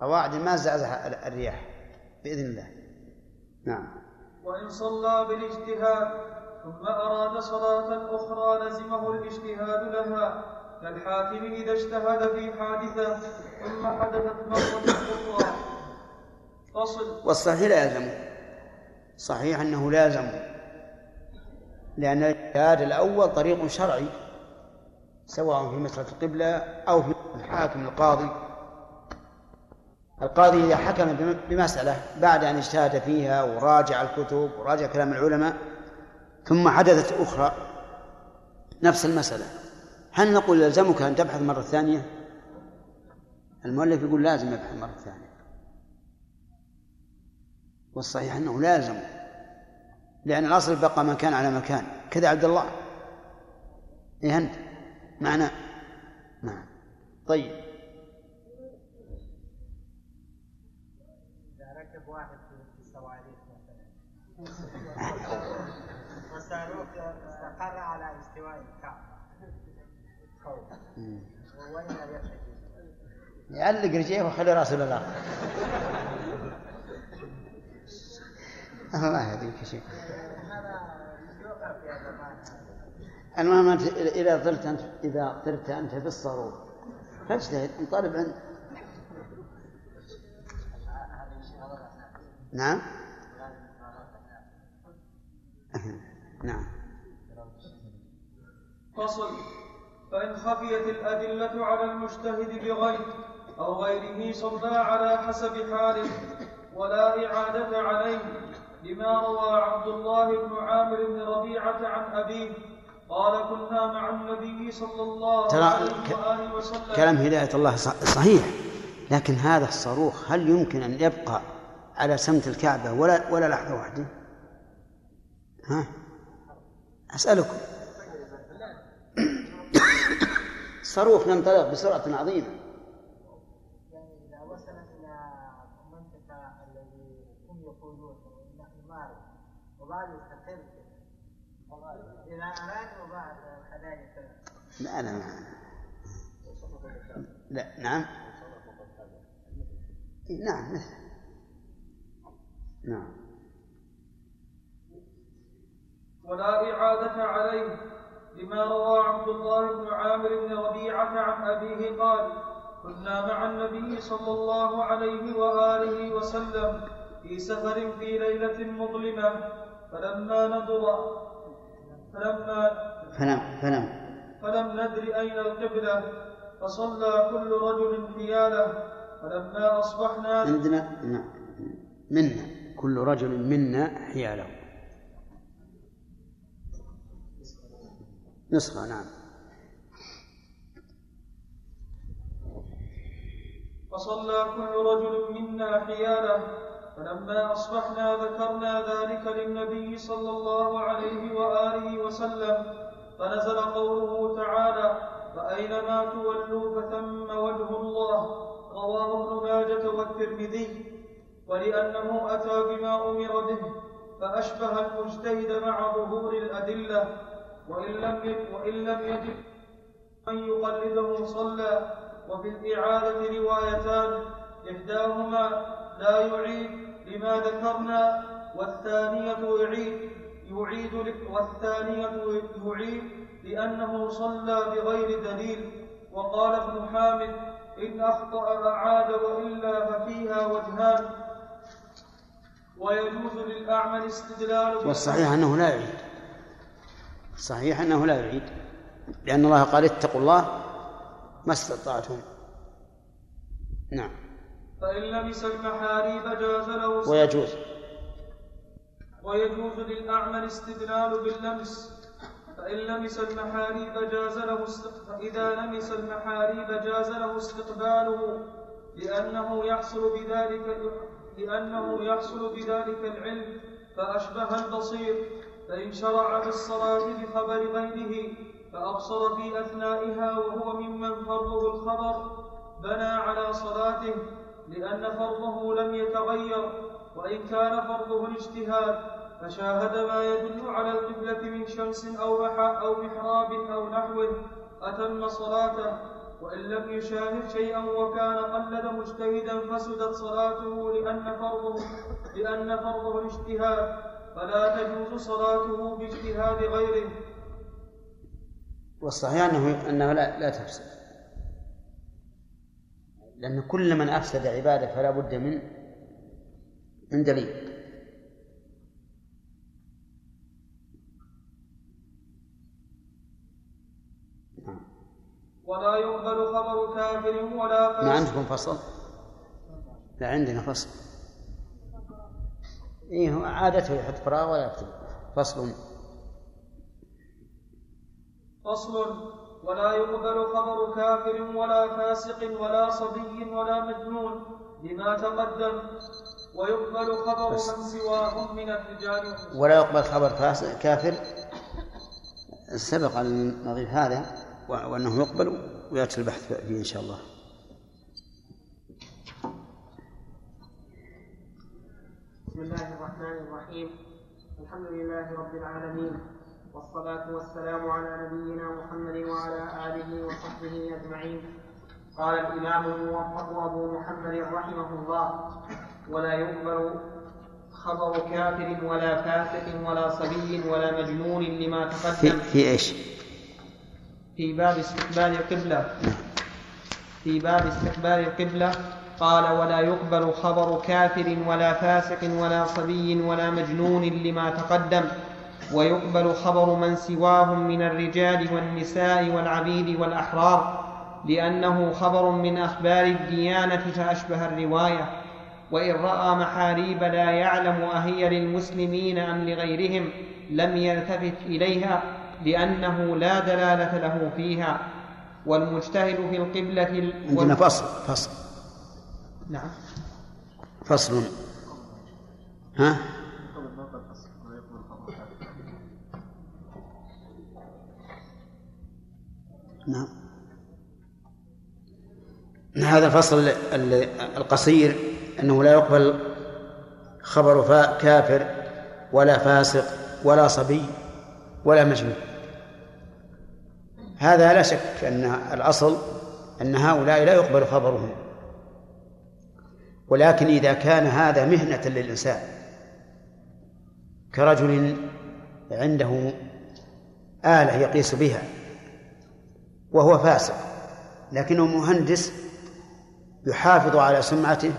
قواعد 0.00 0.34
ما 0.34 0.56
زعزع 0.56 1.06
الرياح 1.06 1.68
بإذن 2.24 2.44
الله. 2.44 2.70
نعم. 3.64 3.88
وإن 4.44 4.68
صلى 4.68 5.26
بالاجتهاد 5.28 6.36
ثم 6.62 6.86
أراد 6.86 7.38
صلاة 7.38 8.16
أخرى 8.16 8.68
لزمه 8.68 9.12
الاجتهاد 9.12 9.92
لها. 9.92 10.55
كالحاكم 10.82 11.44
إذا 11.44 11.72
اجتهد 11.72 12.28
في 12.28 12.52
حادثة 12.58 13.18
ثم 13.64 13.86
حدثت 13.86 14.48
مرة 14.48 14.92
أخرى. 15.36 15.54
فصل. 16.74 17.20
والصحيح 17.24 17.68
لا 17.68 17.84
يلزمه. 17.84 18.14
صحيح 19.16 19.60
أنه 19.60 19.90
لازم 19.90 20.28
لأن 21.96 22.22
الاجتهاد 22.22 22.82
الأول 22.82 23.28
طريق 23.28 23.66
شرعي 23.66 24.06
سواء 25.26 25.70
في 25.70 25.76
مسألة 25.76 26.08
القبلة 26.08 26.56
أو 26.88 27.02
في 27.02 27.14
الحاكم 27.34 27.84
القاضي. 27.84 28.30
القاضي 30.22 30.64
إذا 30.64 30.76
حكم 30.76 31.16
بمسألة 31.48 31.96
بعد 32.20 32.44
أن 32.44 32.56
اجتهد 32.56 33.02
فيها 33.02 33.42
وراجع 33.42 34.02
الكتب 34.02 34.50
وراجع 34.58 34.86
كلام 34.86 35.12
العلماء 35.12 35.56
ثم 36.44 36.68
حدثت 36.68 37.20
أخرى 37.20 37.52
نفس 38.82 39.06
المسألة. 39.06 39.65
هل 40.16 40.32
نقول 40.32 40.62
يلزمك 40.62 41.02
أن 41.02 41.16
تبحث 41.16 41.42
مرة 41.42 41.62
ثانية؟ 41.62 42.06
المؤلف 43.64 44.02
يقول 44.02 44.22
لازم 44.22 44.52
يبحث 44.52 44.74
مرة 44.74 44.96
ثانية. 44.96 45.36
والصحيح 47.94 48.36
أنه 48.36 48.60
لازم 48.60 48.94
لأن 50.24 50.44
الأصل 50.44 50.80
بقى 50.80 51.04
مكان 51.04 51.34
على 51.34 51.50
مكان. 51.50 51.86
كذا 52.10 52.28
عبد 52.28 52.44
الله. 52.44 52.70
إيه 54.24 54.36
أنت؟ 54.36 54.54
معنا؟ 55.20 55.50
نعم. 56.42 56.66
طيب. 57.26 57.52
إذا 61.56 61.72
ركب 61.72 62.08
واحد 62.08 62.38
في 62.74 62.80
الصواريخ 62.80 63.38
مثلا 63.52 63.86
استقر 66.38 67.78
على 67.78 68.20
استواء 68.20 68.60
الكعبة. 68.60 69.15
يعلق 73.50 73.84
رجليه 73.84 74.22
وخلي 74.22 74.52
راسه 74.52 74.76
للآخر 74.76 75.14
الله 78.94 79.32
يهديك 79.32 79.64
شيخ 79.64 79.82
المهم 83.38 83.68
أنت 83.68 83.82
إذا 83.92 84.44
طرت 84.44 84.66
أنت 84.66 84.80
إذا 85.04 85.42
طرت 85.44 85.70
أنت 85.70 85.94
في 85.94 86.06
الصاروخ 86.06 86.54
فاجتهد 87.28 87.70
انطلب 87.80 88.16
عند 88.16 88.34
نعم 92.52 92.80
نعم 96.44 96.66
فصل 98.96 99.30
فإن 100.12 100.36
خفيت 100.36 100.86
الأدلة 100.88 101.64
على 101.64 101.84
المجتهد 101.84 102.64
بغير 102.64 103.00
أو 103.58 103.84
غيره 103.84 104.32
صلى 104.32 104.76
على 104.76 105.18
حسب 105.18 105.74
حاله 105.76 106.10
ولا 106.74 107.26
إعادة 107.26 107.78
عليه 107.78 108.18
لما 108.84 109.20
روى 109.20 109.60
عبد 109.62 109.86
الله 109.88 110.46
بن 110.46 110.56
عامر 110.56 110.96
بن 111.08 111.20
ربيعة 111.20 111.86
عن 111.86 112.12
أبيه 112.18 112.50
قال 113.08 113.42
كنا 113.48 113.86
مع 113.86 114.10
النبي 114.10 114.72
صلى 114.72 115.02
الله 115.02 115.54
عليه 115.54 116.16
وآله 116.16 116.54
وسلم 116.54 116.94
كلام 116.96 117.16
هداية 117.16 117.48
الله 117.54 117.76
صحيح 117.76 118.42
لكن 119.10 119.34
هذا 119.34 119.68
الصاروخ 119.68 120.32
هل 120.32 120.48
يمكن 120.48 120.82
أن 120.82 121.00
يبقى 121.00 121.40
على 121.96 122.16
سمت 122.16 122.48
الكعبة 122.48 122.92
ولا 122.92 123.30
ولا 123.30 123.48
لحظة 123.48 123.74
واحدة؟ 123.74 124.04
ها؟ 125.68 125.84
أسألكم 127.14 127.56
صاروخ 130.96 131.26
ينطلق 131.26 131.70
بسرعة 131.70 132.20
عظيمة. 132.20 132.46
إذا 134.28 134.38
إلى 134.98 135.14
المنطقة 135.80 136.54
الذي 136.66 137.24
هم 137.48 137.62
يقولون 137.62 138.16
يستقر 140.14 140.58
إذا 142.26 142.44
أرادوا 142.44 143.06
لا 144.80 145.02
لا 145.02 145.12
لا 145.12 145.32
لا 147.50 147.80
نعم. 147.82 148.04
نعم 150.44 150.80
نعم. 152.84 153.12
ولا 156.24 156.72
إعادة 156.72 157.22
عليه. 157.22 157.96
لما 158.36 158.64
روى 158.64 158.98
عبد 158.98 159.28
الله 159.28 159.72
بن 159.72 159.88
عامر 159.94 160.28
بن 160.28 160.54
ربيعة 160.56 161.20
عن 161.20 161.50
أبيه 161.50 161.98
قال 161.98 162.32
كنا 162.82 163.26
مع 163.26 163.50
النبي 163.50 164.00
صلى 164.00 164.30
الله 164.32 164.84
عليه 164.84 165.36
وآله 165.38 166.14
وسلم 166.14 166.80
في 167.22 167.38
سفر 167.38 167.90
في 167.98 168.18
ليلة 168.18 168.70
مظلمة 168.72 169.30
فلما 169.92 170.46
نظر 170.48 170.82
فلما 172.14 172.70
فلم 173.18 173.40
فلم. 173.62 174.06
فلم 174.42 174.66
ندر 174.72 175.16
أين 175.20 175.38
القبلة 175.38 176.02
فصلى 176.60 177.28
كل 177.30 177.50
رجل 177.50 178.08
حياله 178.16 178.72
فلما 179.22 179.78
أصبحنا 179.78 180.40
عندنا 180.40 181.02
نعم. 181.04 181.24
منا. 182.10 182.46
كل 182.76 182.98
رجل 182.98 183.28
منا 183.28 183.84
حياله. 184.12 184.46
نسخة 188.50 188.86
نعم. 188.86 189.04
فصلى 193.92 194.46
كل 194.56 194.86
رجل 194.86 195.34
منا 195.34 195.84
حياله 195.84 196.42
فلما 196.96 197.52
أصبحنا 197.52 198.16
ذكرنا 198.16 198.80
ذلك 198.80 199.26
للنبي 199.26 199.98
صلى 199.98 200.30
الله 200.30 200.80
عليه 200.80 201.34
وآله 201.34 201.98
وسلم 202.04 202.74
فنزل 203.18 203.58
قوله 203.58 204.36
تعالى 204.36 205.08
فأينما 205.36 206.04
تولوا 206.04 206.80
فثم 206.80 207.38
وجه 207.38 207.70
الله 207.80 208.46
رواه 208.72 209.24
ابن 209.24 209.46
ماجة 209.48 209.88
والترمذي 209.90 210.92
ولأنه 211.48 212.34
أتى 212.34 212.62
بما 212.62 213.10
أمر 213.10 213.40
به 213.40 213.72
فأشبه 214.20 214.86
المجتهد 214.86 215.62
مع 215.62 215.92
ظهور 215.92 216.32
الأدلة. 216.32 217.16
وإن 217.68 217.92
لم 217.92 218.36
وإن 218.52 218.74
لم 218.84 219.00
يجد 219.00 219.36
من 220.26 220.38
يقلده 220.38 221.26
صلى 221.26 221.94
وفي 222.28 222.48
الإعادة 222.48 223.38
روايتان 223.38 224.24
إحداهما 224.70 225.66
لا 225.98 226.20
يعيد 226.26 226.70
لما 227.06 227.36
ذكرنا 227.36 228.24
والثانية 228.56 229.62
يعيد 229.62 230.10
يعيد 230.50 230.94
والثانية 231.30 232.08
يعيد 232.64 233.26
لأنه 233.44 234.08
صلى 234.08 234.60
بغير 234.64 235.22
دليل. 235.24 235.86
وقال 236.12 236.54
ابن 236.54 236.88
حامد 236.88 237.34
إن 237.78 238.00
أخطأ 238.00 238.68
أعاد 238.68 239.10
وإلا 239.10 239.86
ففيها 239.86 240.46
وجهان. 240.46 241.10
ويجوز 242.78 243.36
للأعمى 243.46 243.98
الاستدلال 243.98 244.76
والصحيح 244.76 245.30
أنه 245.32 245.56
لا 245.56 245.68
يعيد. 245.68 245.94
صحيح 247.36 247.80
أنه 247.80 248.06
لا 248.06 248.14
يعيد 248.14 248.42
لأن 249.24 249.44
الله 249.44 249.62
قال 249.62 249.84
اتقوا 249.84 250.20
الله 250.20 250.62
ما 251.46 251.52
استطعتم. 251.52 252.20
نعم. 253.92 254.10
فإن 254.80 255.02
لمس 255.02 255.44
المحاريب 255.44 256.22
جاز 256.22 256.68
له 256.68 257.10
ويجوز. 257.10 257.54
ويجوز 259.22 259.72
للأعمى 259.78 260.38
الاستدلال 260.38 261.24
باللمس. 261.24 261.92
فإن 262.56 262.76
لمس 262.76 263.18
المحاريب 263.18 264.10
جاز 264.10 264.38
له 264.38 264.64
فإذا 265.08 265.54
لمس 265.54 265.92
المحاريب 265.92 266.68
جاز 266.84 267.10
له 267.10 267.36
استقباله 267.36 268.46
لأنه 268.96 269.64
يحصل 269.64 270.18
بذلك 270.18 270.92
لأنه 271.38 272.04
يحصل 272.04 272.56
بذلك 272.56 273.04
العلم 273.04 273.60
فأشبه 273.96 274.64
البصير. 274.64 275.30
فإن 275.68 275.92
شرع 275.92 276.40
في 276.40 276.48
الصلاة 276.48 277.06
بخبر 277.22 277.58
غيره 277.58 278.34
فأبصر 278.72 279.36
في 279.36 279.60
أثنائها 279.60 280.38
وهو 280.38 280.80
ممن 280.80 281.14
فرضه 281.14 281.74
الخبر 281.74 282.30
بنى 282.82 283.04
على 283.08 283.52
صلاته 283.52 284.14
لأن 284.68 285.02
فرضه 285.18 285.74
لم 285.74 285.94
يتغير 285.94 286.72
وإن 287.16 287.38
كان 287.50 287.80
فرضه 287.80 288.26
الاجتهاد 288.26 288.98
فشاهد 289.40 290.08
ما 290.08 290.24
يدل 290.24 290.70
على 290.70 290.90
القبلة 290.90 291.40
من 291.40 291.66
شمس 291.66 292.06
أو 292.06 292.46
أو 292.46 293.02
محراب 293.02 293.52
أو 293.52 293.88
نحوه 293.88 294.28
أتم 294.82 295.28
صلاته 295.28 295.98
وإن 296.42 296.58
لم 296.58 296.90
يشاهد 296.90 297.48
شيئا 297.48 297.84
وكان 297.84 298.36
قلد 298.36 298.86
مجتهدا 298.86 299.60
فسدت 299.60 300.14
صلاته 300.14 300.92
لأن 300.92 301.36
فرضه 301.40 301.80
لأن 302.34 302.76
فرضه 302.76 303.18
الاجتهاد. 303.20 304.15
فلا 304.36 304.64
تجوز 304.76 305.20
صلاته 305.20 305.96
باجتهاد 305.96 306.62
غيره. 306.62 307.10
والصحيح 309.00 309.42
أنه 309.42 309.88
أنه 309.88 310.12
لا, 310.12 310.40
لا 310.40 310.50
تفسد. 310.50 310.84
لأن 313.36 313.62
كل 313.62 313.98
من 313.98 314.08
أفسد 314.08 314.46
عبادة 314.46 314.94
فلا 314.94 315.10
بد 315.10 315.34
من 315.34 315.62
من 317.12 317.24
دليل. 317.24 317.76
ولا 325.64 325.96
يقبل 325.96 326.46
خبر 326.54 326.94
كافر 326.94 327.44
ولا 327.44 328.02
ما 328.02 328.12
فاسق. 328.12 328.36
عندكم 328.36 328.44
فصل؟ 328.44 328.78
لا 330.20 330.28
عندنا 330.28 330.62
فصل. 330.62 331.05
إيه 333.10 333.34
هو 333.34 333.44
عادته 333.44 333.94
يحط 333.94 334.14
فراغ 334.14 334.52
ولا 334.52 334.66
يكتب 334.66 334.86
فصل. 335.36 335.72
فصل. 338.64 339.36
ولا 339.64 339.92
يقبل 339.92 340.46
خبر 340.54 340.94
كافر 340.94 341.42
ولا 341.56 341.96
فاسق 341.96 342.60
ولا 342.60 342.90
صبي 342.90 343.44
ولا 343.50 343.80
مجنون 343.84 344.44
لما 344.82 345.16
تقدم. 345.16 345.82
ويقبل 346.58 347.16
خبر 347.16 347.54
بس. 347.54 347.68
من 347.68 347.84
سواهم 347.84 348.56
من 348.56 348.70
الرجال. 348.70 349.36
ولا 349.56 349.74
يقبل 349.74 350.02
خبر 350.02 350.30
فاسق 350.30 350.78
كافر. 350.78 351.14
سبق 352.76 353.16
أن 353.16 353.64
نضيف 353.64 353.88
هذا 353.88 354.26
وأنه 354.68 355.22
يقبل 355.22 355.60
ويأتي 355.92 356.20
البحث 356.20 356.52
فيه 356.52 356.78
إن 356.78 356.84
شاء 356.84 357.02
الله. 357.02 357.18
بسم 362.56 362.64
الله 362.64 362.88
الرحمن 362.96 363.36
الرحيم. 363.48 363.88
الحمد 364.64 364.86
لله 364.96 365.26
رب 365.38 365.54
العالمين. 365.60 366.12
والصلاة 366.74 367.26
والسلام 367.34 367.90
على 367.90 368.10
نبينا 368.24 368.66
محمد 368.80 369.16
وعلى 369.28 369.60
آله 369.86 370.26
وصحبه 370.26 370.74
أجمعين. 370.96 371.40
قال 372.18 372.34
الإمام 372.38 372.84
الموفق 372.92 373.48
أبو 373.64 373.98
محمد 373.98 374.34
رحمه 374.52 374.88
الله 374.88 375.28
ولا 376.08 376.32
يقبل 376.32 376.90
خبر 377.72 378.18
كافر 378.18 378.84
ولا 378.84 379.22
فاسق 379.22 379.88
ولا 379.88 380.08
صبي 380.08 380.68
ولا 380.68 381.02
مجنون 381.02 381.42
لما 381.44 381.88
في, 381.88 382.02
تقدم 382.02 382.38
في 382.40 382.70
إيش؟ 382.70 382.92
في 384.36 384.52
باب 384.52 384.78
استقبال 384.78 385.30
القبلة. 385.36 385.80
في 387.24 387.38
باب 387.38 387.66
استقبال 387.66 388.18
القبلة. 388.32 388.72
قال 389.20 389.52
ولا 389.58 389.80
يقبل 389.80 390.32
خبر 390.42 390.80
كافر 390.86 391.36
ولا 391.46 391.72
فاسق 391.72 392.18
ولا 392.40 392.64
صبي 392.64 393.22
ولا 393.22 393.50
مجنون 393.50 394.04
لما 394.04 394.50
تقدم. 394.50 395.02
ويقبل 395.74 396.34
خبر 396.34 396.74
من 396.74 396.96
سواهم 396.96 397.68
من 397.68 397.82
الرجال 397.82 398.48
والنساء 398.54 399.30
والعبيد 399.34 400.00
والأحرار 400.00 400.84
لأنه 401.28 401.92
خبر 401.92 402.30
من 402.30 402.58
أخبار 402.58 403.04
الديانة 403.04 403.76
فأشبه 403.96 404.46
الرواية. 404.46 405.04
وإن 405.70 405.94
رأى 405.94 406.34
محاريب 406.36 407.02
لا 407.02 407.30
يعلم 407.30 407.82
أهي 407.94 408.28
للمسلمين 408.28 409.18
أم 409.18 409.48
لغيرهم 409.48 410.08
لم 410.50 410.76
يلتفت 410.76 411.34
إليها 411.46 412.02
لأنه 412.44 413.16
لا 413.16 413.38
دلالة 413.40 413.98
له 413.98 414.30
فيها. 414.36 414.78
والمجتهد 415.46 416.16
في 416.30 416.36
القبلة 416.36 416.88
ال- 416.88 417.12
عندنا 417.30 417.54
فصل 417.54 417.84
فصل. 418.06 418.45
نعم. 419.50 419.70
فصل. 420.84 421.22
ها؟ 422.76 422.98
نعم. 429.86 430.08
هذا 432.76 433.06
الفصل 433.06 433.38
ال- 433.38 433.48
ال- 433.72 434.20
القصير 434.36 434.96
أنه 435.40 435.64
لا 435.64 435.72
يقبل 435.72 436.20
خبر 437.22 437.86
كافر 438.00 438.46
ولا 439.12 439.38
فاسق 439.38 439.84
ولا 440.24 440.48
صبي 440.48 440.82
ولا 441.64 441.84
مجنون. 441.84 442.14
هذا 444.18 444.52
لا 444.52 444.62
شك 444.62 445.04
أن 445.04 445.24
الأصل 445.52 445.96
أن 446.60 446.76
هؤلاء 446.76 447.24
لا 447.24 447.34
يقبل 447.34 447.66
خبرهم. 447.66 448.25
ولكن 450.08 450.46
إذا 450.46 450.72
كان 450.72 451.06
هذا 451.06 451.46
مهنة 451.46 451.80
للإنسان 451.86 452.40
كرجل 454.34 454.96
عنده 455.70 456.32
آلة 457.44 457.76
يقيس 457.76 458.14
بها 458.14 458.42
وهو 459.92 460.18
فاسق 460.18 460.54
لكنه 461.32 461.66
مهندس 461.66 462.32
يحافظ 463.46 463.96
على 463.96 464.22
سمعته 464.22 464.72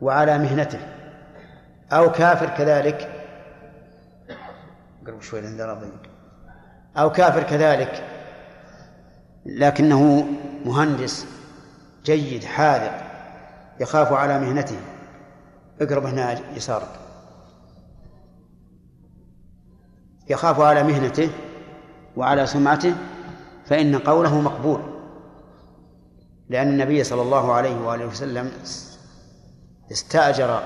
وعلى 0.00 0.38
مهنته 0.38 0.80
أو 1.92 2.12
كافر 2.12 2.48
كذلك 2.48 3.24
قرب 5.06 5.22
شوي 5.22 5.42
أو 6.96 7.12
كافر 7.12 7.42
كذلك 7.42 8.04
لكنه 9.46 10.26
مهندس 10.64 11.26
جيد 12.04 12.44
حاذق 12.44 13.03
يخاف 13.80 14.12
على 14.12 14.40
مهنته. 14.40 14.76
اقرب 15.80 16.04
هنا 16.06 16.56
يسارك. 16.56 16.88
يخاف 20.28 20.60
على 20.60 20.82
مهنته 20.82 21.30
وعلى 22.16 22.46
سمعته 22.46 22.94
فإن 23.66 23.98
قوله 23.98 24.40
مقبول. 24.40 24.80
لأن 26.48 26.68
النبي 26.68 27.04
صلى 27.04 27.22
الله 27.22 27.52
عليه 27.52 27.86
وآله 27.86 28.06
وسلم 28.06 28.50
استأجر 29.92 30.62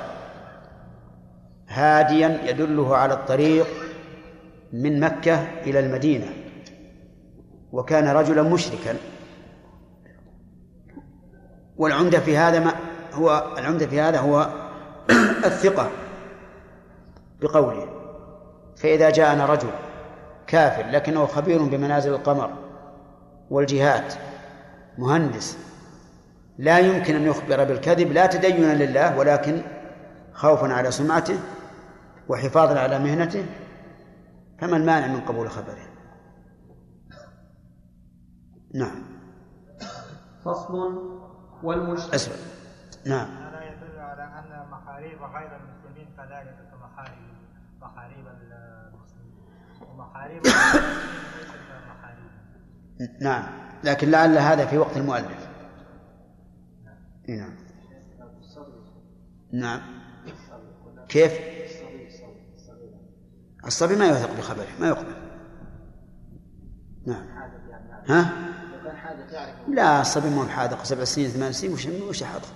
هاديا 1.69 2.51
يدله 2.51 2.97
على 2.97 3.15
الطريق 3.15 3.67
من 4.73 5.01
مكة 5.01 5.35
إلى 5.61 5.81
المدينة 5.81 6.27
وكان 7.73 8.09
رجلا 8.09 8.43
مشركا. 8.43 8.97
والعمدة 11.77 12.21
في 12.21 12.37
هذا 12.37 12.75
هو 13.19 13.55
العمدة 13.59 13.87
في 13.87 14.01
هذا 14.01 14.19
هو 14.19 14.49
الثقة 15.51 15.91
بقوله. 17.41 17.87
فإذا 18.77 19.11
جاءنا 19.11 19.47
رجل 19.47 19.71
كافر 20.47 20.91
لكنه 20.91 21.27
خبير 21.27 21.63
بمنازل 21.63 22.15
القمر 22.15 22.51
والجهات 23.51 24.15
مهندس 24.99 25.59
لا 26.59 26.79
يمكن 26.79 27.17
أن 27.17 27.23
يخبر 27.23 27.65
بالكذب 27.65 28.13
لا 28.13 28.27
تدينا 28.27 28.85
لله 28.85 29.19
ولكن 29.19 29.63
خوفا 30.33 30.73
على 30.73 30.91
سمعته 30.91 31.39
وحفاظا 32.29 32.79
على 32.79 32.99
مهنته 32.99 33.47
فما 34.59 34.77
المانع 34.77 35.07
من 35.07 35.21
قبول 35.21 35.51
خبره؟ 35.51 35.89
نعم. 38.75 39.03
فصل. 40.45 41.09
أسف 42.15 42.58
نعم. 43.07 43.29
هذا 43.29 43.65
يدل 43.65 43.99
على 43.99 44.23
أن 44.23 44.71
محاريب 44.71 45.23
غير 45.23 45.51
المسلمين 45.57 46.09
كذلك 46.17 46.57
كمحاريب 46.73 47.35
محاريب 47.81 48.27
المسلمين. 48.27 49.35
ومحاريب 49.83 50.47
المسلمين 50.47 50.85
ليست 51.39 51.57
كمحاريب 51.69 52.31
نعم. 53.21 53.45
لكن 53.85 54.11
لعل 54.11 54.39
هذا 54.39 54.67
في 54.67 54.79
وقت 54.79 54.97
المؤلف. 54.97 55.49
نعم. 57.29 57.57
نعم. 59.53 59.81
كيف؟ 61.09 61.33
الصبي 63.67 63.97
ما 63.97 64.07
يوثق 64.07 64.39
بخبره 64.39 64.67
ما 64.81 64.89
يقبل. 64.89 65.15
نعم. 67.07 67.27
ها؟ 68.09 68.33
لا 69.69 70.01
الصبي 70.01 70.31
ما 70.31 70.43
هو 70.43 70.49
حاذق 70.49 70.85
سبع 70.85 71.05
سنين 71.05 71.29
ثمان 71.29 71.53
سنين 71.53 71.73
وش 71.73 71.87
وش 71.87 72.23
حاذق 72.23 72.53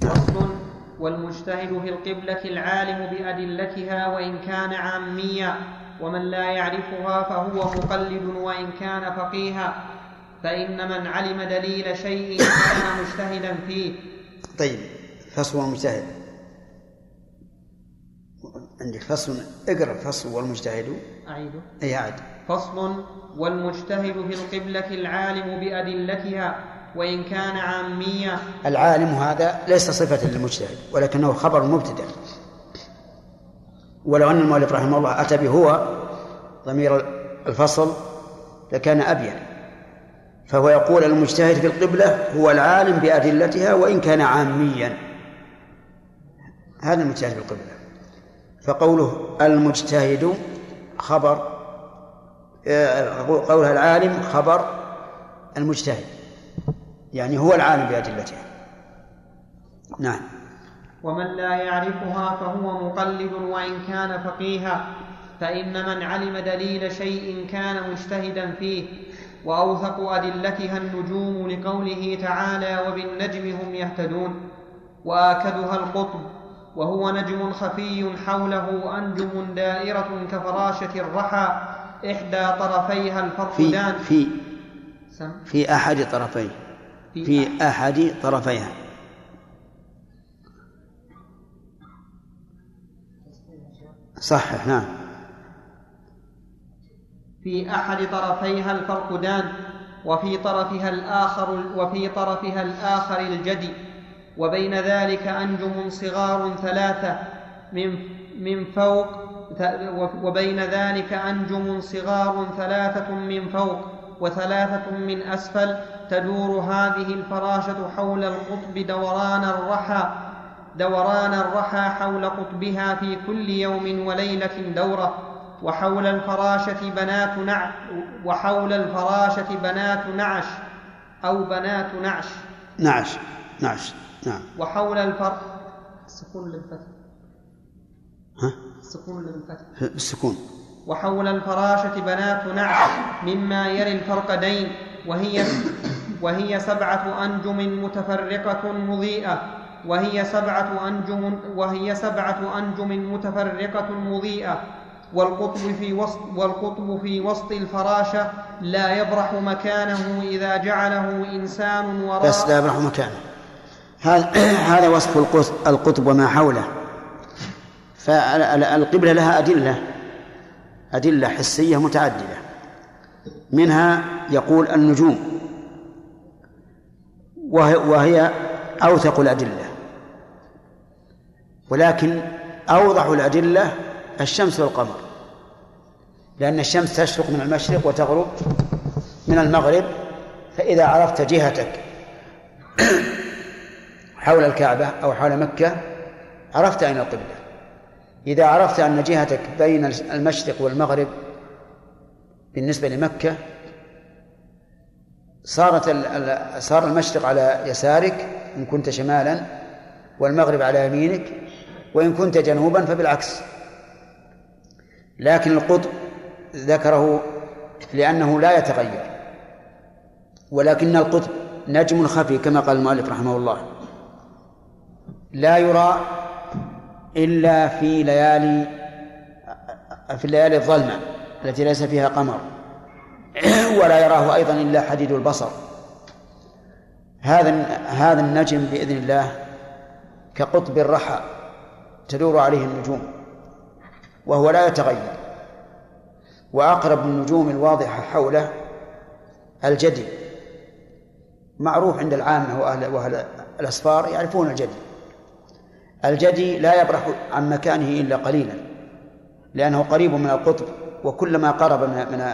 فصل 0.00 0.54
والمجتهد 1.00 1.80
في 1.80 1.88
القبلة 1.88 2.44
العالم 2.44 3.16
بأدلتها 3.16 4.08
وإن 4.08 4.38
كان 4.38 4.72
عاميا 4.72 5.56
ومن 6.00 6.22
لا 6.22 6.44
يعرفها 6.52 7.22
فهو 7.22 7.70
مقلد 7.70 8.22
وإن 8.24 8.72
كان 8.80 9.12
فقيها 9.16 9.84
فإن 10.42 10.88
من 10.88 11.06
علم 11.06 11.42
دليل 11.42 11.96
شيء 11.98 12.38
كان 12.38 13.02
مجتهدا 13.04 13.56
فيه. 13.66 13.94
طيب 14.58 14.78
فصل 15.34 15.58
والمجتهد. 15.58 16.04
عندك 18.80 19.02
فصل 19.02 19.36
اقرأ 19.68 19.94
فصل 19.94 20.28
والمجتهد. 20.32 20.96
أعيده 21.28 21.60
أي 21.82 21.94
عاد 21.94 22.14
فصل 22.48 23.04
والمجتهد 23.36 24.12
في 24.30 24.34
القبلة 24.34 24.94
العالم 24.94 25.60
بأدلتها 25.60 26.75
وإن 26.96 27.24
كان 27.24 27.56
عاميا 27.56 28.38
العالم 28.66 29.08
هذا 29.08 29.58
ليس 29.68 29.90
صفة 29.90 30.28
للمجتهد 30.28 30.78
ولكنه 30.92 31.32
خبر 31.32 31.62
مبتدأ 31.62 32.04
ولو 34.04 34.30
أن 34.30 34.40
المؤلف 34.40 34.72
رحمه 34.72 34.98
الله 34.98 35.20
أتى 35.20 35.36
به 35.36 35.48
هو 35.48 35.96
ضمير 36.66 37.06
الفصل 37.46 37.92
لكان 38.72 39.00
أبين. 39.00 39.46
فهو 40.46 40.68
يقول 40.68 41.04
المجتهد 41.04 41.54
في 41.54 41.66
القبلة 41.66 42.28
هو 42.36 42.50
العالم 42.50 42.98
بأدلتها 42.98 43.74
وإن 43.74 44.00
كان 44.00 44.20
عاميا. 44.20 44.96
هذا 46.82 47.02
المجتهد 47.02 47.32
في 47.32 47.38
القبلة. 47.38 47.76
فقوله 48.62 49.36
المجتهد 49.40 50.34
خبر 50.98 51.56
آه، 52.66 53.22
قولها 53.48 53.72
العالم 53.72 54.22
خبر 54.22 54.64
المجتهد. 55.56 56.04
يعني 57.16 57.38
هو 57.38 57.54
العالم 57.54 57.86
بأدلتها 57.86 58.42
نعم. 59.98 60.20
ومن 61.02 61.26
لا 61.26 61.56
يعرفها 61.56 62.36
فهو 62.40 62.86
مقلد 62.88 63.32
وإن 63.32 63.72
كان 63.88 64.22
فقيها 64.22 64.86
فإن 65.40 65.72
من 65.72 66.02
علم 66.02 66.38
دليل 66.38 66.92
شيء 66.92 67.46
كان 67.52 67.90
مجتهدا 67.90 68.52
فيه 68.52 68.84
وأوثق 69.44 70.00
أدلتها 70.00 70.76
النجوم 70.78 71.48
لقوله 71.48 72.18
تعالى 72.22 72.88
وبالنجم 72.88 73.56
هم 73.56 73.74
يهتدون. 73.74 74.34
وآكدها 75.04 75.76
القطب 75.76 76.20
وهو 76.76 77.10
نجم 77.10 77.52
خفي 77.52 78.16
حوله 78.26 78.98
أنجم 78.98 79.54
دائرة 79.54 80.26
كفراشة 80.32 81.00
الرحى 81.00 81.48
إحدى 82.10 82.58
طرفيها 82.58 83.20
في 83.22 83.26
الفرقدان 83.26 83.94
في 83.98 84.26
سم. 85.10 85.30
في 85.44 85.74
أحد 85.74 86.10
طرفيه. 86.12 86.65
في 87.24 87.48
أحد. 87.62 88.14
طرفيها. 88.22 88.68
صحح 94.20 94.66
نعم. 94.66 94.84
في 97.42 97.70
أحد 97.70 97.98
طرفيها 98.12 98.72
الفرقدان 98.72 99.52
وفي 100.04 100.36
طرفها 100.36 100.88
الآخر 100.88 101.64
وفي 101.76 102.08
طرفها 102.08 102.62
الآخر 102.62 103.20
الجدي 103.20 103.72
وبين 104.38 104.74
ذلك 104.74 105.22
أنجم 105.22 105.90
صغار 105.90 106.56
ثلاثة 106.56 107.18
من 107.72 107.98
من 108.40 108.64
فوق 108.64 109.06
وبين 110.22 110.60
ذلك 110.60 111.12
أنجم 111.12 111.80
صغار 111.80 112.46
ثلاثة 112.56 113.14
من 113.14 113.48
فوق. 113.48 113.95
وثلاثة 114.20 114.90
من 114.90 115.22
أسفل 115.22 115.76
تدور 116.10 116.60
هذه 116.60 117.14
الفراشة 117.14 117.88
حول 117.96 118.24
القطب 118.24 118.78
دوران 118.78 119.44
الرحى 119.44 120.08
دوران 120.78 121.34
الرحى 121.34 121.80
حول 121.80 122.24
قطبها 122.30 122.94
في 122.94 123.18
كل 123.26 123.48
يوم 123.48 124.06
وليلة 124.06 124.72
دورة 124.76 125.32
وحول 125.62 126.06
الفراشة 126.06 126.90
بنات 126.90 127.38
نع 127.38 127.70
وحول 128.24 128.72
الفراشة 128.72 129.56
بنات 129.62 130.06
نعش 130.06 130.44
أو 131.24 131.44
بنات 131.44 131.94
نعش. 131.94 132.26
نعش 132.78 133.18
نعش 133.60 133.94
نعم. 134.26 134.40
وحول 134.58 134.98
الفر 134.98 135.38
السكون 136.06 136.50
للفتح. 136.50 136.86
ها؟ 138.42 138.52
السكون 138.78 139.22
للفتح. 139.24 139.64
بالسكون 139.80 140.36
وحول 140.86 141.28
الفراشة 141.28 142.00
بنات 142.00 142.46
نعش 142.46 142.90
مما 143.22 143.68
يلي 143.68 143.92
الفرقدين 143.92 144.72
وهي 145.06 145.44
وهي 146.22 146.60
سبعة 146.60 147.24
أنجم 147.24 147.84
متفرقة 147.84 148.72
مضيئة 148.72 149.42
وهي 149.86 150.24
سبعة 150.24 150.88
أنجم 150.88 151.38
وهي 151.56 151.94
سبعة 151.94 152.58
أنجم 152.58 153.14
متفرقة 153.14 153.90
مضيئة. 153.90 154.60
والقطب 155.14 155.74
في 155.78 155.92
وسط 155.92 156.18
والقطب 156.36 156.98
في 157.02 157.20
وسط 157.20 157.52
الفراشة 157.52 158.30
لا 158.60 158.96
يبرح 158.96 159.32
مكانه 159.32 160.22
إذا 160.22 160.56
جعله 160.56 161.26
إنسان 161.32 162.02
وراء 162.02 162.22
بس 162.28 162.48
لا 162.48 162.58
يبرح 162.58 162.76
مكانه. 162.76 163.20
هذا 164.00 164.30
هذا 164.72 164.88
وصف 164.88 165.16
القطب 165.66 166.06
وما 166.06 166.28
حوله. 166.28 166.64
فالقبلة 167.98 169.12
لها 169.12 169.38
أدلة. 169.38 169.82
أدلة 170.96 171.28
حسية 171.28 171.76
متعددة. 171.76 172.36
منها 173.52 174.04
يقول 174.30 174.68
النجوم. 174.68 175.40
وهي 177.50 178.30
أوثق 178.82 179.20
الأدلة. 179.20 179.64
ولكن 181.70 182.20
أوضح 182.70 183.06
الأدلة 183.06 183.72
الشمس 184.20 184.60
والقمر. 184.60 184.96
لأن 186.40 186.60
الشمس 186.60 186.96
تشرق 186.96 187.30
من 187.30 187.40
المشرق 187.40 187.86
وتغرب 187.86 188.26
من 189.28 189.38
المغرب. 189.38 189.84
فإذا 190.56 190.86
عرفت 190.86 191.22
جهتك 191.22 191.80
حول 194.16 194.44
الكعبة 194.44 194.86
أو 194.86 195.12
حول 195.12 195.36
مكة 195.36 195.76
عرفت 196.54 196.82
أين 196.82 196.96
القبلة. 196.96 197.35
إذا 198.26 198.46
عرفت 198.46 198.80
أن 198.80 199.02
جهتك 199.02 199.40
بين 199.58 199.84
المشرق 199.84 200.54
والمغرب 200.60 201.06
بالنسبة 202.54 202.88
لمكة 202.88 203.34
صارت 205.44 205.96
صار 206.58 206.86
المشرق 206.86 207.26
على 207.26 207.62
يسارك 207.66 208.28
إن 208.56 208.64
كنت 208.64 208.90
شمالا 208.90 209.40
والمغرب 210.20 210.62
على 210.62 210.86
يمينك 210.86 211.32
وإن 211.94 212.14
كنت 212.14 212.38
جنوبا 212.38 212.84
فبالعكس. 212.84 213.40
لكن 215.18 215.52
القطب 215.52 215.90
ذكره 216.56 217.22
لأنه 217.94 218.40
لا 218.40 218.58
يتغير 218.58 219.10
ولكن 220.50 220.96
القطب 220.96 221.30
نجم 221.68 222.06
خفي 222.06 222.38
كما 222.38 222.60
قال 222.60 222.76
المؤلف 222.76 223.08
رحمه 223.08 223.36
الله. 223.36 223.66
لا 225.32 225.58
يرى 225.58 226.00
إلا 227.16 227.68
في 227.68 228.02
ليالي 228.02 228.66
في 230.18 230.24
الليالي 230.24 230.56
الظلمة 230.56 231.00
التي 231.44 231.64
ليس 231.64 231.82
فيها 231.82 232.08
قمر. 232.08 232.40
ولا 233.80 234.04
يراه 234.04 234.34
أيضا 234.34 234.52
إلا 234.52 234.80
حديد 234.80 235.12
البصر. 235.12 235.48
هذا 237.20 237.50
هذا 237.86 238.20
النجم 238.20 238.66
بإذن 238.66 238.96
الله 238.96 239.32
كقطب 240.34 240.78
الرحى 240.78 241.20
تدور 242.08 242.38
عليه 242.38 242.64
النجوم 242.64 243.02
وهو 244.26 244.50
لا 244.50 244.66
يتغير. 244.66 245.12
وأقرب 246.52 246.98
النجوم 246.98 247.50
الواضحة 247.50 248.00
حوله 248.02 248.52
الجدي. 249.64 250.04
معروف 251.58 251.98
عند 251.98 252.14
العامة 252.14 252.60
وأهل, 252.60 252.86
وأهل 252.94 253.24
الأسفار 253.60 254.08
يعرفون 254.08 254.50
الجدي. 254.50 254.85
الجدي 256.04 256.58
لا 256.58 256.82
يبرح 256.82 257.08
عن 257.32 257.50
مكانه 257.50 258.00
إلا 258.00 258.16
قليلا 258.16 258.54
لأنه 259.54 259.82
قريب 259.82 260.12
من 260.12 260.30
القطب 260.30 260.66
وكلما 261.04 261.50
قرب 261.50 261.80
من 261.90 262.32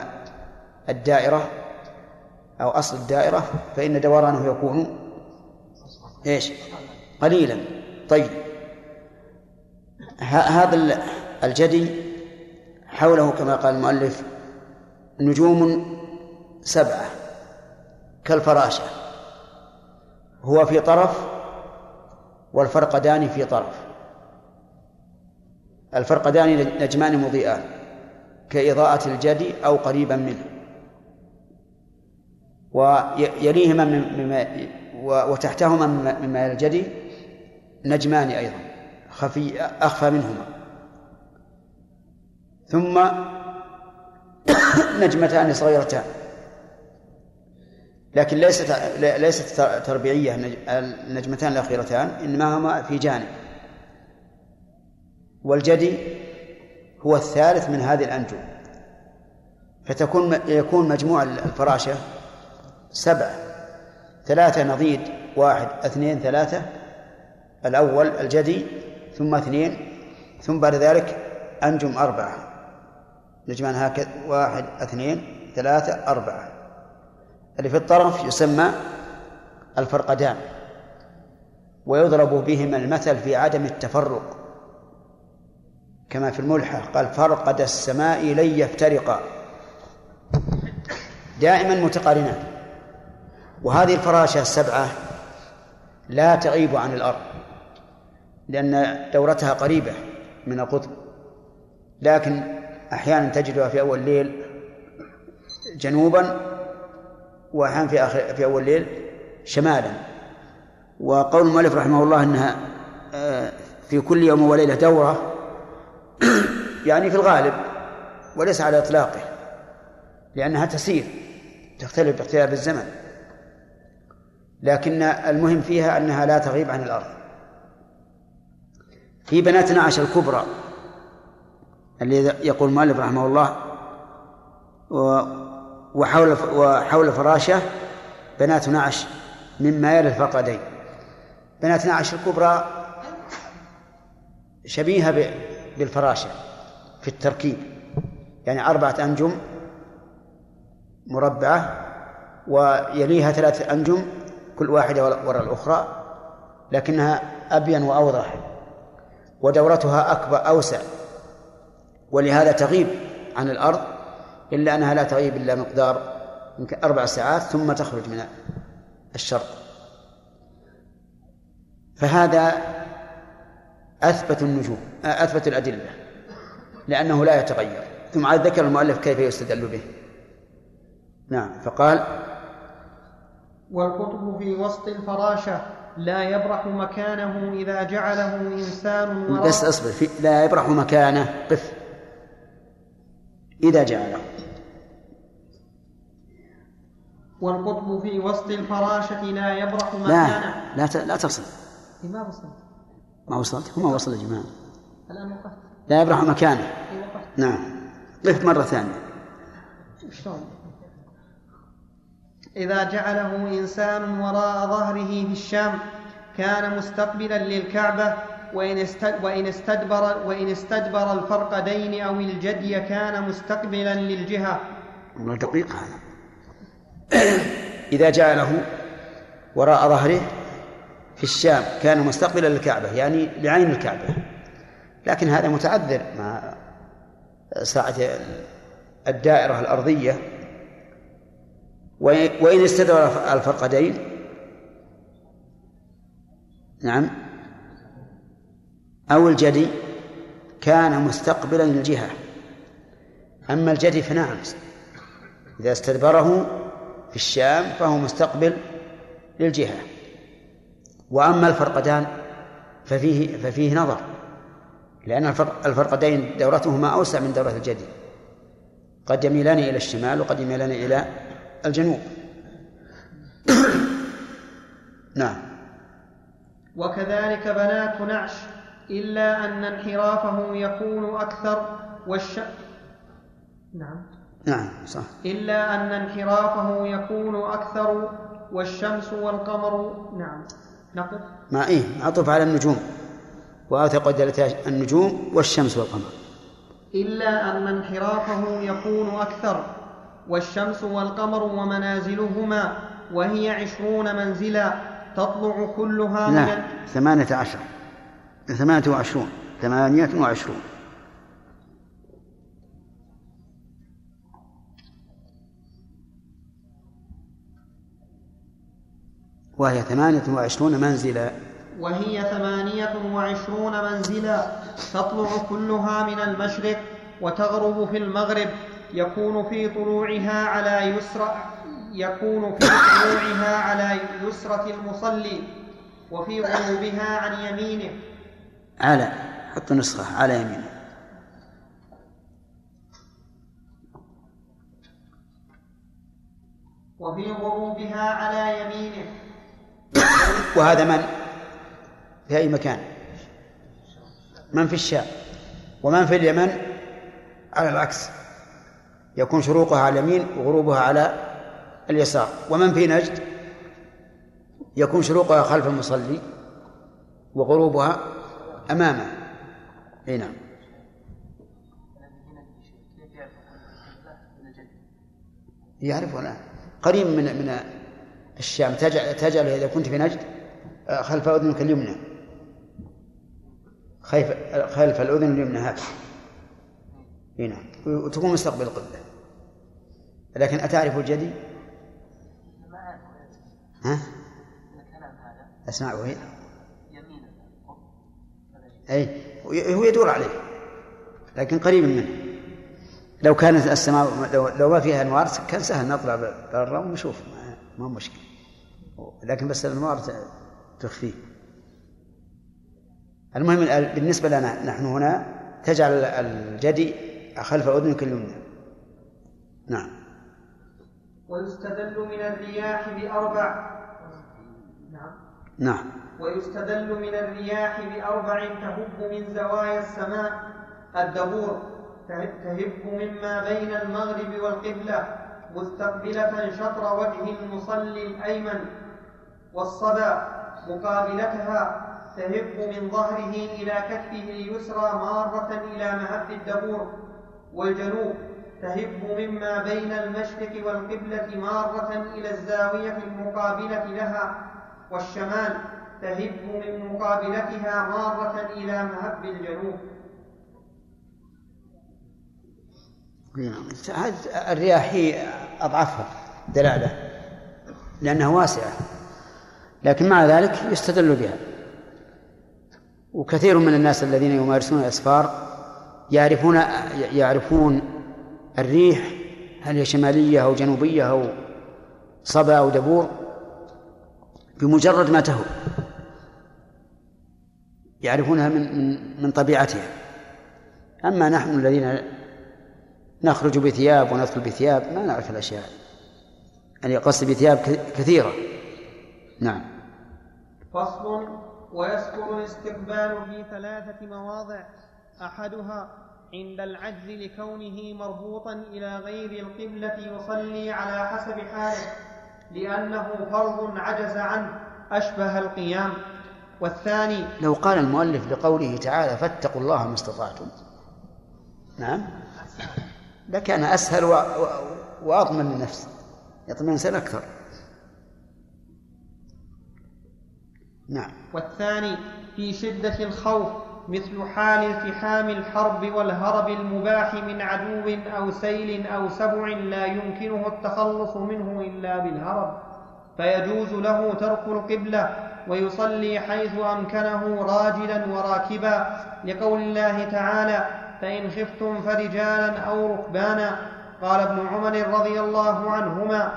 الدائرة 0.89 1.49
أو 2.61 2.71
أصل 2.71 2.97
الدائرة 2.97 3.45
فإن 3.77 4.01
دورانه 4.01 4.47
يكون 4.47 4.99
إيش؟ 6.27 6.53
قليلا. 7.23 7.57
طيب. 8.09 8.31
هذا 10.29 11.03
الجدي 11.45 11.91
حوله 12.87 13.31
كما 13.31 13.57
قال 13.57 13.75
المؤلف 13.75 14.23
نجوم 15.21 15.87
سبعة 16.63 17.05
كالفراشة 18.25 18.85
هو 20.43 20.67
في 20.67 20.81
طرف 20.81 21.42
والفرقدان 22.53 23.29
في 23.29 23.45
طرف. 23.45 23.75
الفرقدان 25.95 26.79
نجمان 26.81 27.19
مضيئان 27.19 27.61
كإضاءة 28.51 29.09
الجدي 29.09 29.65
أو 29.65 29.77
قريبا 29.77 30.17
منه. 30.17 30.45
ويليهما 32.73 33.85
مما 33.85 34.47
وتحتهما 35.03 35.87
مما 36.23 36.53
الجدي 36.53 36.85
نجمان 37.85 38.29
أيضا 38.29 38.59
خفي 39.11 39.61
أخفى 39.61 40.11
منهما. 40.11 40.47
ثم 42.67 43.01
نجمتان 45.05 45.55
صغيرتان. 45.55 46.22
لكن 48.15 48.37
ليست 48.37 48.73
ليست 49.01 49.61
تربيعية 49.87 50.55
النجمتان 50.69 51.53
الأخيرتان 51.53 52.09
إنما 52.09 52.59
هما 52.59 52.83
في 52.83 52.99
جانب. 52.99 53.29
والجدي 55.45 55.99
هو 57.01 57.17
الثالث 57.17 57.71
من 57.71 57.81
هذه 57.81 58.05
الأنجم. 58.05 58.39
فتكون 59.85 60.39
يكون 60.47 60.89
مجموع 60.89 61.23
الفراشة 61.23 61.95
سبعة 62.91 63.35
ثلاثة 64.27 64.63
نضيد 64.63 65.01
واحد 65.37 65.69
اثنين 65.85 66.19
ثلاثة. 66.19 66.63
الأول 67.67 68.07
الجدي 68.07 68.67
ثم 69.19 69.35
اثنين 69.35 69.89
ثم 70.41 70.61
بعد 70.61 70.75
ذلك 70.75 71.17
أنجم 71.63 71.99
أربعة. 71.99 72.37
نجمان 73.49 73.75
هكذا 73.75 74.09
واحد 74.27 74.65
اثنين 74.81 75.23
ثلاثة 75.55 75.93
أربعة. 75.93 76.52
اللي 77.59 77.71
في 77.71 77.77
الطرف 77.77 78.25
يسمى 78.25 78.71
الفرقدان 79.79 80.37
ويضرب 81.87 82.45
بهما 82.45 82.77
المثل 82.77 83.17
في 83.17 83.37
عدم 83.37 83.65
التفرق. 83.65 84.37
كما 86.11 86.31
في 86.31 86.41
الملحة 86.41 86.79
قال 86.79 87.07
فرقد 87.07 87.61
السماء 87.61 88.25
لن 88.25 88.59
يفترقا 88.59 89.21
دائما 91.41 91.75
متقارنان. 91.75 92.45
وهذه 93.63 93.95
الفراشة 93.95 94.41
السبعة 94.41 94.89
لا 96.09 96.37
تغيب 96.37 96.77
عن 96.77 96.93
الأرض 96.93 97.21
لأن 98.49 98.97
دورتها 99.13 99.53
قريبة 99.53 99.93
من 100.47 100.61
القطب. 100.61 100.91
لكن 102.03 102.43
أحيانا 102.93 103.29
تجدها 103.29 103.69
في 103.69 103.81
أول 103.81 103.99
الليل 103.99 104.43
جنوبا 105.77 106.52
وأحيانا 107.55 107.89
في 107.89 108.03
آخر 108.03 108.35
في 108.35 108.45
أول 108.45 108.63
الليل 108.63 108.87
شمالا. 109.45 109.91
وقول 111.01 111.47
المؤلف 111.47 111.75
رحمه 111.75 112.03
الله 112.03 112.23
أنها 112.23 112.57
آه، 113.15 113.53
في 113.89 114.01
كل 114.01 114.23
يوم 114.23 114.43
وليلة 114.43 114.75
دورة 114.75 115.33
يعني 116.87 117.11
في 117.11 117.17
الغالب 117.17 117.55
وليس 118.37 118.61
على 118.61 118.79
إطلاقه 118.79 119.21
لأنها 120.35 120.67
تسير 120.67 121.05
تختلف 121.79 122.19
باختلاف 122.19 122.53
الزمن. 122.53 122.85
لكن 124.63 125.03
المهم 125.03 125.61
فيها 125.61 125.97
أنها 125.97 126.27
لا 126.27 126.39
تغيب 126.39 126.71
عن 126.71 126.83
الأرض. 126.83 127.23
في 129.25 129.43
بنات 129.43 129.73
نعش 129.73 130.01
الكبرى 130.01 130.47
اللي 132.03 132.17
يقول 132.25 132.69
المؤلف 132.69 132.99
رحمه 132.99 133.27
الله 133.27 133.57
وحول 135.95 136.37
وحول 136.55 137.13
فراشه 137.13 137.63
بنات 138.41 138.69
نعش 138.69 139.07
مما 139.61 139.99
يلي 139.99 140.09
الفقدين. 140.09 140.61
بناتنا 141.63 141.93
عشر 141.95 142.17
الكبرى 142.17 142.65
شبيهة 144.67 145.11
بالفراشة 145.79 146.29
في 147.01 147.09
التركيب. 147.09 147.57
يعني 148.47 148.67
أربعة 148.71 148.95
أنجم 149.01 149.33
مربعة 151.07 151.87
ويليها 152.49 153.33
ثلاثة 153.33 153.73
أنجم 153.73 154.03
كل 154.59 154.71
واحدة 154.71 155.05
وراء 155.05 155.43
الأخرى 155.43 155.89
لكنها 156.73 157.23
أبين 157.51 157.83
وأوضح 157.83 158.35
ودورتها 159.41 160.13
أكبر 160.13 160.47
أوسع. 160.49 160.79
ولهذا 162.11 162.53
تغيب 162.53 162.87
عن 163.37 163.51
الأرض 163.51 163.81
إلا 164.53 164.75
أنها 164.75 164.95
لا 164.95 165.03
تغيب 165.03 165.37
إلا 165.37 165.55
مقدار 165.55 166.23
يمكن 166.59 166.77
أربع 166.85 167.05
ساعات 167.05 167.43
ثم 167.43 167.73
تخرج 167.73 168.09
من 168.09 168.25
الشرق. 169.15 169.47
فهذا 171.97 172.53
أثبت 174.03 174.43
النجوم 174.43 174.79
أثبت 175.05 175.49
الأدلة 175.49 175.91
لأنه 176.89 177.25
لا 177.25 177.41
يتغير. 177.41 177.83
ثم 178.13 178.27
عاد 178.27 178.47
ذكر 178.47 178.65
المؤلف 178.67 178.99
كيف 178.99 179.19
يستدل 179.19 179.67
به. 179.67 179.81
نعم 181.29 181.61
فقال 181.65 182.07
والقطب 183.71 184.39
في 184.39 184.55
وسط 184.55 184.89
الفراشة 184.89 185.61
لا 185.97 186.23
يبرح 186.23 186.67
مكانه 186.67 187.53
إذا 187.53 187.83
جعله 187.83 188.37
إنسان 188.37 189.31
وراء 189.31 189.47
بس 189.49 189.65
أصبر 189.65 189.91
في 189.91 190.09
لا 190.23 190.45
يبرح 190.45 190.69
مكانه 190.69 191.35
قف. 191.51 191.73
إذا 193.63 193.83
جعله. 193.83 194.19
والقطب 197.43 198.01
في 198.03 198.19
وسط 198.21 198.51
الفراشة 198.51 199.23
لا 199.25 199.59
يبرح 199.59 199.95
لا 199.95 200.01
مكانه. 200.01 200.55
لا 200.77 200.87
ت- 200.87 200.97
لا 200.97 201.17
تصل 201.17 201.43
ما 202.05 202.23
وصلت. 202.29 202.53
ما 203.29 203.37
وصلت؟ 203.37 203.79
هو 203.79 203.83
ما 203.89 203.95
وصل 203.95 204.13
يا 204.13 204.19
جماعة. 204.29 204.45
الآن 205.11 205.33
وقفت. 205.33 205.57
لا 205.89 206.03
يبرح 206.03 206.23
مكانه. 206.23 206.61
إي 206.61 206.99
وقفت. 206.99 207.39
نعم. 207.39 207.59
قف 208.27 208.45
مرة 208.45 208.63
ثانية. 208.63 208.99
شلون؟ 210.11 210.41
إذا 212.57 212.83
جعله 212.85 213.59
إنسان 213.59 214.21
وراء 214.21 214.67
ظهره 214.67 215.05
في 215.27 215.33
الشام 215.33 215.79
كان 216.39 216.77
مستقبلا 216.79 217.45
للكعبة 217.45 218.15
وإن 218.55 218.87
وإن 219.23 219.47
استدبر 219.47 220.23
وإن 220.27 220.49
استدبر 220.49 221.13
الفرقدين 221.13 222.03
أو 222.03 222.15
الجدي 222.15 222.81
كان 222.81 223.29
مستقبلا 223.29 223.95
للجهة. 223.95 224.61
والله 225.17 225.37
دقيق 225.37 225.67
هذا. 225.67 226.12
إذا 227.93 228.11
جعله 228.11 228.63
وراء 229.57 229.89
ظهره 229.89 230.21
في 231.17 231.25
الشام 231.25 231.63
كان 231.83 232.01
مستقبلا 232.01 232.49
للكعبة 232.49 232.93
يعني 232.93 233.29
بعين 233.43 233.71
الكعبة. 233.71 234.15
لكن 235.07 235.29
هذا 235.29 235.49
متعذر 235.49 236.01
مع 236.19 236.55
ساعة 237.63 237.95
الدائرة 239.09 239.61
الأرضية. 239.61 240.19
وإن 242.01 242.65
استدبر 242.65 243.33
الفرقدين 243.33 243.99
نعم 246.83 247.11
أو 249.11 249.29
الجدي 249.29 249.67
كان 250.61 251.01
مستقبلا 251.01 251.63
للجهة. 251.63 252.11
أما 253.51 253.73
الجدي 253.73 254.03
فنعم 254.03 254.37
إذا 255.61 255.73
استدبره 255.73 256.59
في 257.13 257.17
الشام 257.17 257.65
فهو 257.79 257.99
مستقبل 257.99 258.57
للجهة. 259.41 259.77
وأما 261.11 261.49
الفرقدان 261.49 262.07
ففيه 262.85 263.37
ففيه 263.37 263.75
نظر 263.75 264.01
لأن 265.07 265.27
الفرق 265.27 265.67
الفرقدين 265.67 266.37
دورتهما 266.39 266.89
أوسع 266.89 267.21
من 267.21 267.33
دورة 267.33 267.51
الجدي 267.51 267.85
قد 269.07 269.25
يميلان 269.25 269.59
إلى 269.59 269.77
الشمال 269.77 270.21
وقد 270.21 270.41
يميلان 270.41 270.71
إلى 270.71 271.05
الجنوب. 271.67 272.01
نعم. 275.17 275.43
وكذلك 276.77 277.49
بنات 277.49 278.01
نعش 278.01 278.33
إلا 278.91 279.45
أن 279.45 279.65
انحرافه 279.65 280.55
يكون 280.55 281.15
أكثر 281.21 281.79
والش. 282.07 282.41
نعم. 283.75 284.12
نعم 284.47 284.69
صح. 284.87 285.01
إلا 285.27 285.75
أن 285.75 285.93
انحرافه 285.93 286.87
يكون 286.87 287.37
أكثر 287.37 288.11
والشمس 288.53 289.13
والقمر 289.13 289.95
نعم. 290.19 290.43
نقف. 290.95 291.21
ما 291.51 291.67
إيه 291.67 291.83
معطوف 292.01 292.29
على 292.29 292.43
النجوم. 292.43 292.77
وأوثق 293.71 294.09
النجوم 294.67 295.31
والشمس 295.35 295.77
والقمر. 295.79 296.11
إلا 296.95 297.57
أن 297.57 297.67
انحرافه 297.67 298.61
يكون 298.61 299.09
أكثر 299.21 299.65
والشمس 300.29 300.83
والقمر 300.83 301.43
ومنازلهما 301.43 302.73
وهي 303.15 303.51
عشرون 303.51 304.17
منزلا 304.17 304.73
تطلع 305.17 305.73
كلها 305.77 306.31
من 306.31 306.35
لا 306.35 306.63
ثمانية 306.95 307.35
عشر. 307.35 307.59
ثمانية 308.49 308.91
وعشرون. 308.91 309.29
ثمانية 309.63 310.11
وعشرون. 310.21 310.61
وهي 319.63 319.83
ثمانية 319.83 320.23
وعشرون 320.29 320.81
منزلا. 320.81 321.31
وهي 321.81 322.23
ثمانية 322.23 322.95
وعشرون 323.15 323.85
منزلا. 323.85 324.47
تطلع 324.95 325.37
كلها 325.49 326.07
من 326.07 326.21
المشرق 326.21 326.81
وتغرب 327.21 327.89
في 327.91 327.97
المغرب. 327.97 328.49
يكون 328.95 329.49
في 329.49 329.69
طلوعها 329.69 330.45
على 330.45 330.97
يسرى 330.97 331.45
يكون 331.93 332.59
في 332.59 332.67
طلوعها 332.67 333.57
على 333.57 334.01
يسرة 334.23 334.71
المصلي. 334.71 335.41
وفي 336.11 336.41
غروبها 336.41 337.19
عن 337.19 337.33
يمينه. 337.47 337.91
على 338.81 339.13
حط 339.55 339.73
نسخة 339.73 340.17
على 340.17 340.41
يمينه. 340.41 340.71
وفي 346.99 347.33
غروبها 347.33 348.11
على 348.11 348.61
يمينه. 348.61 349.22
وهذا 350.57 350.85
من؟ 350.85 351.03
في 352.29 352.37
أي 352.37 352.49
مكان؟ 352.49 352.79
من 354.53 354.67
في 354.67 354.75
الشام. 354.75 355.05
ومن 355.83 356.07
في 356.07 356.17
اليمن؟ 356.17 356.49
على 357.53 357.69
العكس. 357.69 358.09
يكون 359.17 359.43
شروقها 359.43 359.81
على 359.81 360.01
اليمين 360.01 360.27
وغروبها 360.39 360.81
على 360.81 361.15
اليسار. 361.91 362.29
ومن 362.51 362.75
في 362.75 362.87
نجد؟ 362.87 363.23
يكون 364.77 365.03
شروقها 365.03 365.43
خلف 365.43 365.67
المصلي 365.67 366.21
وغروبها 367.35 367.99
أمامه. 368.71 369.07
أي 370.09 370.17
نعم. 370.17 370.33
يعرف 375.83 376.15
ولا 376.15 376.37
قريب 376.83 377.07
من 377.07 377.25
من 377.25 377.59
الشام. 378.39 378.75
تجعل 378.75 379.17
تجعل 379.17 379.47
إذا 379.47 379.67
كنت 379.67 379.89
في 379.89 379.99
نجد 379.99 380.21
آه، 380.89 381.03
خلف 381.03 381.29
أذنك 381.29 381.63
اليمنى. 381.63 381.97
خلف 384.01 384.33
خلف 384.73 385.01
الأذن 385.01 385.33
اليمنى 385.33 385.59
هكذا 385.59 385.85
إي 387.41 387.49
نعم. 387.49 387.65
وتكون 387.87 388.33
مستقبل 388.33 388.63
القبلة. 388.63 389.01
لكن 390.37 390.61
أتعرف 390.61 390.99
الجدي؟ 390.99 391.31
ها؟ 393.85 393.99
أسمعه. 395.69 396.05
هي؟ 396.05 396.17
أي. 398.91 399.23
هو 399.75 399.85
يدور 399.85 400.09
عليه. 400.11 400.27
لكن 401.37 401.59
قريب 401.59 401.85
منه. 401.85 402.07
لو 403.23 403.35
كانت 403.35 403.67
السماء 403.67 404.31
لو, 404.59 404.69
ما 404.69 404.81
فيها 404.81 405.03
أنوار 405.03 405.29
كان 405.49 405.63
سهل 405.63 405.89
نطلع 405.89 406.17
برا 406.53 406.79
ونشوف 406.79 407.17
ما, 407.79 407.89
مشكلة. 407.89 408.23
لكن 409.23 409.49
بس 409.49 409.67
الانوار 409.67 409.99
ت- 409.99 410.27
تخفيه 410.81 411.13
المهم 413.37 413.59
ال- 413.63 413.95
بالنسبة 413.95 414.29
لنا 414.29 414.65
نحن 414.67 414.85
هنا 414.87 415.27
تجعل 415.65 415.93
الجدي 415.93 416.95
خلف 417.43 417.69
اذنك 417.69 418.03
اليمنى 418.03 418.35
نعم. 419.69 419.91
ويستدل 421.29 422.01
من 422.01 422.21
الرياح 422.21 422.89
بأربع. 422.89 423.73
نعم. 424.93 425.13
نعم. 425.59 425.91
ويستدل 426.21 427.01
من 427.01 427.15
الرياح 427.15 427.81
بأربع 427.81 428.45
تهب 428.49 429.11
من 429.13 429.35
زوايا 429.35 429.81
السماء 429.81 430.33
الدبور 430.97 431.63
تهب 432.09 432.31
تهب 432.45 432.73
مما 432.87 433.45
بين 433.49 433.75
المغرب 433.77 434.35
والقبلة. 434.43 435.22
مستقبلة 435.55 436.51
شطر 436.51 436.97
وجه 437.01 437.37
المصلي 437.43 438.07
الأيمن 438.07 438.65
والصبا 439.55 440.29
مقابلتها 440.69 441.89
تهب 442.17 442.57
من 442.57 442.91
ظهره 442.91 443.35
إلى 443.35 443.73
كفه 443.73 444.23
اليسرى 444.23 444.93
مارة 444.93 445.63
إلى 445.75 445.93
مهب 445.93 446.31
الدبور 446.31 446.93
والجنوب 447.55 448.15
تهب 448.63 449.03
مما 449.19 449.63
بين 449.63 449.93
المشرق 449.93 450.67
والقبلة 450.67 451.29
مارة 451.37 451.93
إلى 452.15 452.31
الزاوية 452.31 452.97
المقابلة 452.97 453.85
لها 453.85 454.35
والشمال 454.91 455.57
تهب 456.03 456.33
من 456.45 456.93
مقابلتها 456.93 457.89
مارة 457.89 458.41
إلى 458.57 458.83
مهب 458.85 459.25
الجنوب. 459.25 459.79
هذه 463.37 464.15
الرياح 464.53 464.93
هي 464.93 465.27
أضعفها 465.61 466.07
دلالة 466.55 467.11
لأنها 468.03 468.29
واسعة 468.29 468.73
لكن 469.85 470.09
مع 470.09 470.27
ذلك 470.27 470.55
يستدل 470.71 471.17
بها. 471.17 471.35
وكثير 473.13 473.59
من 473.59 473.75
الناس 473.75 474.05
الذين 474.05 474.31
يمارسون 474.31 474.81
الأسفار 474.81 475.49
يعرفون 476.11 476.57
يعرفون 477.13 477.83
الريح 478.59 479.11
هل 479.63 479.77
هي 479.77 479.85
شمالية 479.85 480.45
أو 480.45 480.55
جنوبية 480.55 481.11
أو 481.11 481.25
صبا 482.25 482.55
أو 482.55 482.71
دبور 482.71 483.11
بمجرد 484.61 485.11
ما 485.11 485.21
تهب 485.21 485.45
يعرفونها 488.01 488.49
من 488.49 488.79
من 488.79 489.23
من 489.23 489.31
طبيعتها. 489.31 489.87
أما 491.05 491.29
نحن 491.29 491.51
الذين 491.51 491.99
نخرج 493.25 493.59
بثياب 493.59 494.13
وندخل 494.13 494.41
بثياب 494.41 494.93
ما 494.93 495.03
نعرف 495.07 495.31
الأشياء. 495.31 495.69
يعني 496.83 496.97
قصد 496.97 497.31
بثياب 497.31 497.59
كثيرة. 497.97 498.33
نعم. 499.41 499.63
فصل 500.75 501.29
ويسكن 501.73 502.39
الاستقبال 502.39 503.17
في 503.27 503.45
ثلاثة 503.51 504.07
مواضع. 504.07 504.61
أحدها 505.23 505.89
عند 506.35 506.61
العجز 506.61 507.07
لكونه 507.07 507.95
مربوطا 507.95 508.53
إلى 508.53 508.97
غير 508.97 509.31
القبلة 509.31 509.95
يصلي 509.95 510.71
على 510.71 511.09
حسب 511.09 511.39
حاله 511.41 511.93
لأنه 512.51 513.09
فرض 513.31 513.77
عجز 513.77 514.17
عنه 514.17 514.61
أشبه 514.91 515.39
القيام. 515.39 515.93
والثاني 516.61 517.25
لو 517.41 517.53
قال 517.53 517.79
المؤلف 517.79 518.33
لقوله 518.33 518.77
تعالى 518.77 519.17
فاتقوا 519.17 519.61
الله 519.61 519.89
ما 519.89 519.95
استطعتم. 519.95 520.47
نعم. 521.79 522.03
لكان 523.29 523.65
أسهل. 523.65 524.05
وأضمن 525.05 525.53
للنفس 525.53 525.89
سنة 526.77 526.99
أكثر 526.99 527.23
نعم 530.89 531.11
والثاني 531.33 531.97
في 532.37 532.53
شدة 532.53 533.05
الخوف 533.05 533.49
مثل 533.89 534.23
حال 534.35 534.71
التحام 534.71 535.29
الحرب 535.29 535.93
والهرب 535.95 536.49
المباح 536.49 537.15
من 537.15 537.41
عدو 537.41 537.97
أو 538.17 538.31
سيل 538.31 538.87
أو 538.87 539.09
سبع 539.09 539.49
لا 539.49 539.87
يمكنه 539.87 540.47
التخلص 540.47 541.17
منه 541.17 541.61
إلا 541.61 541.99
بالهرب 541.99 542.59
فيجوز 543.17 543.73
له 543.73 544.15
ترك 544.15 544.45
القبلة 544.47 545.17
ويصلي 545.49 546.21
حيث 546.21 546.59
أمكنه 546.59 547.43
راجلا 547.43 548.07
وراكبا 548.07 549.05
لقول 549.25 549.63
الله 549.63 550.05
تعالى 550.05 550.82
فإن 551.03 551.31
خفتم 551.31 551.81
فرجالا 551.81 552.59
أو 552.59 552.95
ركبانا 552.95 553.57
قال 554.03 554.21
ابن 554.21 554.47
عمر 554.47 555.01
رضي 555.01 555.21
الله 555.21 555.71
عنهما 555.71 556.33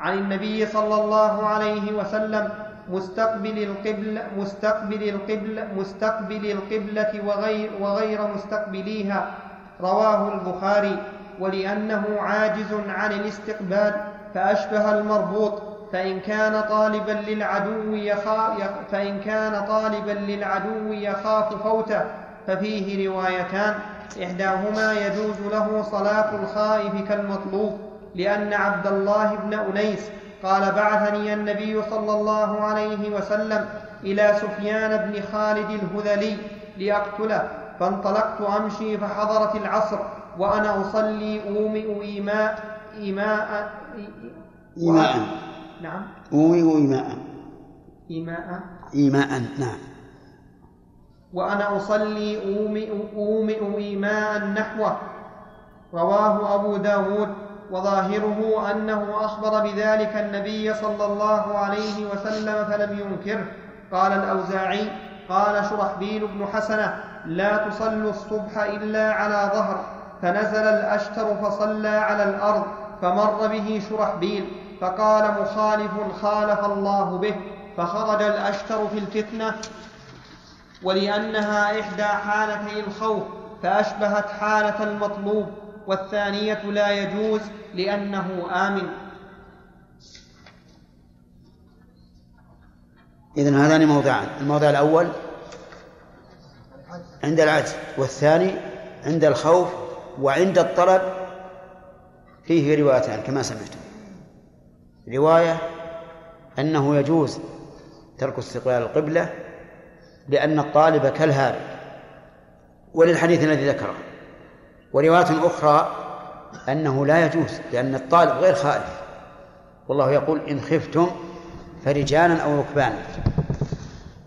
عن 0.00 0.18
النبي 0.18 0.66
صلى 0.66 1.02
الله 1.02 1.46
عليه 1.46 1.92
وسلم 1.92 2.50
مستقبل 2.88 3.58
القبلة 3.58 4.22
مستقبل 4.38 5.08
القبلة 5.08 5.68
مستقبل 5.76 6.50
القبلة 6.50 7.26
وغير 7.26 7.70
وغير 7.80 8.20
مستقبليها 8.34 9.30
رواه 9.80 10.34
البخاري 10.34 10.96
ولأنه 11.40 12.04
عاجز 12.20 12.74
عن 12.88 13.12
الاستقبال 13.12 13.94
فأشبه 14.34 14.98
المربوط 14.98 15.62
فإن 15.92 16.20
كان 16.20 16.60
طالبا 16.68 17.12
للعدو 17.12 17.94
يخاف 17.94 18.62
فإن 18.92 19.20
كان 19.20 19.64
طالبا 19.66 20.10
للعدو 20.10 20.92
يخاف 20.92 21.62
فوته 21.62 22.04
ففيه 22.46 23.08
روايتان. 23.08 23.74
إحداهما 24.22 24.92
يجوز 24.92 25.40
له 25.52 25.82
صلاة 25.82 26.34
الخائف 26.42 27.08
كالمطلوب 27.08 27.78
لأن 28.14 28.52
عبد 28.52 28.86
الله 28.86 29.34
بن 29.34 29.54
أنيس 29.54 30.00
قال 30.42 30.72
بعثني 30.72 31.34
النبي 31.34 31.82
صلى 31.82 32.12
الله 32.12 32.60
عليه 32.60 33.16
وسلم 33.16 33.68
إلى 34.04 34.34
سفيان 34.40 35.10
بن 35.10 35.22
خالد 35.32 35.70
الهذلي 35.70 36.36
لأقتله 36.78 37.48
فانطلقت 37.80 38.40
أمشي 38.40 38.98
فحضرت 38.98 39.54
العصر 39.56 39.98
وأنا 40.38 40.80
أصلي 40.80 41.48
أومئ 41.48 42.02
إيماء 42.02 42.78
إيماء 42.98 43.70
إيماء. 44.78 45.16
نعم. 45.82 46.02
أومئ 46.32 46.76
إيماء. 46.76 47.18
إيماء. 48.10 48.60
إيماء 48.94 49.28
نعم. 49.58 49.78
وأنا 51.34 51.76
أصلي 51.76 52.58
أومئ, 52.58 52.88
أومئ 53.16 53.76
إيماء 53.78 54.38
نحوه 54.38 54.96
رواه 55.94 56.54
أبو 56.54 56.76
داود 56.76 57.28
وظاهره 57.70 58.70
أنه 58.70 59.24
أخبر 59.24 59.60
بذلك 59.60 60.16
النبي 60.16 60.74
صلى 60.74 61.04
الله 61.06 61.58
عليه 61.58 62.06
وسلم 62.06 62.64
فلم 62.64 62.98
ينكره 62.98 63.44
قال 63.92 64.12
الأوزاعي 64.12 64.90
قال 65.28 65.64
شرحبيل 65.70 66.26
بن 66.26 66.46
حسنة 66.46 67.04
لا 67.26 67.56
تصلوا 67.56 68.10
الصبح 68.10 68.58
إلا 68.58 69.12
على 69.12 69.50
ظهر. 69.54 69.84
فنزل 70.22 70.62
الأشتر 70.62 71.36
فصلى 71.36 71.88
على 71.88 72.24
الأرض 72.24 72.62
فمر 73.02 73.46
به 73.46 73.82
شرحبيل 73.90 74.48
فقال 74.80 75.24
مخالف 75.40 75.92
خالف 76.22 76.64
الله 76.64 77.18
به. 77.18 77.34
فخرج 77.76 78.22
الأشتر 78.22 78.88
في 78.88 78.98
الفتنة 78.98 79.54
ولأنها 80.82 81.80
إحدى 81.80 82.04
حالتي 82.04 82.80
الخوف 82.80 83.22
فأشبهت 83.62 84.30
حالة 84.30 84.82
المطلوب 84.82 85.46
والثانية 85.86 86.62
لا 86.64 86.90
يجوز 86.90 87.40
لأنه 87.74 88.46
آمن. 88.66 88.88
إذن 93.36 93.54
هذان 93.54 93.88
موضعان 93.88 94.26
الموضع 94.40 94.70
الأول 94.70 95.08
عند 97.24 97.40
العجز 97.40 97.74
والثاني 97.98 98.54
عند 99.04 99.24
الخوف 99.24 99.68
وعند 100.20 100.58
الطلب 100.58 101.02
فيه 102.44 102.82
روايتان 102.82 103.22
كما 103.22 103.42
سمعتم. 103.42 103.78
رواية 105.08 105.58
أنه 106.58 106.96
يجوز 106.96 107.38
ترك 108.18 108.38
استقبال 108.38 108.72
القبلة 108.72 109.47
لأن 110.28 110.58
الطالب 110.58 111.06
كالهارب 111.06 111.60
وللحديث 112.94 113.44
الذي 113.44 113.68
ذكره. 113.68 113.94
ورواية 114.92 115.46
أخرى 115.46 115.96
أنه 116.68 117.06
لا 117.06 117.26
يجوز 117.26 117.60
لأن 117.72 117.94
الطالب 117.94 118.30
غير 118.30 118.54
خائف. 118.54 119.00
والله 119.88 120.10
يقول 120.10 120.40
إن 120.40 120.60
خفتم 120.60 121.10
فرجالا 121.84 122.42
أو 122.42 122.60
ركبانا. 122.60 122.98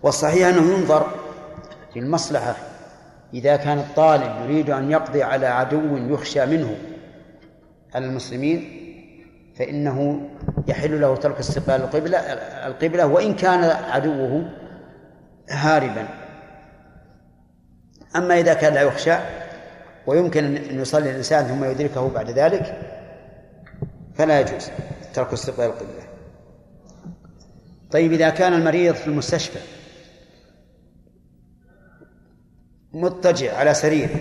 والصحيح 0.04 0.48
أنه 0.48 0.74
ينظر 0.74 1.06
في 1.94 2.00
المصلحة 2.00 2.56
إذا 3.34 3.56
كان 3.56 3.80
الطالب 3.80 4.32
يريد 4.44 4.70
أن 4.70 4.92
يقضي 4.92 5.24
على 5.24 5.46
عدو 5.48 5.98
يخشى 5.98 6.46
منه 6.46 6.76
على 7.96 8.06
المسلمين 8.06 8.78
فإنه 9.56 10.30
يحل 10.68 11.02
له 11.02 11.16
ترك 11.16 11.40
استقبال 11.40 11.76
القبلة 11.76 12.18
القبلة 12.68 13.08
وإن 13.08 13.36
كان 13.36 13.64
عدوه 13.92 14.50
هاربا. 15.52 16.08
أما 18.16 18.40
إذا 18.40 18.54
كان 18.54 18.74
لا 18.74 18.82
يخشى 18.82 19.16
ويمكن 20.08 20.56
أن 20.56 20.80
يصلي 20.80 21.12
الإنسان 21.12 21.46
ثم 21.46 21.64
يدركه 21.64 22.10
بعد 22.10 22.30
ذلك 22.30 22.80
فلا 24.16 24.40
يجوز 24.40 24.70
ترك 25.14 25.34
استقبال 25.34 25.66
القبلة. 25.66 26.04
طيب 27.92 28.14
إذا 28.14 28.30
كان 28.30 28.54
المريض 28.54 28.96
في 28.96 29.08
المستشفى 29.08 29.60
مضطجع 32.94 33.58
على 33.58 33.74
سريره 33.74 34.20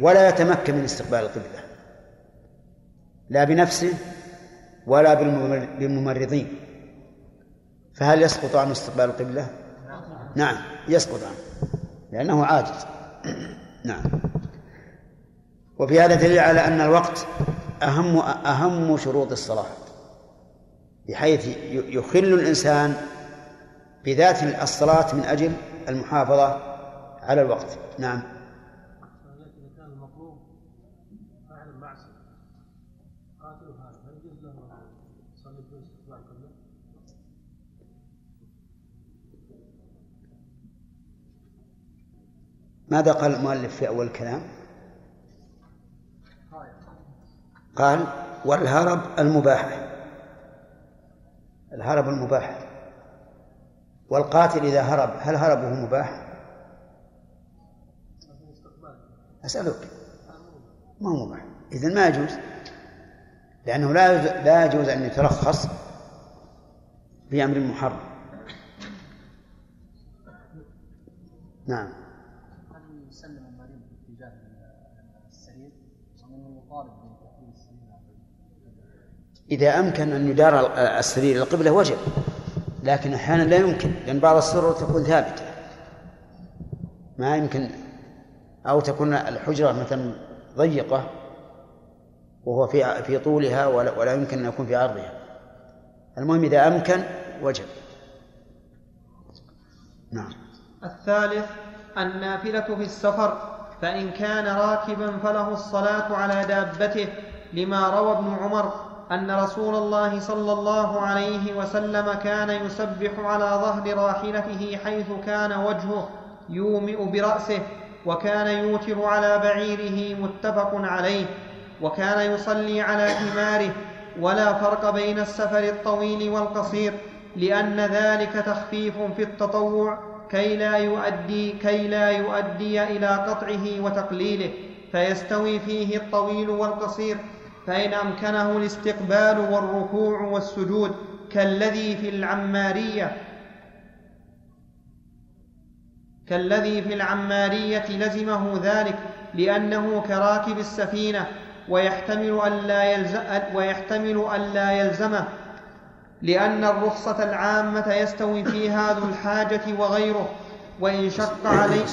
ولا 0.00 0.28
يتمكن 0.28 0.74
من 0.74 0.84
استقبال 0.84 1.18
القبلة 1.18 1.62
لا 3.30 3.44
بنفسه 3.44 3.92
ولا 4.86 5.14
بالممرضين 5.78 6.56
فهل 7.94 8.22
يسقط 8.22 8.56
عنه 8.56 8.72
استقبال 8.72 9.04
القبلة؟ 9.04 9.46
نعم. 10.36 10.56
يسقط 10.88 11.20
عنه 11.22 11.68
لأنه 12.12 12.44
عاجز. 12.44 12.86
نعم. 13.84 14.02
وفي 15.78 16.00
هذا 16.00 16.14
دليل 16.14 16.38
على 16.38 16.60
أن 16.66 16.80
الوقت 16.80 17.26
أهم 17.82 18.18
أهم 18.46 18.96
شروط 18.96 19.32
الصلاة 19.32 19.66
بحيث 21.08 21.46
يخل 21.70 22.18
الإنسان 22.18 22.94
بذات 24.04 24.62
الصلاة 24.62 25.14
من 25.14 25.24
أجل 25.24 25.52
المحافظة 25.88 26.72
على 27.22 27.42
الوقت. 27.42 27.78
نعم 27.98 28.22
إذا 28.22 29.68
كان 29.76 29.86
المطلوب 29.92 30.38
فاعل 31.48 31.68
المعصية 31.68 32.22
قاتل 33.40 33.64
هذا 33.64 33.98
هل 34.06 34.16
يجوز 34.24 34.44
له 34.44 34.52
يصلي 35.34 35.62
بدون 35.68 35.82
استقبال 35.82 36.14
القبلة؟ 36.14 36.48
ماذا 42.92 43.12
قال 43.12 43.34
المؤلف 43.34 43.76
في 43.76 43.88
أول 43.88 44.06
الكلام 44.06 44.42
قال 47.76 48.06
والهرب 48.44 49.18
المباح. 49.18 49.88
الهرب 51.72 52.08
المباح. 52.08 52.68
والقاتل 54.08 54.64
إذا 54.66 54.82
هرب 54.82 55.10
هل 55.20 55.36
هربه 55.36 55.68
مباح؟ 55.68 56.32
أسألك. 59.44 59.88
ما 61.00 61.10
هو 61.10 61.26
مباح؟ 61.26 61.44
إذن 61.72 61.94
ما 61.94 62.06
يجوز. 62.06 62.30
لأنه 63.66 63.92
لا 63.92 64.42
لا 64.44 64.66
يجوز 64.66 64.88
أن 64.88 65.02
يترخص 65.02 65.66
بأمر 67.30 67.58
محرم. 67.60 68.00
نعم 71.66 71.92
هل 72.74 73.08
يسلم 73.08 73.46
المريض 73.46 73.80
باتجاه 73.90 74.32
السرير 75.28 75.70
ومن 76.24 76.56
يطالب 76.56 76.90
بتحويل 76.90 77.50
السرير 77.52 77.82
إذا 79.52 79.78
أمكن 79.78 80.12
أن 80.12 80.28
يدار 80.28 80.72
السرير 80.98 81.42
القبلة 81.42 81.70
وجب 81.70 81.96
لكن 82.82 83.14
أحيانا 83.14 83.42
لا 83.42 83.56
يمكن 83.56 83.92
لأن 84.06 84.18
بعض 84.18 84.36
السرر 84.36 84.72
تكون 84.72 85.04
ثابتة. 85.04 85.42
ما 87.18 87.36
يمكن 87.36 87.70
أو 88.66 88.80
تكون 88.80 89.14
الحجرة 89.14 89.72
مثلا 89.72 90.14
ضيقة 90.56 91.10
وهو 92.44 92.66
في 92.66 93.02
في 93.02 93.18
طولها 93.18 93.66
ولا, 93.66 93.98
ولا 93.98 94.14
يمكن 94.14 94.38
أن 94.38 94.44
يكون 94.44 94.66
في 94.66 94.76
عرضها. 94.76 95.12
المهم 96.18 96.44
إذا 96.44 96.68
أمكن 96.68 97.02
وجب. 97.42 97.64
نعم. 100.12 100.32
الثالث 100.84 101.50
النافلة 101.98 102.74
في 102.76 102.82
السفر 102.82 103.56
فإن 103.82 104.10
كان 104.10 104.56
راكبا 104.56 105.18
فله 105.18 105.48
الصلاة 105.48 106.16
على 106.16 106.46
دابته 106.46 107.08
لما 107.52 107.88
روى 107.88 108.12
ابن 108.12 108.34
عمر 108.34 108.91
أن 109.10 109.30
رسول 109.30 109.74
الله 109.74 110.20
صلى 110.20 110.52
الله 110.52 111.00
عليه 111.00 111.54
وسلم 111.56 112.12
كان 112.12 112.50
يسبح 112.50 113.10
على 113.18 113.44
ظهر 113.44 113.96
راحلته 113.98 114.78
حيث 114.84 115.06
كان 115.26 115.52
وجهه 115.52 116.08
يومئ 116.48 117.04
برأسه 117.04 117.58
وكان 118.06 118.46
يوتر 118.46 119.04
على 119.04 119.38
بعيره 119.38 120.20
متفق 120.20 120.70
عليه 120.74 121.26
وكان 121.82 122.32
يصلي 122.32 122.80
على 122.80 123.08
حماره 123.10 123.70
ولا 124.20 124.52
فرق 124.52 124.90
بين 124.90 125.18
السفر 125.18 125.58
الطويل 125.64 126.30
والقصير 126.30 126.92
لأن 127.36 127.80
ذلك 127.80 128.32
تخفيف 128.32 128.94
في 129.16 129.22
التطوع 129.22 129.98
كي 130.30 130.56
لا 130.56 130.76
يؤدي 130.76 131.52
كي 131.52 131.88
لا 131.88 132.10
يؤدي 132.10 132.82
إلى 132.82 133.06
قطعه 133.06 133.80
وتقليله 133.80 134.50
فيستوي 134.92 135.58
فيه 135.58 135.96
الطويل 135.96 136.50
والقصير. 136.50 137.16
فإن 137.66 137.94
أمكنه 137.94 138.56
الاستقبال 138.56 139.38
والركوع 139.38 140.20
والسجود 140.20 140.94
كالذي 141.30 141.96
في 141.96 142.08
العمارية 142.08 143.16
كالذي 146.28 146.82
في 146.82 146.94
العمارية 146.94 147.84
لزمه 147.90 148.60
ذلك 148.62 148.98
لأنه 149.34 150.02
كراكب 150.08 150.58
السفينة 150.58 151.26
ويحتمل 151.68 152.40
ألا 152.46 152.84
يلزم 152.84 153.20
ويحتمل 153.54 154.24
ألا 154.36 154.72
يلزمه 154.72 155.24
لأن 156.22 156.64
الرخصة 156.64 157.22
العامة 157.22 157.94
يستوي 157.94 158.44
فيها 158.44 158.92
ذو 158.92 159.08
الحاجة 159.08 159.60
وغيره 159.78 160.28
وإن 160.80 161.10
شق 161.10 161.46
عليه 161.46 161.84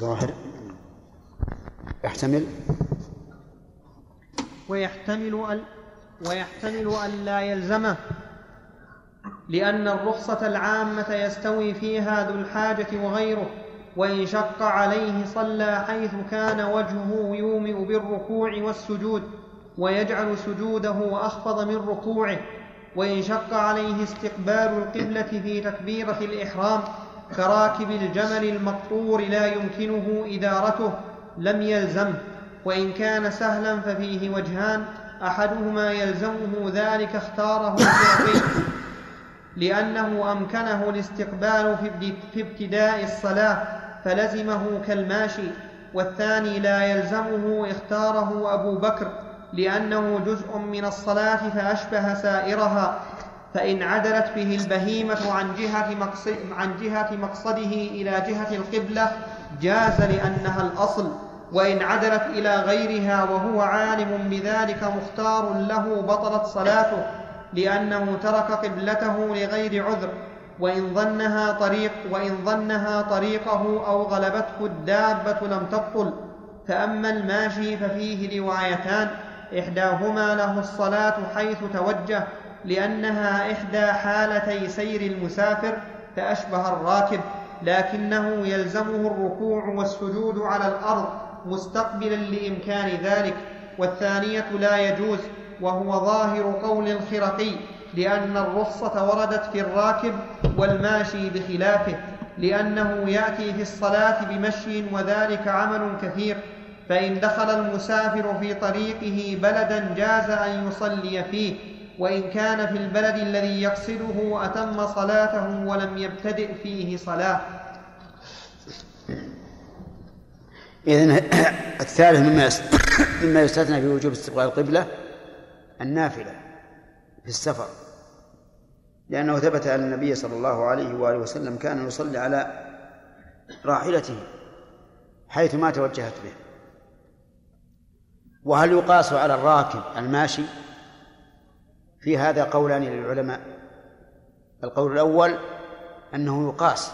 الظاهر. 0.00 0.34
يحتمل. 2.04 2.46
ويحتمل 4.68 5.44
أن 5.50 5.60
ويحتمل 6.28 6.94
أن 7.04 7.24
لا 7.24 7.40
يلزمه 7.40 7.96
لأن 9.48 9.88
الرخصة 9.88 10.46
العامة 10.46 11.14
يستوي 11.14 11.74
فيها 11.74 12.30
ذو 12.30 12.40
الحاجة 12.40 12.86
وغيره 13.02 13.50
وإن 13.96 14.26
شق 14.26 14.62
عليه 14.62 15.24
صلى 15.24 15.84
حيث 15.86 16.10
كان 16.30 16.60
وجهه 16.60 17.34
يومئ 17.34 17.84
بالركوع 17.84 18.62
والسجود 18.62 19.22
ويجعل 19.78 20.38
سجوده 20.38 21.26
أخفض 21.26 21.68
من 21.68 21.76
ركوعه 21.76 22.38
وإن 22.96 23.22
شق 23.22 23.54
عليه 23.54 24.02
استقبال 24.02 24.82
القبلة 24.82 25.22
في 25.22 25.60
تكبيرة 25.60 26.18
الإحرام. 26.20 26.80
كراكب 27.36 27.90
الجمل 27.90 28.44
المقطور 28.44 29.20
لا 29.20 29.46
يمكنه 29.46 30.24
إدارته 30.26 30.92
لم 31.38 31.62
يلزمه. 31.62 32.14
وإن 32.64 32.92
كان 32.92 33.30
سهلا 33.30 33.80
ففيه 33.80 34.30
وجهان 34.30 34.84
أحدهما 35.22 35.90
يلزمه 35.92 36.70
ذلك 36.74 37.16
اختاره 37.16 37.74
الشافعي 37.74 38.40
لأنه 39.56 40.32
أمكنه 40.32 40.88
الاستقبال 40.88 41.76
في 42.32 42.42
ابتداء 42.42 43.04
الصلاة 43.04 43.62
فلزمه 44.04 44.80
كالماشي. 44.86 45.48
والثاني 45.94 46.58
لا 46.58 46.86
يلزمه 46.86 47.70
اختاره 47.70 48.54
أبو 48.54 48.74
بكر 48.74 49.12
لأنه 49.52 50.20
جزء 50.26 50.58
من 50.58 50.84
الصلاة 50.84 51.48
فأشبه 51.48 52.14
سائرها. 52.14 53.00
فإن 53.54 53.82
عدلت 53.82 54.32
به 54.34 54.58
البهيمة 54.62 55.32
عن 55.32 55.54
جهة, 55.54 55.94
مقصد 55.94 56.36
عن 56.56 56.76
جهة 56.80 57.10
مقصده 57.22 57.72
إلى 57.72 58.10
جهة 58.10 58.56
القبلة 58.56 59.12
جاز 59.60 60.00
لأنها 60.00 60.62
الأصل. 60.62 61.12
وإن 61.52 61.82
عدلت 61.82 62.22
إلى 62.22 62.56
غيرها 62.56 63.24
وهو 63.24 63.60
عالم 63.60 64.28
بذلك 64.30 64.84
مختار 64.96 65.54
له 65.68 66.02
بطلت 66.08 66.46
صلاته 66.46 67.06
لأنه 67.52 68.18
ترك 68.22 68.50
قبلته 68.52 69.16
لغير 69.18 69.86
عذر. 69.86 70.08
وإن 70.60 70.94
ظنها 70.94 71.52
طريق 71.52 71.92
وإن 72.10 72.36
ظنها 72.44 73.02
طريقه 73.02 73.86
أو 73.86 74.02
غلبته 74.02 74.60
الدابة 74.60 75.46
لم 75.46 75.66
تبطل. 75.72 76.12
فأما 76.68 77.10
الماشي 77.10 77.76
ففيه 77.76 78.40
روايتان 78.40 79.08
إحداهما 79.58 80.34
له 80.34 80.58
الصلاة 80.58 81.14
حيث 81.34 81.58
توجه 81.72 82.24
لأنها 82.64 83.52
إحدى 83.52 83.86
حالتي 83.86 84.68
سير 84.68 85.00
المسافر 85.00 85.76
فأشبه 86.16 86.68
الراكب 86.68 87.20
لكنه 87.62 88.46
يلزمه 88.46 89.06
الركوع 89.06 89.64
والسجود 89.64 90.38
على 90.38 90.68
الأرض 90.68 91.08
مستقبلا 91.46 92.14
لإمكان 92.14 92.88
ذلك. 93.04 93.34
والثانية 93.78 94.44
لا 94.60 94.78
يجوز 94.78 95.18
وهو 95.60 96.04
ظاهر 96.04 96.58
قول 96.62 96.88
الخرقي 96.88 97.52
لأن 97.94 98.36
الرخصة 98.36 99.08
وردت 99.08 99.44
في 99.52 99.60
الراكب 99.60 100.12
والماشي 100.56 101.30
بخلافه 101.30 101.94
لأنه 102.38 103.04
يأتي 103.06 103.52
في 103.54 103.62
الصلاة 103.62 104.24
بمشي 104.24 104.84
وذلك 104.92 105.48
عمل 105.48 105.92
كثير. 106.02 106.36
فإن 106.88 107.20
دخل 107.20 107.50
المسافر 107.50 108.34
في 108.40 108.54
طريقه 108.54 109.38
بلدا 109.42 109.94
جاز 109.96 110.30
أن 110.30 110.68
يصلي 110.68 111.24
فيه. 111.24 111.54
وإن 112.00 112.30
كان 112.30 112.66
في 112.66 112.76
البلد 112.76 113.14
الذي 113.14 113.62
يقصده 113.62 114.44
أتم 114.44 114.86
صلاته 114.86 115.66
ولم 115.66 115.98
يبتدئ 115.98 116.54
فيه 116.62 116.96
صلاة. 116.96 117.40
إذن 120.86 121.10
الثالث 121.80 122.18
مما 122.20 122.48
مما 123.22 123.42
يستثنى 123.42 123.80
في 123.80 123.88
وجوب 123.88 124.12
استقبال 124.12 124.44
القبلة 124.44 124.86
النافلة 125.80 126.32
في 127.22 127.28
السفر 127.28 127.66
لأنه 129.08 129.38
ثبت 129.38 129.66
أن 129.66 129.80
النبي 129.80 130.14
صلى 130.14 130.36
الله 130.36 130.64
عليه 130.64 130.94
وآله 130.94 131.18
وسلم 131.18 131.56
كان 131.56 131.86
يصلي 131.86 132.18
على 132.18 132.66
راحلته 133.64 134.16
حيث 135.28 135.54
ما 135.54 135.70
توجهت 135.70 136.14
به. 136.24 136.32
وهل 138.44 138.72
يقاس 138.72 139.12
على 139.12 139.34
الراكب 139.34 139.82
الماشي؟ 139.96 140.42
في 142.00 142.18
هذا 142.18 142.44
قولان 142.44 142.82
للعلماء. 142.82 143.40
القول 144.64 144.92
الأول 144.92 145.38
أنه 146.14 146.48
يقاس 146.48 146.92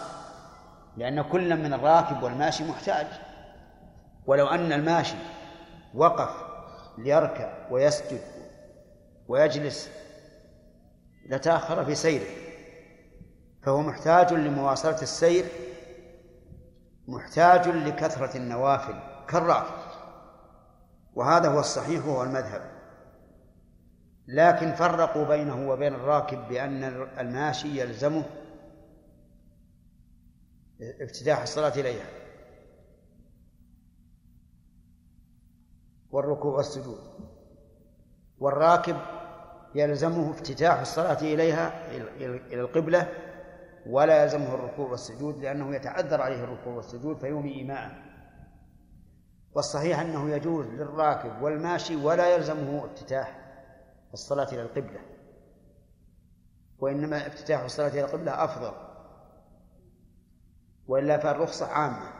لأن 0.97 1.21
كل 1.21 1.55
من 1.55 1.73
الراكب 1.73 2.23
والماشي 2.23 2.63
محتاج. 2.63 3.07
ولو 4.25 4.47
أن 4.47 4.71
الماشي 4.73 5.15
وقف 5.93 6.29
ليركع 6.97 7.53
ويسجد 7.71 8.21
ويجلس 9.27 9.89
لتأخر 11.29 11.85
في 11.85 11.95
سيره 11.95 12.29
فهو 13.63 13.81
محتاج 13.81 14.33
لمواصلة 14.33 15.01
السير 15.01 15.45
محتاج 17.07 17.67
لكثرة 17.67 18.37
النوافل 18.37 18.99
كالراكب. 19.27 19.75
وهذا 21.15 21.49
هو 21.49 21.59
الصحيح 21.59 22.05
وهو 22.05 22.23
المذهب. 22.23 22.76
لكن 24.27 24.71
فرقوا 24.73 25.25
بينه 25.25 25.69
وبين 25.69 25.93
الراكب 25.93 26.47
بأن 26.47 26.83
الماشي 27.19 27.81
يلزمه 27.81 28.23
افتتاح 31.01 31.41
الصلاة 31.41 31.73
إليها. 31.75 32.05
والركوع 36.11 36.55
والسجود. 36.57 36.99
والراكب 38.39 38.97
يلزمه 39.75 40.31
افتتاح 40.31 40.79
الصلاة 40.79 41.21
إليها 41.21 41.95
إلى 41.95 42.61
القبلة 42.61 43.09
ولا 43.85 44.23
يلزمه 44.23 44.55
الركوع 44.55 44.89
والسجود 44.89 45.37
لأنه 45.37 45.75
يتعذر 45.75 46.21
عليه 46.21 46.43
الركوع 46.43 46.73
والسجود 46.73 47.17
فيومي 47.17 47.53
إيماء 47.53 48.07
والصحيح 49.53 49.99
أنه 49.99 50.29
يجوز 50.29 50.65
للراكب 50.65 51.41
والماشي 51.41 51.95
ولا 51.95 52.35
يلزمه 52.35 52.85
افتتاح. 52.85 53.36
الصلاة 54.17 54.47
إلى 54.51 54.61
القبلة. 54.61 54.99
وإنما 56.79 57.27
افتتاح 57.27 57.61
الصلاة 57.61 57.89
إلى 57.89 58.01
القبلة 58.05 58.43
أفضل. 58.43 58.73
وإلا 60.87 61.17
فالرخصة 61.17 61.65
عامة. 61.65 62.16